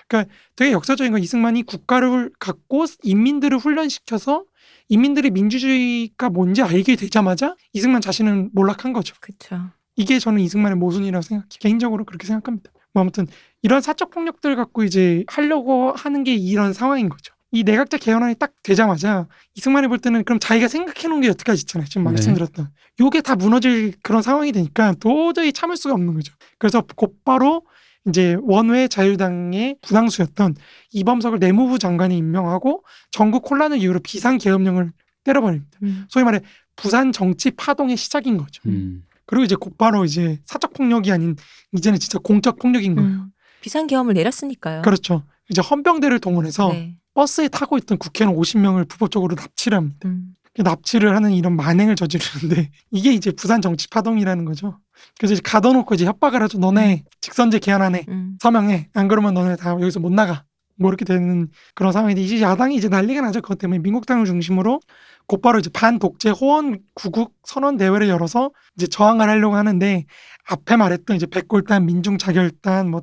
되게 0.54 0.70
역사적인 0.70 1.12
건 1.12 1.20
이승만이 1.20 1.64
국가를 1.64 2.30
갖고 2.38 2.84
인민들을 3.02 3.58
훈련시켜서 3.58 4.44
인민들이 4.88 5.30
민주주의가 5.30 6.30
뭔지 6.30 6.62
알게 6.62 6.96
되자마자 6.96 7.56
이승만 7.72 8.00
자신은 8.00 8.50
몰락한 8.52 8.92
거죠. 8.92 9.14
그렇죠. 9.20 9.70
이게 9.96 10.18
저는 10.18 10.40
이승만의 10.40 10.76
모순이라고 10.76 11.22
생각해. 11.22 11.48
개인적으로 11.58 12.04
그렇게 12.04 12.26
생각합니다. 12.26 12.70
뭐 12.92 13.00
아무튼 13.00 13.26
이런 13.62 13.80
사적 13.80 14.10
폭력들 14.10 14.56
갖고 14.56 14.84
이제 14.84 15.24
하려고 15.28 15.92
하는 15.92 16.24
게 16.24 16.34
이런 16.34 16.72
상황인 16.72 17.08
거죠. 17.08 17.34
이 17.52 17.62
내각제 17.62 17.98
개헌안이 17.98 18.34
딱 18.34 18.52
되자마자 18.62 19.26
이승만이 19.54 19.88
볼 19.88 19.98
때는 19.98 20.24
그럼 20.24 20.38
자기가 20.38 20.68
생각해 20.68 21.08
놓은 21.08 21.22
게 21.22 21.28
여태까지 21.28 21.60
있잖아요. 21.62 21.88
지금 21.88 22.04
네. 22.04 22.10
말씀드렸던. 22.10 22.68
요게 23.00 23.22
다 23.22 23.36
무너질 23.36 23.94
그런 24.02 24.22
상황이 24.22 24.52
되니까 24.52 24.94
도저히 25.00 25.52
참을 25.52 25.76
수가 25.76 25.94
없는 25.94 26.14
거죠. 26.14 26.34
그래서 26.58 26.82
곧바로 26.96 27.62
이제 28.08 28.36
원외 28.42 28.88
자유당의 28.88 29.78
부당수였던 29.82 30.54
이범석을 30.92 31.38
내무부 31.38 31.78
장관에 31.78 32.16
임명하고 32.16 32.84
전국 33.10 33.50
혼란을 33.50 33.78
이유로 33.78 34.00
비상계엄령을 34.00 34.92
때려버립니다. 35.24 35.78
음. 35.82 36.06
소위 36.08 36.24
말해 36.24 36.40
부산 36.76 37.10
정치 37.12 37.50
파동의 37.50 37.96
시작인 37.96 38.36
거죠. 38.36 38.62
음. 38.66 39.02
그리고 39.26 39.44
이제 39.44 39.56
곧바로 39.56 40.04
이제 40.04 40.38
사적 40.44 40.72
폭력이 40.74 41.10
아닌 41.10 41.36
이제는 41.72 41.98
진짜 41.98 42.18
공적 42.18 42.58
폭력인 42.58 42.94
거예요. 42.94 43.10
음. 43.10 43.32
비상계엄을 43.60 44.14
내렸으니까요. 44.14 44.82
그렇죠. 44.82 45.24
이제 45.50 45.60
헌병대를 45.60 46.20
동원해서 46.20 46.72
네. 46.72 46.96
버스에 47.14 47.48
타고 47.48 47.76
있던 47.78 47.98
국회의원 47.98 48.36
50명을 48.38 48.88
불법적으로 48.88 49.34
납치를 49.34 49.78
합니다. 49.78 50.08
음. 50.08 50.34
납치를 50.62 51.14
하는 51.14 51.32
이런 51.32 51.56
만행을 51.56 51.96
저지르는데 51.96 52.70
이게 52.90 53.12
이제 53.12 53.30
부산 53.30 53.60
정치 53.60 53.88
파동이라는 53.88 54.44
거죠. 54.44 54.78
그래서 55.18 55.34
이제 55.34 55.42
가둬놓고 55.44 55.94
이제 55.94 56.04
협박을 56.04 56.42
하죠. 56.42 56.58
너네 56.58 57.04
직선제 57.20 57.58
개헌 57.58 57.82
안에 57.82 58.04
음. 58.08 58.38
서명해. 58.40 58.88
안 58.94 59.08
그러면 59.08 59.34
너네 59.34 59.56
다 59.56 59.70
여기서 59.70 60.00
못 60.00 60.12
나가. 60.12 60.44
뭐 60.78 60.90
이렇게 60.90 61.04
되는 61.04 61.48
그런 61.74 61.92
상황인데 61.92 62.20
이제 62.20 62.40
야당이 62.40 62.76
이제 62.76 62.88
난리가 62.88 63.22
나죠. 63.22 63.40
그것 63.40 63.58
때문에 63.58 63.78
민국당을 63.80 64.26
중심으로 64.26 64.80
곧바로 65.26 65.58
이제 65.58 65.70
반독재 65.70 66.30
호원 66.30 66.80
구국 66.94 67.34
선언 67.44 67.76
대회를 67.76 68.08
열어서 68.08 68.50
이제 68.76 68.86
저항을 68.86 69.28
하려고 69.28 69.56
하는데 69.56 70.04
앞에 70.48 70.76
말했던 70.76 71.16
이제 71.16 71.26
백골단, 71.26 71.86
민중 71.86 72.18
자결단, 72.18 72.90
뭐 72.90 73.02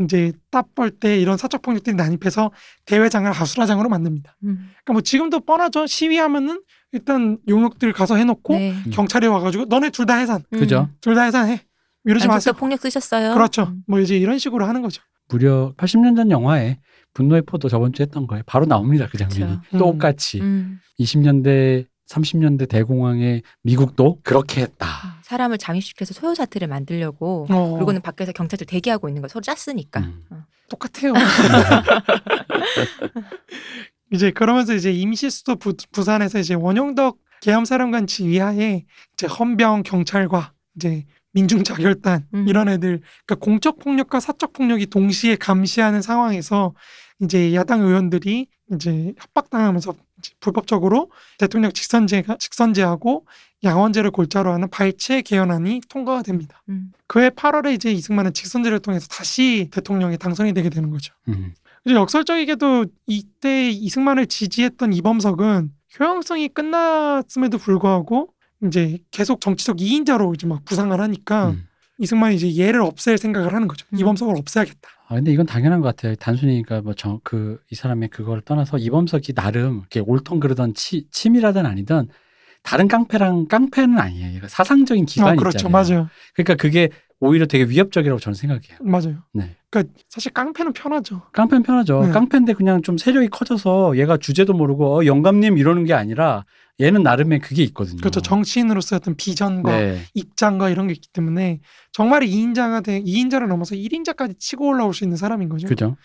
이제 0.00 0.32
따뻘대 0.50 1.18
이런 1.18 1.38
사적 1.38 1.62
폭력들이 1.62 1.96
난입해서 1.96 2.50
대회장을 2.84 3.30
아수라장으로 3.30 3.88
만듭니다. 3.88 4.36
음. 4.44 4.70
그러니까 4.84 4.92
뭐 4.92 5.00
지금도 5.00 5.40
뻔하죠. 5.40 5.86
시위하면은 5.86 6.60
일단 6.92 7.38
용역들 7.48 7.92
가서 7.92 8.16
해놓고 8.16 8.54
네. 8.54 8.74
경찰이 8.92 9.26
와가지고 9.26 9.64
너네 9.66 9.90
둘 9.90 10.06
다 10.06 10.16
해산, 10.16 10.42
음. 10.52 10.58
그죠? 10.58 10.88
둘 11.00 11.14
다 11.14 11.22
해산해. 11.22 11.60
이러지 12.04 12.26
마세요. 12.28 12.52
폭력 12.54 12.80
쓰셨어요. 12.80 13.32
그렇죠. 13.34 13.62
음. 13.64 13.82
뭐 13.86 14.00
이제 14.00 14.16
이런 14.16 14.38
식으로 14.38 14.66
하는 14.66 14.82
거죠. 14.82 15.02
무려 15.28 15.72
80년 15.76 16.16
전 16.16 16.30
영화에 16.30 16.78
분노의 17.14 17.42
포도 17.42 17.68
저번 17.68 17.92
주에 17.92 18.04
했던 18.04 18.26
거예요. 18.26 18.42
바로 18.46 18.66
나옵니다. 18.66 19.06
그 19.10 19.16
장면이. 19.18 19.58
음. 19.74 19.78
똑같이. 19.78 20.40
음. 20.40 20.80
20년대 20.98 21.86
30년대 22.08 22.68
대공황의 22.68 23.42
미국도 23.62 24.18
그렇게 24.22 24.60
했다. 24.62 24.86
사람을 25.22 25.56
잠입시켜서 25.58 26.12
소요 26.12 26.34
사태를 26.34 26.68
만들려고 26.68 27.46
어, 27.48 27.74
그리고는 27.74 28.02
밖에서 28.02 28.32
경찰들 28.32 28.66
대기하고 28.66 29.08
있는 29.08 29.22
거 29.22 29.28
서로 29.28 29.42
짰으니까. 29.42 30.00
음. 30.00 30.24
어. 30.30 30.44
똑같아요. 30.68 31.12
이제 34.12 34.30
그러면서 34.30 34.74
이제 34.74 34.92
임시 34.92 35.30
수도 35.30 35.56
부, 35.56 35.74
부산에서 35.90 36.38
이제 36.38 36.54
원영덕 36.54 37.18
계엄사령관 37.40 38.06
지휘하에 38.06 38.84
이제 39.14 39.26
헌병 39.26 39.82
경찰과 39.82 40.52
이제 40.76 41.04
민중자결단 41.32 42.26
음. 42.34 42.48
이런 42.48 42.68
애들 42.68 43.00
그러니까 43.26 43.34
공적 43.44 43.78
폭력과 43.78 44.20
사적 44.20 44.52
폭력이 44.52 44.86
동시에 44.86 45.36
감시하는 45.36 46.02
상황에서 46.02 46.74
이제 47.20 47.54
야당 47.54 47.80
의원들이 47.82 48.48
이제 48.74 49.14
협박당하면서 49.18 49.94
이제 50.18 50.32
불법적으로 50.40 51.10
대통령 51.38 51.72
직선제가 51.72 52.36
직선제하고 52.38 53.26
양원제를 53.64 54.10
골자로 54.10 54.52
하는 54.52 54.68
발췌 54.68 55.22
개헌안이 55.22 55.82
통과가 55.88 56.22
됩니다. 56.22 56.62
음. 56.68 56.92
그해 57.06 57.30
8월에 57.30 57.74
이제 57.74 57.92
이승만은 57.92 58.32
직선제를 58.32 58.80
통해서 58.80 59.06
다시 59.06 59.68
대통령에 59.70 60.16
당선이 60.16 60.52
되게 60.52 60.68
되는 60.68 60.90
거죠. 60.90 61.14
음. 61.28 61.54
이제 61.84 61.94
역설적이게도 61.94 62.86
이때 63.06 63.70
이승만을 63.70 64.26
지지했던 64.26 64.92
이범석은 64.92 65.70
효용성이 65.98 66.48
끝났음에도 66.48 67.58
불구하고 67.58 68.28
이제 68.64 68.98
계속 69.10 69.40
정치적 69.40 69.80
이인자로 69.80 70.34
이제 70.34 70.46
막 70.46 70.64
부상을 70.64 70.98
하니까 70.98 71.50
음. 71.50 71.64
이승만이 71.98 72.36
이제 72.36 72.64
얘를 72.64 72.80
없앨 72.82 73.18
생각을 73.18 73.52
하는 73.52 73.68
거죠. 73.68 73.86
음. 73.92 73.98
이범석을 73.98 74.36
없애야겠다. 74.36 74.88
아 75.08 75.14
근데 75.14 75.32
이건 75.32 75.46
당연한 75.46 75.80
것 75.80 75.88
같아요. 75.88 76.14
단순히 76.14 76.62
그러니까 76.62 76.92
뭐그 77.04 77.60
이 77.70 77.74
사람의 77.74 78.08
그걸 78.10 78.40
떠나서 78.40 78.78
이범석이 78.78 79.34
나름 79.34 79.78
이렇게 79.80 80.00
옳던 80.00 80.40
그러던 80.40 80.74
치, 80.74 81.06
치밀하든 81.10 81.66
아니든 81.66 82.08
다른 82.62 82.86
깡패랑 82.86 83.48
깡패는 83.48 83.98
아니에요. 83.98 84.42
사상적인 84.46 85.04
기반이 85.04 85.32
어, 85.32 85.36
그렇죠. 85.36 85.58
있잖아요. 85.58 85.72
맞아요. 85.72 86.08
그러니까 86.34 86.54
그게 86.54 86.90
오히려 87.18 87.46
되게 87.46 87.64
위협적이라고 87.64 88.20
저는 88.20 88.34
생각해요. 88.34 88.78
맞아요. 88.80 89.24
네. 89.32 89.56
그러니까 89.72 89.94
사실 90.10 90.32
깡패는 90.32 90.74
편하죠. 90.74 91.22
깡패는 91.32 91.62
편하죠. 91.62 92.04
네. 92.04 92.12
깡패인데 92.12 92.52
그냥 92.52 92.82
좀 92.82 92.98
세력이 92.98 93.28
커져서 93.28 93.96
얘가 93.96 94.18
주제도 94.18 94.52
모르고 94.52 94.98
어, 94.98 95.06
영감님 95.06 95.56
이러는 95.56 95.84
게 95.84 95.94
아니라 95.94 96.44
얘는 96.78 97.02
나름의 97.02 97.38
그게 97.40 97.62
있거든요. 97.64 97.98
그렇죠. 97.98 98.20
정치인으로서의 98.20 98.98
어떤 98.98 99.14
비전과 99.16 99.76
네. 99.76 100.02
입장과 100.12 100.68
이런 100.68 100.88
게 100.88 100.92
있기 100.92 101.08
때문에 101.08 101.60
정말 101.90 102.22
2인자가 102.22 102.84
돼 102.84 103.00
2인자를 103.00 103.46
넘어서 103.46 103.74
1인자까지 103.74 104.38
치고 104.38 104.66
올라올 104.66 104.92
수 104.92 105.04
있는 105.04 105.16
사람인 105.16 105.48
거죠. 105.48 105.68
그죠. 105.68 105.96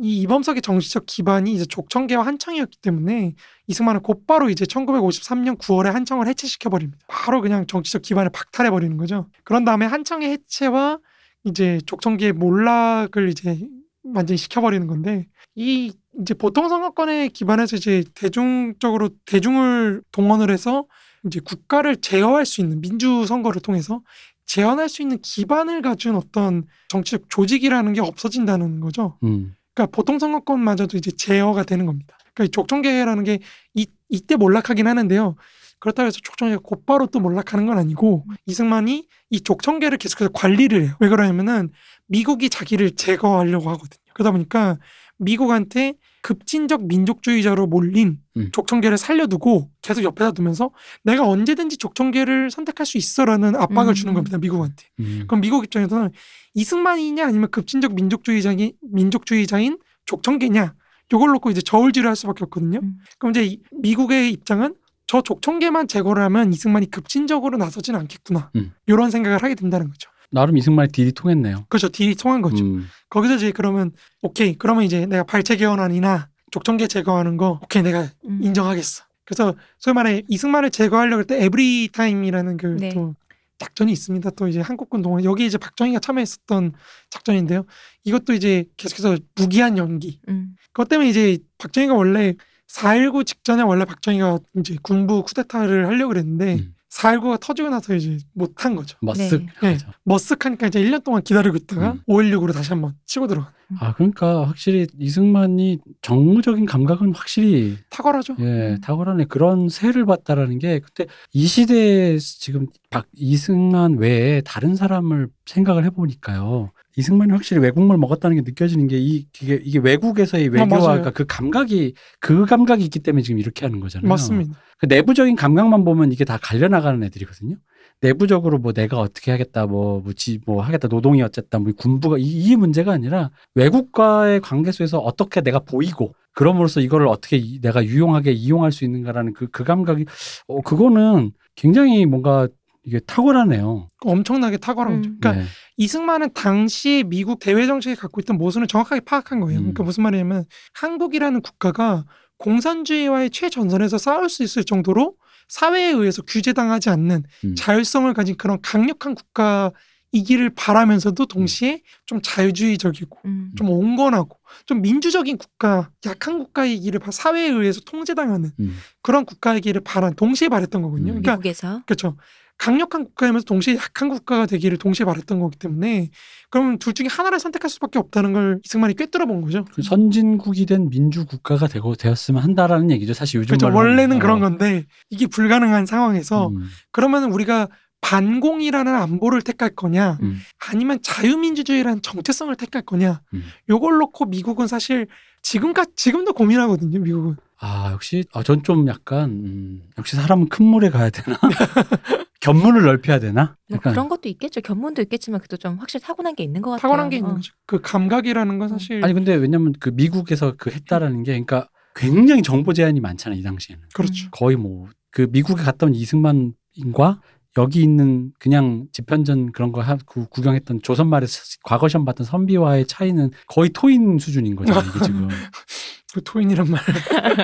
이 0.00 0.20
이범석의 0.20 0.62
정치적 0.62 1.06
기반이 1.06 1.52
이제 1.54 1.64
족청계와 1.64 2.24
한청이었기 2.24 2.78
때문에 2.82 3.34
이승만은 3.66 4.02
곧바로 4.02 4.48
이제 4.48 4.64
1953년 4.64 5.58
9월에 5.58 5.90
한청을 5.90 6.28
해체시켜 6.28 6.70
버립니다. 6.70 6.98
바로 7.08 7.40
그냥 7.40 7.66
정치적 7.66 8.02
기반을 8.02 8.30
박탈해 8.30 8.70
버리는 8.70 8.96
거죠. 8.96 9.26
그런 9.42 9.64
다음에 9.64 9.86
한청의 9.86 10.30
해체와 10.30 10.98
이제 11.46 11.80
족청계의 11.86 12.32
몰락을 12.32 13.28
이제 13.28 13.58
완전히 14.02 14.36
시켜 14.36 14.60
버리는 14.60 14.86
건데 14.86 15.26
이 15.54 15.92
이제 16.20 16.34
보통 16.34 16.68
선거권에 16.68 17.28
기반해서 17.28 17.76
이제 17.76 18.04
대중적으로 18.14 19.10
대중을 19.24 20.02
동원을 20.12 20.50
해서 20.50 20.86
이제 21.24 21.40
국가를 21.40 21.96
제어할 21.96 22.46
수 22.46 22.60
있는 22.60 22.80
민주 22.80 23.26
선거를 23.26 23.60
통해서 23.62 24.02
제어할 24.46 24.88
수 24.88 25.02
있는 25.02 25.18
기반을 25.20 25.82
가진 25.82 26.14
어떤 26.14 26.64
정치적 26.88 27.24
조직이라는 27.28 27.92
게 27.92 28.00
없어진다는 28.00 28.80
거죠. 28.80 29.18
음. 29.24 29.54
그러니까 29.74 29.94
보통 29.94 30.18
선거권마저도 30.18 30.96
이제 30.96 31.10
제어가 31.10 31.64
되는 31.64 31.86
겁니다. 31.86 32.16
그러니까 32.32 32.44
이 32.44 32.48
족청계라는 32.48 33.24
게 33.24 33.40
이, 33.74 33.86
이때 34.08 34.36
몰락하긴 34.36 34.86
하는데요. 34.86 35.36
그렇다고 35.78 36.06
해서 36.06 36.18
족청계가 36.22 36.60
곧바로 36.64 37.06
또 37.06 37.20
몰락하는 37.20 37.66
건 37.66 37.78
아니고 37.78 38.24
이승만이 38.46 39.06
이 39.30 39.40
족청계를 39.40 39.98
계속해서 39.98 40.30
관리를 40.32 40.82
해요. 40.84 40.96
왜 41.00 41.08
그러냐면은 41.08 41.70
미국이 42.06 42.48
자기를 42.50 42.92
제거하려고 42.96 43.68
하거든요. 43.70 44.02
그러다 44.14 44.30
보니까 44.32 44.78
미국한테 45.18 45.94
급진적 46.22 46.86
민족주의자로 46.86 47.66
몰린 47.66 48.18
음. 48.36 48.50
족청계를 48.52 48.98
살려두고 48.98 49.70
계속 49.80 50.02
옆에다 50.02 50.32
두면서 50.32 50.70
내가 51.04 51.26
언제든지 51.26 51.76
족청계를 51.76 52.50
선택할 52.50 52.84
수 52.84 52.98
있어라는 52.98 53.54
압박을 53.56 53.92
음. 53.92 53.94
주는 53.94 54.14
겁니다. 54.14 54.36
미국한테. 54.38 54.84
음. 55.00 55.24
그럼 55.28 55.40
미국 55.40 55.64
입장에서는 55.64 56.10
이승만이냐 56.54 57.26
아니면 57.26 57.50
급진적 57.50 57.94
민족주의자인 57.94 58.72
민족주의자인 58.92 59.78
족청계냐 60.06 60.74
요걸 61.12 61.30
놓고 61.30 61.50
이제 61.50 61.60
저울질을 61.60 62.08
할 62.08 62.16
수밖에 62.16 62.44
없거든요. 62.44 62.80
음. 62.82 62.98
그럼 63.18 63.30
이제 63.30 63.44
이- 63.44 63.60
미국의 63.80 64.32
입장은 64.32 64.74
저 65.06 65.22
족청계만 65.22 65.88
제거를 65.88 66.22
하면 66.24 66.52
이승만이 66.52 66.90
급진적으로 66.90 67.56
나서진 67.58 67.94
않겠구나. 67.94 68.50
음. 68.56 68.72
이런 68.86 69.10
생각을 69.10 69.42
하게 69.42 69.54
된다는 69.54 69.88
거죠. 69.88 70.10
나름 70.30 70.56
이승만의 70.56 70.88
deal이 70.90 71.12
통했네요. 71.12 71.66
그렇죠. 71.68 71.88
deal이 71.88 72.16
통한 72.16 72.42
거죠. 72.42 72.64
음. 72.64 72.86
거기서 73.10 73.36
이제 73.36 73.52
그러면 73.52 73.92
오케이 74.22 74.54
그러면 74.56 74.82
이제 74.84 75.06
내가 75.06 75.22
발췌 75.22 75.56
개헌안이나 75.56 76.28
족청계 76.50 76.88
제거하는 76.88 77.36
거 77.36 77.60
오케이 77.62 77.82
내가 77.82 78.08
음. 78.24 78.40
인정하겠어. 78.42 79.04
그래서 79.24 79.54
소위 79.78 79.94
말해 79.94 80.22
이승만을 80.28 80.70
제거하려고 80.70 81.18
할 81.18 81.24
때 81.24 81.44
every 81.44 81.90
time이라는 81.92 82.56
그 82.56 82.66
네. 82.80 82.88
또 82.90 83.14
작전이 83.58 83.90
있습니다. 83.92 84.30
또 84.30 84.48
이제 84.48 84.60
한국군 84.60 85.02
동원 85.02 85.24
여기 85.24 85.46
이제 85.46 85.56
박정희가 85.58 86.00
참여했었던 86.00 86.72
작전인데요. 87.10 87.64
이것도 88.04 88.34
이제 88.34 88.64
계속해서 88.76 89.16
무기한 89.36 89.78
연기. 89.78 90.20
음. 90.28 90.56
그것 90.72 90.88
때문에 90.88 91.08
이제 91.08 91.38
박정희가 91.58 91.94
원래 91.94 92.34
4.19 92.68 93.24
직전에 93.26 93.62
원래 93.62 93.84
박정희가 93.84 94.38
이제 94.58 94.76
군부 94.82 95.22
쿠데타를 95.22 95.86
하려고 95.86 96.08
그랬는데 96.08 96.54
음. 96.56 96.74
4.19가 96.90 97.38
터지고 97.40 97.68
나서 97.68 97.94
이제 97.94 98.18
못한 98.32 98.74
거죠. 98.74 98.96
머쓱. 99.02 99.46
네. 99.62 99.72
하죠. 99.72 99.88
머쓱하니까 100.06 100.68
이제 100.68 100.82
1년 100.82 101.04
동안 101.04 101.22
기다리고 101.22 101.56
있다가 101.56 101.92
음. 101.92 102.02
5.16으로 102.08 102.54
다시 102.54 102.70
한번 102.70 102.94
치고 103.04 103.26
들어가. 103.26 103.52
아 103.80 103.92
그러니까 103.94 104.46
확실히 104.46 104.86
이승만이 104.98 105.80
정무적인 106.00 106.66
감각은 106.66 107.12
확실히 107.14 107.76
탁월하죠. 107.90 108.36
예 108.38 108.44
음. 108.44 108.80
탁월하네 108.80 109.24
그런 109.24 109.68
세를 109.68 110.06
봤다라는 110.06 110.58
게 110.60 110.78
그때 110.78 111.06
이 111.32 111.46
시대에 111.46 112.16
지금 112.18 112.68
박 112.90 113.06
이승만 113.14 113.98
외에 113.98 114.40
다른 114.42 114.76
사람을 114.76 115.28
생각을 115.46 115.84
해보니까요. 115.86 116.70
이승만이 116.96 117.32
확실히 117.32 117.60
외국물 117.62 117.98
먹었다는 117.98 118.36
게 118.36 118.42
느껴지는 118.42 118.88
게 118.88 118.96
이 118.98 119.26
이게, 119.42 119.60
이게 119.62 119.78
외국에서의 119.78 120.48
외교와 120.48 120.78
아. 120.78 120.80
그러니까 120.94 121.10
그 121.10 121.24
감각이 121.26 121.94
그 122.20 122.44
감각이 122.46 122.82
있기 122.84 123.00
때문에 123.00 123.22
지금 123.22 123.38
이렇게 123.38 123.64
하는 123.66 123.80
거잖아요. 123.80 124.08
맞습니다. 124.08 124.58
그 124.78 124.86
내부적인 124.86 125.36
감각만 125.36 125.84
보면 125.84 126.12
이게 126.12 126.24
다 126.24 126.38
갈려 126.42 126.68
나가는 126.68 127.02
애들이거든요. 127.02 127.56
내부적으로 128.02 128.58
뭐 128.58 128.72
내가 128.74 128.98
어떻게 128.98 129.30
하겠다, 129.30 129.66
뭐, 129.66 130.00
뭐, 130.00 130.12
지, 130.12 130.38
뭐 130.44 130.62
하겠다, 130.62 130.86
노동이 130.88 131.22
어쨌다, 131.22 131.58
뭐 131.58 131.72
군부가, 131.74 132.18
이, 132.18 132.24
이 132.24 132.54
문제가 132.54 132.92
아니라 132.92 133.30
외국과의 133.54 134.40
관계 134.40 134.70
속에서 134.70 134.98
어떻게 134.98 135.40
내가 135.40 135.60
보이고, 135.60 136.14
그럼으로써 136.34 136.80
이거를 136.82 137.06
어떻게 137.08 137.38
이- 137.38 137.58
내가 137.60 137.82
유용하게 137.84 138.32
이용할 138.32 138.70
수 138.70 138.84
있는가라는 138.84 139.32
그, 139.32 139.46
그 139.48 139.64
감각이, 139.64 140.04
어, 140.46 140.60
그거는 140.60 141.32
굉장히 141.54 142.04
뭔가 142.04 142.48
이게 142.86 143.00
탁월하네요. 143.00 143.90
엄청나게 144.00 144.58
탁월한 144.58 144.96
거죠. 145.02 145.10
음. 145.10 145.18
그러니까 145.20 145.42
네. 145.42 145.48
이승만은 145.76 146.32
당시 146.34 147.04
미국 147.06 147.40
대외 147.40 147.66
정책이 147.66 147.96
갖고 147.96 148.20
있던 148.20 148.38
모순을 148.38 148.68
정확하게 148.68 149.00
파악한 149.00 149.40
거예요. 149.40 149.58
음. 149.58 149.62
그러니까 149.64 149.82
무슨 149.82 150.04
말이냐면 150.04 150.44
한국이라는 150.74 151.42
국가가 151.42 152.04
공산주의와의 152.38 153.30
최전선에서 153.30 153.98
싸울 153.98 154.28
수 154.28 154.42
있을 154.44 154.62
정도로 154.64 155.16
사회에 155.48 155.90
의해서 155.90 156.22
규제당하지 156.22 156.90
않는 156.90 157.24
음. 157.44 157.54
자율성을 157.56 158.12
가진 158.14 158.36
그런 158.36 158.60
강력한 158.62 159.14
국가이기를 159.14 160.50
바라면서도 160.54 161.26
동시에 161.26 161.82
좀 162.04 162.20
자유주의적이고 162.22 163.18
음. 163.24 163.52
좀 163.56 163.68
온건하고 163.70 164.38
좀 164.66 164.80
민주적인 164.82 165.38
국가, 165.38 165.90
약한 166.06 166.38
국가이기를 166.38 167.00
바- 167.00 167.10
사회에 167.10 167.48
의해서 167.48 167.80
통제당하는 167.80 168.50
음. 168.60 168.76
그런 169.02 169.24
국가이기를 169.24 169.80
바란 169.82 170.14
동시에 170.14 170.48
바랬던 170.48 170.82
거거든요. 170.82 171.12
음. 171.12 171.22
그러니까 171.22 171.32
미국에서 171.36 171.82
그렇죠. 171.86 172.16
강력한 172.58 173.04
국가이면서 173.04 173.44
동시에 173.44 173.76
약한 173.76 174.08
국가가 174.08 174.46
되기를 174.46 174.78
동시에 174.78 175.04
바랬던 175.04 175.40
거기 175.40 175.56
때문에 175.58 176.10
그러면 176.50 176.78
둘 176.78 176.94
중에 176.94 177.06
하나를 177.08 177.38
선택할 177.38 177.68
수밖에 177.70 177.98
없다는 177.98 178.32
걸 178.32 178.60
이승만이 178.64 178.94
꿰뚫어 178.94 179.26
본 179.26 179.42
거죠. 179.42 179.64
그 179.72 179.82
선진국이 179.82 180.66
된 180.66 180.88
민주 180.88 181.26
국가가 181.26 181.66
되고 181.68 181.94
되었으면 181.94 182.42
한다라는 182.42 182.90
얘기죠. 182.92 183.12
사실 183.14 183.40
요즘 183.40 183.48
그렇죠. 183.58 183.66
말로 183.66 183.78
원래는 183.78 184.16
하면. 184.16 184.18
그런 184.20 184.38
어. 184.38 184.40
건데 184.48 184.84
이게 185.10 185.26
불가능한 185.26 185.86
상황에서 185.86 186.48
음, 186.48 186.68
그러면 186.92 187.24
우리가 187.32 187.68
반공이라는 188.00 188.94
안보를 188.94 189.42
택할 189.42 189.70
거냐 189.74 190.18
음. 190.22 190.38
아니면 190.70 190.98
자유민주주의라는 191.02 192.02
정체성을 192.02 192.54
택할 192.56 192.82
거냐 192.82 193.20
음. 193.34 193.44
요걸 193.68 193.98
놓고 193.98 194.26
미국은 194.26 194.66
사실 194.66 195.06
지금까 195.42 195.84
지금도 195.96 196.32
고민하거든요. 196.32 197.00
미국은 197.00 197.36
아 197.58 197.90
역시 197.92 198.24
아, 198.32 198.42
전 198.42 198.62
좀 198.62 198.86
약간 198.88 199.30
음, 199.30 199.82
역시 199.98 200.14
사람은 200.16 200.48
큰 200.48 200.66
물에 200.66 200.90
가야 200.90 201.10
되나 201.10 201.38
견문을 202.46 202.82
넓혀야 202.82 203.18
되나 203.18 203.56
뭐 203.68 203.76
약간 203.76 203.92
그런 203.92 204.08
것도 204.08 204.28
있겠죠. 204.28 204.60
견문도 204.60 205.02
있겠지만 205.02 205.40
그래도 205.40 205.56
좀 205.56 205.76
확실히 205.78 206.04
타고난 206.04 206.34
게 206.34 206.44
있는 206.44 206.62
것 206.62 206.70
같아요. 206.70 206.82
타고난 206.82 207.10
게 207.10 207.16
있는 207.16 207.30
어. 207.32 207.34
거죠. 207.34 207.52
그 207.66 207.80
감각이라는 207.80 208.58
건 208.58 208.68
사실 208.68 209.04
아니 209.04 209.12
근데 209.14 209.34
왜냐면 209.34 209.72
그 209.80 209.90
미국에서 209.90 210.54
그 210.56 210.70
했다라는 210.70 211.22
게 211.24 211.32
그러니까 211.32 211.68
굉장히 211.94 212.42
정보 212.42 212.72
제한이 212.72 213.00
많잖아요 213.00 213.38
이 213.38 213.42
당시에는 213.42 213.84
그렇죠. 213.94 214.28
거의 214.30 214.56
뭐 214.56 214.86
그 215.12 215.26
미국에 215.30 215.62
갔다 215.62 215.86
온 215.86 215.94
이승만인과 215.94 217.22
여기 217.56 217.80
있는 217.82 218.32
그냥 218.38 218.86
집현전 218.92 219.52
그런 219.52 219.72
거 219.72 219.80
하- 219.80 219.96
구- 220.04 220.26
구경했던 220.28 220.80
조선 220.82 221.08
말에 221.08 221.26
스- 221.26 221.56
과거 221.64 221.88
시험 221.88 222.04
봤던 222.04 222.26
선비와의 222.26 222.86
차이는 222.86 223.30
거의 223.46 223.70
토인 223.70 224.18
수준인 224.18 224.56
거죠 224.56 224.74
이게 224.74 225.04
지금 225.06 225.28
그 226.16 226.22
토인이란 226.24 226.66
말. 226.70 226.80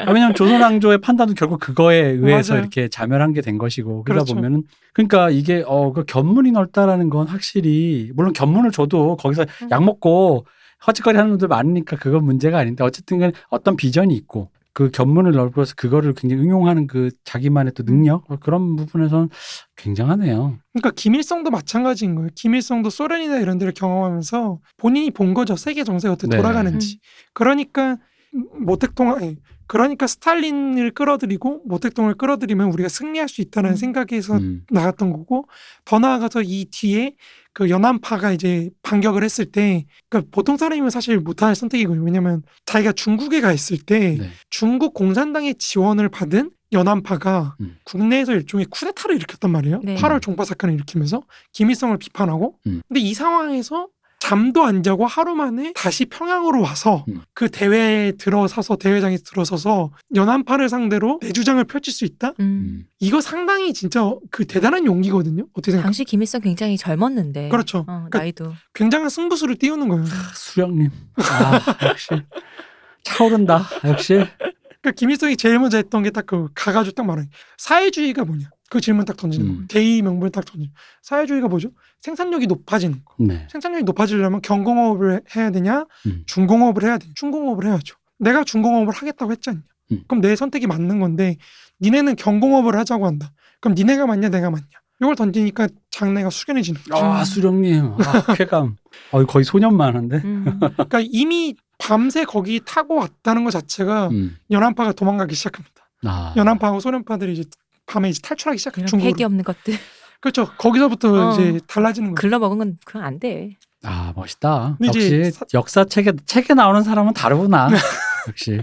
아, 0.07 0.13
왜냐면 0.13 0.35
조선왕조의 0.35 0.99
판단도 1.03 1.35
결국 1.35 1.61
그거에 1.61 1.99
의해서 1.99 2.55
맞아요. 2.55 2.63
이렇게 2.63 2.89
자멸한 2.89 3.35
게 3.35 3.43
된 3.43 3.59
것이고 3.59 4.05
그러다 4.05 4.25
그렇죠. 4.25 4.35
보면은 4.35 4.63
그러니까 4.95 5.29
이게 5.29 5.63
어그 5.67 6.05
견문이 6.07 6.53
넓다라는 6.53 7.11
건 7.11 7.27
확실히 7.27 8.11
물론 8.15 8.33
견문을 8.33 8.71
줘도 8.71 9.17
거기서 9.17 9.45
음. 9.63 9.69
약 9.71 9.85
먹고 9.85 10.47
허짓거리 10.87 11.17
하는 11.19 11.33
분들 11.33 11.49
많으니까 11.49 11.97
그건 11.97 12.25
문제가 12.25 12.59
아닌데 12.59 12.83
어쨌든 12.83 13.33
어떤 13.51 13.77
비전이 13.77 14.15
있고 14.15 14.49
그 14.75 14.91
견문을 14.91 15.33
넓혀서 15.33 15.75
그거를 15.77 16.15
굉장히 16.15 16.45
응용하는 16.45 16.87
그 16.87 17.11
자기만의 17.25 17.73
또 17.75 17.83
능력 17.85 18.25
뭐 18.29 18.39
그런 18.41 18.75
부분에서는 18.77 19.29
굉장하네요. 19.77 20.57
그러니까 20.73 20.91
김일성도 20.97 21.51
마찬가지인 21.51 22.15
거예요. 22.15 22.31
김일성도 22.35 22.89
소련이나 22.89 23.39
이런 23.39 23.59
데를 23.59 23.75
경험하면서 23.75 24.61
본인이 24.79 25.11
본 25.11 25.35
거죠. 25.35 25.57
세계 25.57 25.85
정세가 25.85 26.15
어떻게 26.15 26.29
네. 26.29 26.37
돌아가는지. 26.39 27.01
그러니까 27.35 27.99
모택동 28.33 29.15
아니, 29.15 29.37
그러니까 29.67 30.07
스탈린을 30.07 30.91
끌어들이고 30.93 31.63
모택동을 31.65 32.15
끌어들이면 32.15 32.71
우리가 32.73 32.89
승리할 32.89 33.29
수 33.29 33.41
있다는 33.41 33.71
음. 33.71 33.77
생각에서 33.77 34.37
음. 34.37 34.65
나갔던 34.71 35.13
거고 35.13 35.49
더 35.85 35.99
나아가서 35.99 36.43
이 36.43 36.67
뒤에 36.71 37.15
그 37.53 37.69
연안파가 37.69 38.33
이제 38.33 38.71
반격을 38.83 39.23
했을 39.25 39.45
때 39.47 39.85
그러니까 40.09 40.31
보통 40.31 40.57
사람이면 40.57 40.91
사실 40.91 41.19
못할 41.19 41.55
선택이거든요. 41.55 42.05
왜냐면 42.05 42.43
자기가 42.67 42.93
중국에 42.93 43.41
가 43.41 43.53
있을 43.53 43.79
때 43.79 44.17
네. 44.19 44.31
중국 44.51 44.95
공산당의 44.95 45.57
지원을 45.57 46.09
받은 46.09 46.51
연안파가 46.73 47.57
음. 47.61 47.77
국내에서 47.85 48.33
일종의 48.33 48.67
쿠데타를 48.67 49.17
일으켰단 49.17 49.51
말이에요. 49.51 49.81
네. 49.85 49.97
8월 49.97 50.23
종파 50.23 50.45
사건을 50.45 50.75
일으키면서 50.75 51.23
김일성을 51.53 51.97
비판하고. 51.99 52.59
음. 52.67 52.81
근데 52.89 53.01
이 53.01 53.13
상황에서 53.13 53.89
잠도 54.33 54.65
안 54.65 54.83
자고 54.83 55.07
하루 55.07 55.35
만에 55.35 55.75
다시 55.75 56.07
평양으로 56.07 56.63
와서 56.63 57.05
음. 57.09 57.21
그 57.35 57.51
대회에 57.51 58.13
들어서서 58.13 58.77
대회장에 58.77 59.19
들어서서 59.19 59.91
연안파를 60.15 60.71
상대로 60.71 61.19
내 61.21 61.33
주장을 61.33 61.63
펼칠 61.65 61.93
수 61.93 62.07
있다? 62.07 62.29
음. 62.41 62.43
음. 62.43 62.85
이거 62.99 63.21
상당히 63.21 63.75
진짜 63.75 64.11
그 64.31 64.47
대단한 64.47 64.87
용기거든요. 64.87 65.45
어떻게 65.53 65.73
생각? 65.73 65.83
당시 65.85 66.05
김일성 66.07 66.41
굉장히 66.41 66.79
젊었는데. 66.79 67.51
그렇죠. 67.51 67.81
어, 67.81 67.85
그러니까 67.85 68.19
나이도. 68.21 68.55
굉장한 68.73 69.11
승부수를 69.11 69.57
띄우는 69.57 69.89
거예요. 69.89 70.05
수령님 70.35 70.91
아 71.17 71.87
역시 71.89 72.09
차오른다 73.03 73.67
역시 73.85 74.15
그러니까 74.81 74.93
김일성이 74.97 75.37
제일 75.37 75.59
먼저 75.59 75.77
했던 75.77 76.03
게 76.03 76.09
딱 76.11 76.25
그 76.27 76.49
가가지고 76.55 76.95
딱게 76.95 77.29
사회주의가 77.59 78.25
뭐냐? 78.25 78.49
그 78.73 78.81
질문 78.81 79.05
딱 79.05 79.19
던지는 79.19 79.47
음. 79.47 79.53
거예요. 79.53 79.67
대의 79.69 80.01
명분을 80.01 80.31
딱 80.31 80.47
던지는. 80.47 80.73
사회주의가 81.03 81.47
뭐죠? 81.47 81.69
생산력이 82.01 82.47
높아지는 82.47 83.03
거. 83.05 83.15
네 83.19 83.47
생산력이 83.51 83.85
높아지려면 83.85 84.41
경공업을 84.41 85.21
해야 85.37 85.51
되냐, 85.51 85.85
음. 86.07 86.23
중공업을 86.25 86.83
해야 86.83 86.97
되냐, 86.97 87.13
중공업을 87.15 87.67
해야죠. 87.67 87.97
내가 88.19 88.45
중공업을 88.45 88.95
하겠다고 88.95 89.31
했지 89.31 89.51
않냐. 89.51 89.61
음. 89.93 90.05
그럼 90.09 90.23
내 90.23 90.35
선택이 90.35 90.67
맞는 90.67 91.01
건데, 91.01 91.37
니네는 91.83 92.17
경공업을 92.17 92.75
하자고 92.79 93.07
한다. 93.07 93.31
그럼 93.61 93.75
니네가 93.75 94.07
맞냐, 94.07 94.31
내가 94.31 94.49
맞냐. 94.49 94.65
이걸 95.03 95.17
던지니까 95.17 95.69
장내가 95.91 96.31
숙연해지는 96.31 96.81
거죠. 96.81 97.05
아 97.05 97.25
수령님 97.25 97.93
아 97.99 98.35
쾌감 98.35 98.77
어 99.11 99.27
거의 99.27 99.45
소년만 99.45 99.97
한데 99.97 100.23
음. 100.25 100.45
그러니까 100.61 101.01
이미 101.03 101.57
밤새 101.77 102.25
거기 102.25 102.61
타고 102.65 102.95
왔다는 102.95 103.43
것 103.43 103.51
자체가 103.51 104.09
음. 104.09 104.37
연안파가 104.51 104.93
도망가기 104.93 105.35
시작합니다. 105.35 105.91
아. 106.05 106.33
연안파하고 106.37 106.81
소련파들이 106.81 107.33
이제 107.33 107.45
밤에 107.93 108.09
이제 108.09 108.21
탈출하기 108.23 108.59
시작해요. 108.59 108.83
이런 108.83 108.87
중국으로. 108.89 109.13
패기 109.13 109.25
없는 109.25 109.45
것들. 109.45 109.75
그렇죠. 110.21 110.47
거기서부터 110.57 111.31
어. 111.31 111.33
이제 111.33 111.61
달라지는 111.67 112.11
거죠. 112.11 112.21
글러 112.21 112.39
먹은 112.39 112.59
건 112.59 112.79
그건 112.85 113.03
안 113.05 113.19
돼. 113.19 113.57
아 113.83 114.13
멋있다. 114.17 114.77
근데 114.79 114.87
역시 114.89 115.31
사- 115.33 115.45
역사 115.55 115.85
책에 115.85 116.13
책에 116.25 116.55
나오는 116.55 116.83
사람은 116.83 117.13
다르구나. 117.15 117.69
역시. 118.29 118.61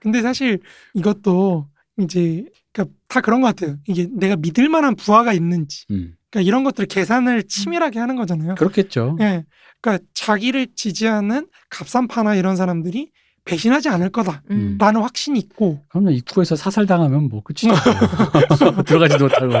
근데 0.00 0.20
사실 0.22 0.58
이것도 0.94 1.68
이제 2.00 2.44
그러니까 2.72 2.94
다 3.08 3.20
그런 3.20 3.40
것 3.40 3.46
같아요. 3.54 3.78
이게 3.86 4.08
내가 4.12 4.36
믿을 4.36 4.68
만한 4.68 4.96
부하가 4.96 5.32
있는지, 5.32 5.86
음. 5.90 6.14
그러니까 6.30 6.46
이런 6.48 6.64
것들을 6.64 6.86
계산을 6.88 7.44
치밀하게 7.44 7.98
하는 8.00 8.16
거잖아요. 8.16 8.56
그렇겠죠. 8.56 9.16
예, 9.20 9.44
그러니까 9.80 10.04
자기를 10.12 10.68
지지하는 10.74 11.46
갑산파나 11.70 12.34
이런 12.34 12.56
사람들이 12.56 13.12
배신하지 13.46 13.88
않을 13.88 14.10
거다라는 14.10 14.40
음. 14.50 14.78
확신이 14.80 15.38
있고, 15.38 15.80
그러면 15.88 16.12
입구에서 16.12 16.56
사살 16.56 16.84
당하면 16.84 17.28
뭐 17.28 17.42
끝이죠. 17.42 17.68
들어가지도 18.84 19.24
못하고. 19.24 19.52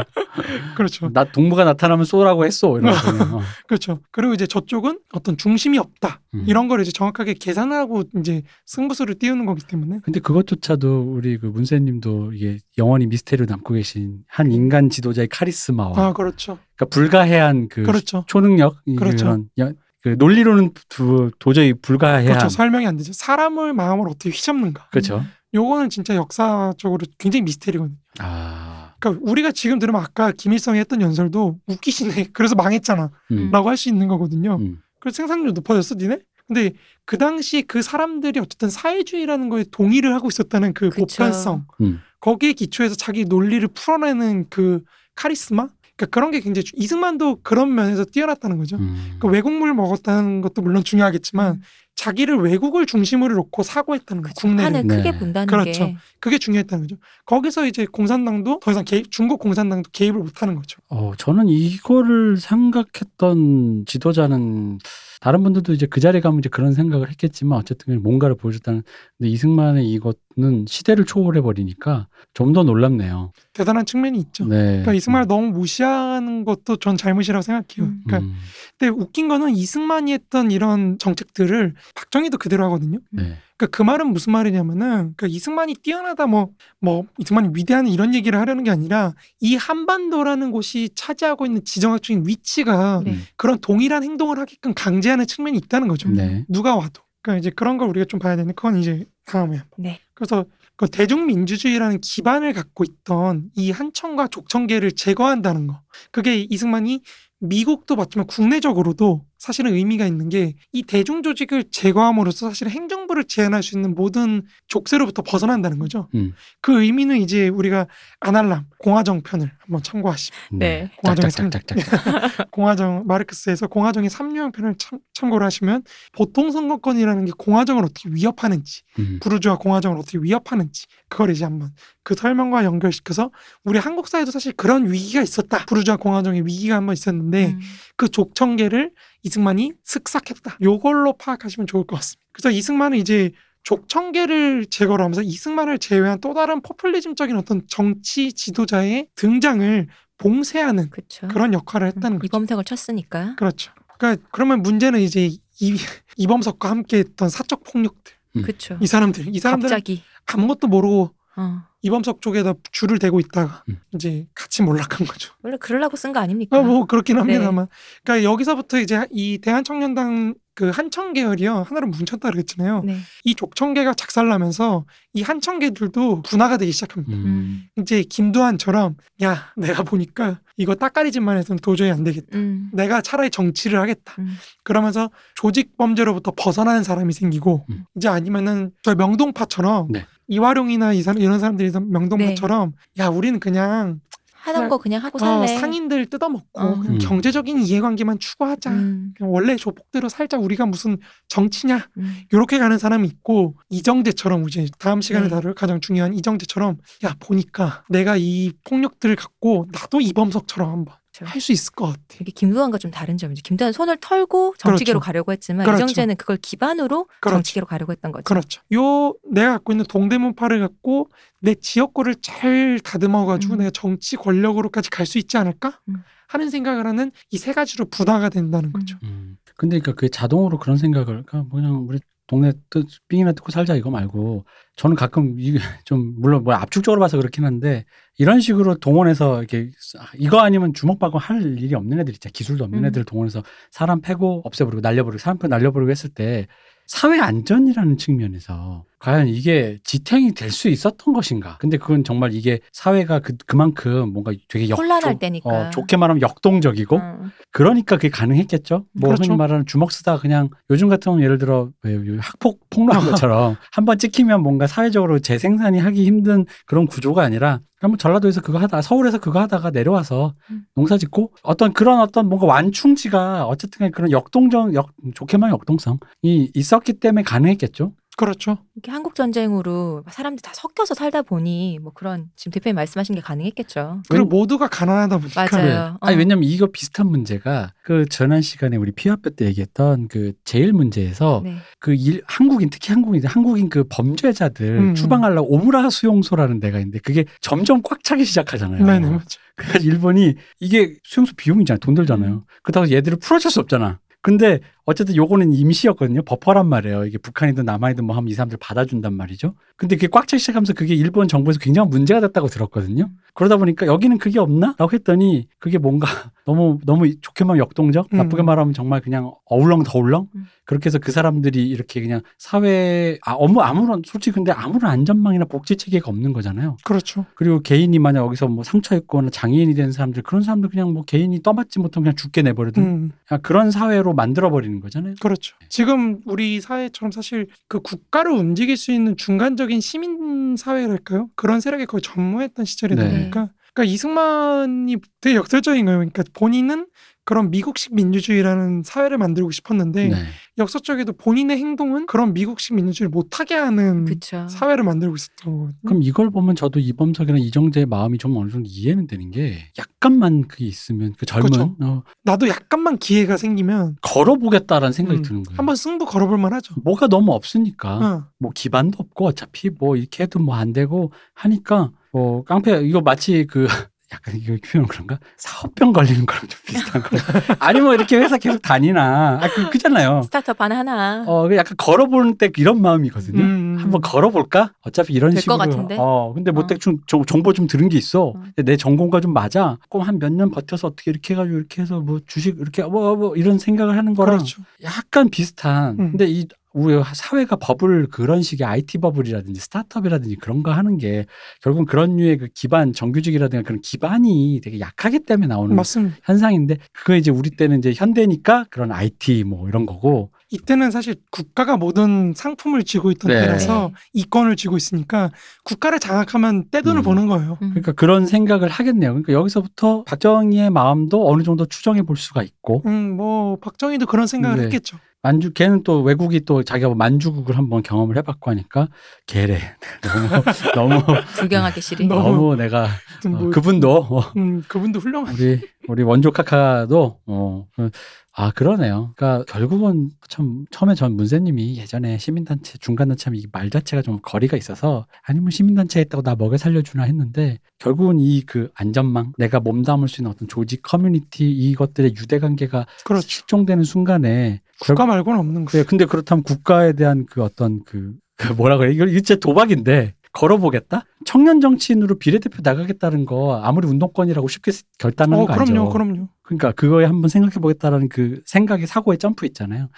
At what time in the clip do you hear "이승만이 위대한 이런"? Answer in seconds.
87.18-88.14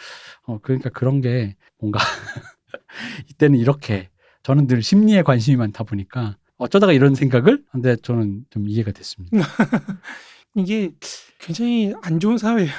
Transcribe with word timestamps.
어, 0.44 0.58
그러니까 0.62 0.90
그런 0.90 1.20
게 1.20 1.56
뭔가 1.80 1.98
이때는 3.30 3.58
이렇게 3.58 4.10
저는 4.44 4.68
늘 4.68 4.80
심리에 4.80 5.22
관심이 5.22 5.56
많다 5.56 5.82
보니까 5.82 6.36
어쩌다가 6.56 6.92
이런 6.92 7.16
생각을? 7.16 7.64
근데 7.72 7.96
저는 7.96 8.44
좀 8.50 8.68
이해가 8.68 8.92
됐습니다. 8.92 9.36
이게 10.54 10.90
굉장히 11.40 11.94
안 12.02 12.20
좋은 12.20 12.38
사회예요. 12.38 12.70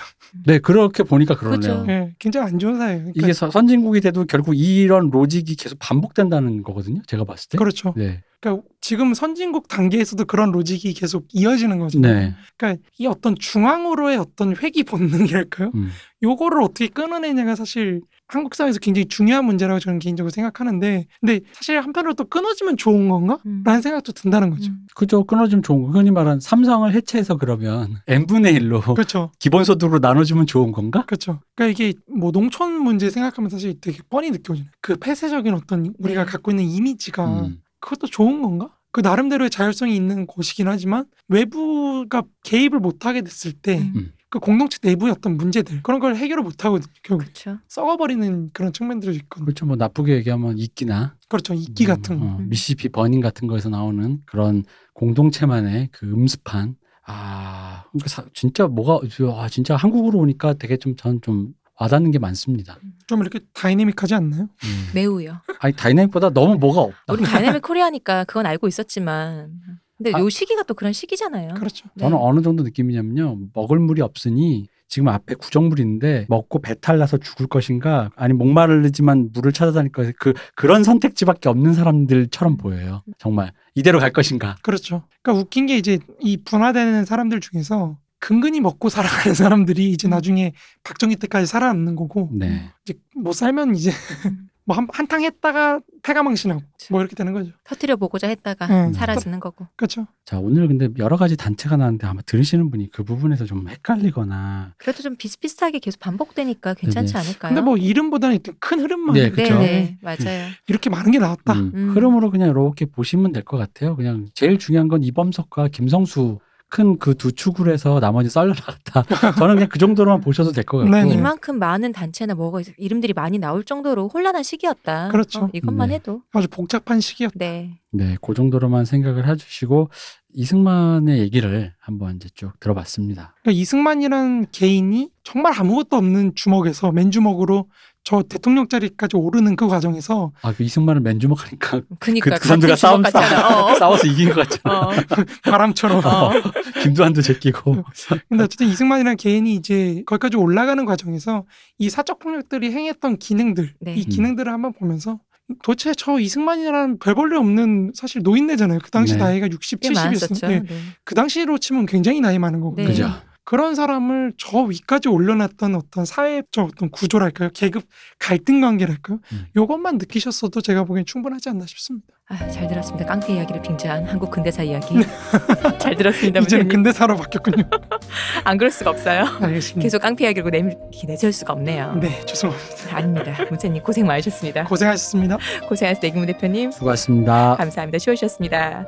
네, 0.46 0.60
그렇게 0.60 1.04
보니까 1.04 1.36
그러네요. 1.36 1.60
그죠. 1.60 1.86
예, 1.90 2.14
굉장히 2.20 2.48
안 2.52 2.60
좋은 2.60 2.78
사회예요. 2.78 3.00
그러니까 3.00 3.22
이게 3.26 3.34
서- 3.34 3.50
선진국이 3.52 4.02
돼도 4.02 4.26
결국 4.26 4.56
이런 4.58 5.10
로직이 5.10 5.56
계속 5.56 5.78
반복된다는 5.80 6.64
거거든요. 6.64 7.02
제가 7.08 7.24
봤을 7.24 7.50
때. 7.50 7.58
그렇죠. 7.58 7.94
네. 7.98 8.22
그러니까 8.40 8.66
지금 8.80 9.14
선진국 9.14 9.68
단계에서도 9.68 10.24
그런 10.26 10.52
로직이 10.52 10.94
계속 10.94 11.28
이어지는 11.34 11.80
거죠. 11.80 12.00
네. 12.00 12.34
그러니까 12.58 12.82
이 12.98 13.06
어떤 13.06 13.36
중앙으로의 13.36 14.18
어떤 14.18 14.56
회귀 14.56 14.84
본능이랄까요? 14.84 15.72
음. 15.76 15.90
요거를 16.24 16.62
어떻게 16.62 16.88
끊어내냐가 16.88 17.56
사실 17.56 18.02
한국 18.28 18.56
사회에서 18.56 18.80
굉장히 18.80 19.06
중요한 19.08 19.46
문제라고 19.46 19.80
저는 19.80 20.00
개인적으로 20.00 20.30
생각하는데 20.30 21.08
근데 21.20 21.40
사실 21.52 21.80
한편으로 21.82 22.14
또 22.14 22.26
끊어지면 22.26 22.78
좋은 22.78 23.10
건가? 23.10 23.40
음. 23.46 23.64
라는 23.66 23.82
생각도 23.82 24.12
든다는 24.14 24.52
거죠. 24.52 24.72
음. 24.72 24.86
그죠. 24.96 25.24
끊어지면 25.24 25.64
좋은 25.64 25.84
거. 25.84 25.90
흔히 25.90 26.12
말하는 26.12 26.40
삼성을 26.40 26.94
해체해서 26.94 27.38
그러면 27.38 27.98
n분의 28.08 28.54
1로 28.60 28.94
그렇죠. 28.94 29.32
기본소득으로 29.40 30.00
나눠주면 30.00 30.46
좋은 30.46 30.72
건가? 30.72 31.04
그렇죠. 31.06 31.42
그러니까 31.56 31.72
이게 31.72 31.98
뭐 32.08 32.32
농촌 32.32 32.74
문제 32.82 33.10
생각하면 33.10 33.50
사실 33.50 33.80
되게 33.82 34.00
뻔히 34.10 34.32
느껴지는 34.32 34.70
그 34.80 34.96
폐쇄적인 34.96 35.54
어떤 35.54 35.94
우리가 35.98 36.26
네. 36.26 36.32
갖고 36.32 36.52
있는 36.52 36.66
이미지가 36.66 37.26
음. 37.26 37.62
그것도 37.80 38.08
좋은 38.08 38.42
건가? 38.42 38.70
그 38.92 39.02
나름대로의 39.02 39.50
자율성이 39.50 39.96
있는 39.96 40.26
곳이긴 40.26 40.68
하지만 40.68 41.06
외부가 41.28 42.24
개입을 42.44 42.80
못하게 42.80 43.22
됐을 43.22 43.54
때그 43.54 43.82
음. 43.98 44.14
공동체 44.42 44.78
내부의 44.82 45.12
어떤 45.12 45.38
문제들 45.38 45.82
그런 45.84 46.00
걸 46.00 46.16
해결을 46.16 46.44
못 46.44 46.66
하거든요. 46.66 46.92
결국 47.04 47.24
그렇죠. 47.26 47.58
썩어버리는 47.68 48.50
그런 48.54 48.74
측면들이 48.74 49.16
있거든요. 49.18 49.46
그렇죠. 49.46 49.66
뭐 49.68 49.76
나쁘게 49.76 50.16
얘기하면 50.18 50.58
이끼나 50.58 51.16
그렇죠. 51.28 51.54
이끼 51.54 51.86
같은 51.86 52.20
거. 52.20 52.26
어, 52.26 52.38
음. 52.40 52.50
Mississippi 52.50 52.90
Burning 52.90 53.22
같은 53.22 53.48
거에서 53.48 53.70
나오는 53.70 54.22
그런 54.26 54.64
공동체만의 54.94 55.90
그 55.92 56.06
음습한 56.12 56.76
아 57.06 57.84
그러니까 57.92 58.08
사- 58.10 58.26
진짜 58.34 58.68
뭐가 58.68 59.00
아 59.38 59.50
진짜 59.50 59.76
한국으로 59.76 60.20
오니까 60.20 60.54
되게 60.54 60.78
좀 60.78 60.96
저는 60.96 61.22
좀 61.22 61.54
와닿는 61.80 62.12
게 62.12 62.20
많습니다. 62.20 62.78
좀 63.08 63.22
이렇게 63.22 63.40
다이내믹하지 63.54 64.14
않나요? 64.14 64.44
음. 64.44 64.90
매우요. 64.94 65.38
아니 65.60 65.74
다이나믹보다 65.74 66.32
너무 66.32 66.56
뭐가 66.58 66.82
없다. 66.82 67.14
우리 67.14 67.24
Dynamic 67.24 67.62
Korea니까 67.62 68.26
그건 68.26 68.46
알고 68.46 68.68
있었지만 68.68 69.52
근데 69.98 70.12
아. 70.14 70.20
요 70.20 70.30
시기가 70.30 70.64
또 70.64 70.74
그런 70.74 70.94
시기잖아요. 70.94 71.54
그렇죠. 71.56 71.88
네. 71.96 72.04
저는 72.04 72.18
어느 72.18 72.42
정도 72.42 72.64
느낌이냐면요. 72.64 73.38
먹을 73.54 73.80
물이 73.80 74.02
없으니 74.02 74.68
지금 74.90 75.08
앞에 75.08 75.36
구정물이 75.36 75.82
있는데 75.84 76.26
먹고 76.30 76.60
배탈 76.62 76.98
나서 76.98 77.18
죽을 77.18 77.48
것인가 77.48 78.10
아니 78.16 78.34
목마르지만 78.34 79.30
물을 79.34 79.52
찾아다닐 79.54 79.92
것인가 79.92 80.18
그 80.20 80.34
그런 80.56 80.84
선택지밖에 80.84 81.48
없는 81.48 81.74
사람들처럼 81.74 82.58
보여요. 82.58 83.04
정말 83.18 83.54
이대로 83.76 84.00
갈 84.00 84.12
것인가. 84.12 84.56
그렇죠. 84.64 85.04
그러니까 85.22 85.42
웃긴 85.42 85.68
게 85.68 85.78
이제 85.78 86.00
이 86.20 86.38
분화되는 86.38 87.06
사람들 87.06 87.40
중에서 87.40 87.98
근근히 88.20 88.60
먹고 88.60 88.90
살아가는 88.90 89.34
사람들이 89.34 89.92
이제 89.92 90.08
음. 90.08 90.12
나중에 90.12 90.54
박정희 90.84 91.16
때까지 91.18 91.46
살아남는 91.48 91.96
거고 91.96 92.30
네. 92.34 92.70
이제 92.84 92.94
못 93.16 93.34
살면 93.34 93.76
이제 93.76 93.92
음. 94.26 94.46
뭐 94.70 94.78
한, 94.78 94.88
한탕 94.92 95.24
했다가 95.24 95.80
패가 96.04 96.22
망신하고 96.22 96.62
뭐 96.92 97.00
이렇게 97.00 97.16
되는 97.16 97.34
거죠. 97.34 97.52
터트려 97.64 97.96
보고자 97.96 98.28
했다가 98.28 98.68
음. 98.90 98.94
사라지는 98.94 99.40
거고. 99.40 99.66
그렇죠. 99.76 100.06
자 100.26 100.38
오늘 100.38 100.68
근데 100.68 100.90
여러 101.00 101.18
가지 101.18 101.36
단체가 101.38 101.76
나왔는데 101.76 102.06
아마 102.06 102.22
들으시는 102.22 102.70
분이 102.70 102.92
그 102.92 103.04
부분에서 103.04 103.46
좀 103.46 103.68
헷갈리거나 103.68 104.74
그래도 104.78 105.02
좀 105.02 105.16
비슷비슷하게 105.16 105.80
계속 105.80 106.00
반복되니까 106.00 106.76
괜찮지 106.76 107.14
네네. 107.14 107.26
않을까요? 107.26 107.50
근데 107.50 107.62
뭐 107.62 107.78
이름보다는 107.78 108.36
일단 108.36 108.54
큰 108.60 108.80
흐름만 108.82 109.16
네, 109.16 109.22
이렇게 109.22 109.42
그쵸. 109.44 109.58
네네 109.58 109.98
맞아요. 110.04 110.50
이렇게 110.68 110.92
많은 110.92 111.12
게 111.12 111.18
나왔다. 111.18 111.54
음, 111.54 111.72
음. 111.74 111.90
흐름으로 111.96 112.30
그냥 112.30 112.50
이렇게 112.50 112.86
보시면 112.86 113.32
될 113.32 113.44
것 113.44 113.58
같아요. 113.58 113.96
그냥 113.96 114.28
제일 114.36 114.60
중요한 114.60 114.88
건 114.88 115.02
이범석과 115.02 115.70
김성수 115.70 116.38
큰 116.70 116.98
그 117.00 117.16
두 117.16 117.32
축을 117.32 117.72
해서 117.72 118.00
나머지 118.00 118.30
썰려나갔다. 118.30 119.04
저는 119.40 119.56
그냥 119.56 119.70
그 119.70 119.80
정도로만 119.80 120.22
보셔도 120.22 120.52
될 120.52 120.64
것 120.64 120.78
같고. 120.78 120.92
네네. 120.92 121.14
이만큼 121.16 121.58
많은 121.60 121.92
단체나 121.92 122.36
뭐가 122.36 122.62
있- 122.62 122.74
이름들이 122.78 123.14
많이 123.14 123.40
나올 123.40 123.64
정도로 123.64 124.08
혼란한 124.08 124.44
시기였다. 124.44 125.10
그렇죠. 125.10 125.46
어, 125.46 125.50
이것만 125.54 125.90
네. 125.90 125.96
해도 125.96 126.22
아주 126.32 126.48
복잡한 126.48 127.00
시기였다. 127.02 127.36
네. 127.40 127.72
네, 127.92 128.16
그 128.22 128.34
정도로만 128.36 128.86
생각을 128.86 129.28
해주시고 129.28 129.90
이승만의 130.36 131.18
얘기를 131.20 131.74
한번 131.80 132.18
이제 132.18 132.30
쭉 132.36 132.52
들어봤습니다. 132.60 133.34
그러니까 133.42 133.60
이승만이라는 133.60 134.46
개인이 134.52 135.10
정말 135.24 135.54
아무것도 135.60 135.98
없는 135.98 136.36
주먹에서 136.36 136.92
맨주먹으로 136.92 137.68
저 138.04 138.24
대통령 138.24 138.68
자리까지 138.68 139.18
오르는 139.18 139.56
그 139.56 139.68
과정에서 139.68 140.32
아, 140.42 140.54
그 140.54 140.64
이승만을 140.64 141.02
맨주먹 141.02 141.46
하니까 141.46 141.82
그니까 142.00 142.32
그, 142.38 142.40
그 142.40 142.60
주먹 142.60 142.76
싸움 142.76 143.04
싸, 143.04 143.12
같잖아. 143.12 143.66
어. 143.66 143.76
싸워서 143.76 144.08
이긴 144.08 144.30
것 144.34 144.48
같잖아. 144.48 144.80
어. 144.80 144.92
바람처럼. 145.44 146.04
어. 146.04 146.32
김두한도 146.82 147.22
제끼고. 147.22 147.84
근데 148.30 148.44
어쨌든 148.44 148.68
이승만이라는 148.68 149.18
개인이 149.18 149.54
이제 149.54 150.02
거기까지 150.06 150.38
올라가는 150.38 150.84
과정에서 150.86 151.46
이 151.78 151.90
사적 151.90 152.20
폭력들이 152.20 152.72
행했던 152.72 153.18
기능들, 153.18 153.74
네. 153.82 153.96
이 153.96 154.06
기능들을 154.06 154.52
한번 154.52 154.74
보면서 154.74 155.20
도대체 155.64 155.94
저 155.96 156.20
이승만이라는 156.20 157.00
별 157.00 157.16
볼일 157.16 157.36
없는 157.36 157.92
사실 157.96 158.22
노인네잖아요. 158.24 158.80
그 158.84 158.92
당시 158.92 159.14
네. 159.14 159.20
나이가 159.20 159.48
60, 159.52 159.80
꽤 159.80 159.90
70이었어요. 159.90 159.94
많았었죠. 159.96 160.48
네. 160.48 160.64
그 161.04 161.16
당시로 161.16 161.58
치면 161.58 161.86
굉장히 161.86 162.22
나이 162.22 162.40
많은 162.40 162.60
거거든요. 162.60 162.88
네. 162.88 162.94
그죠? 162.94 163.12
그런 163.50 163.74
사람을 163.74 164.34
저 164.38 164.60
위까지 164.60 165.10
올려놨던 165.10 165.74
어떤 165.74 166.06
사회적 166.06 166.70
어떤 166.72 166.92
구조랄까요? 166.92 167.50
계급 167.52 167.84
갈등 168.20 168.62
관계랄까요? 168.62 169.18
음. 169.32 169.48
요것만 169.56 169.98
느끼셨어도 169.98 170.62
제가 170.62 170.84
보기엔 170.84 171.04
충분하지 171.04 171.50
않나 171.50 171.66
싶습니다. 171.66 172.06
아, 172.28 172.48
잘 172.52 172.68
들었습니다. 172.68 173.08
깡패 173.08 173.34
이야기를 173.34 173.64
빙자한 173.64 174.06
한국 174.06 174.30
근대사 174.30 174.62
이야기. 174.62 174.94
잘 175.82 175.96
들었습니다. 175.96 176.42
이제는 176.42 176.66
문세님. 176.66 176.68
근대사로 176.68 177.16
바뀌었군요. 177.16 177.64
안 178.46 178.60
그럴 178.60 178.70
수가 178.70 178.92
없어요. 178.92 179.24
알겠습니다. 179.42 179.82
계속 179.82 180.00
깡패 180.00 180.26
이야기로 180.26 180.52
내밀 180.52 180.78
내줄 181.08 181.34
수가 181.34 181.54
없네요. 181.54 181.96
네, 181.96 182.24
죄송합니다. 182.28 182.96
아닙니다. 182.96 183.46
문세님 183.50 183.82
고생 183.82 184.06
많으셨습니다. 184.06 184.66
고생하셨습니다. 184.66 185.40
고생하셨습니다. 185.68 186.08
이금우 186.08 186.28
대표님. 186.28 186.70
수고하셨습니다. 186.70 187.56
감사합니다. 187.56 187.98
쉬우셨습니다. 187.98 188.86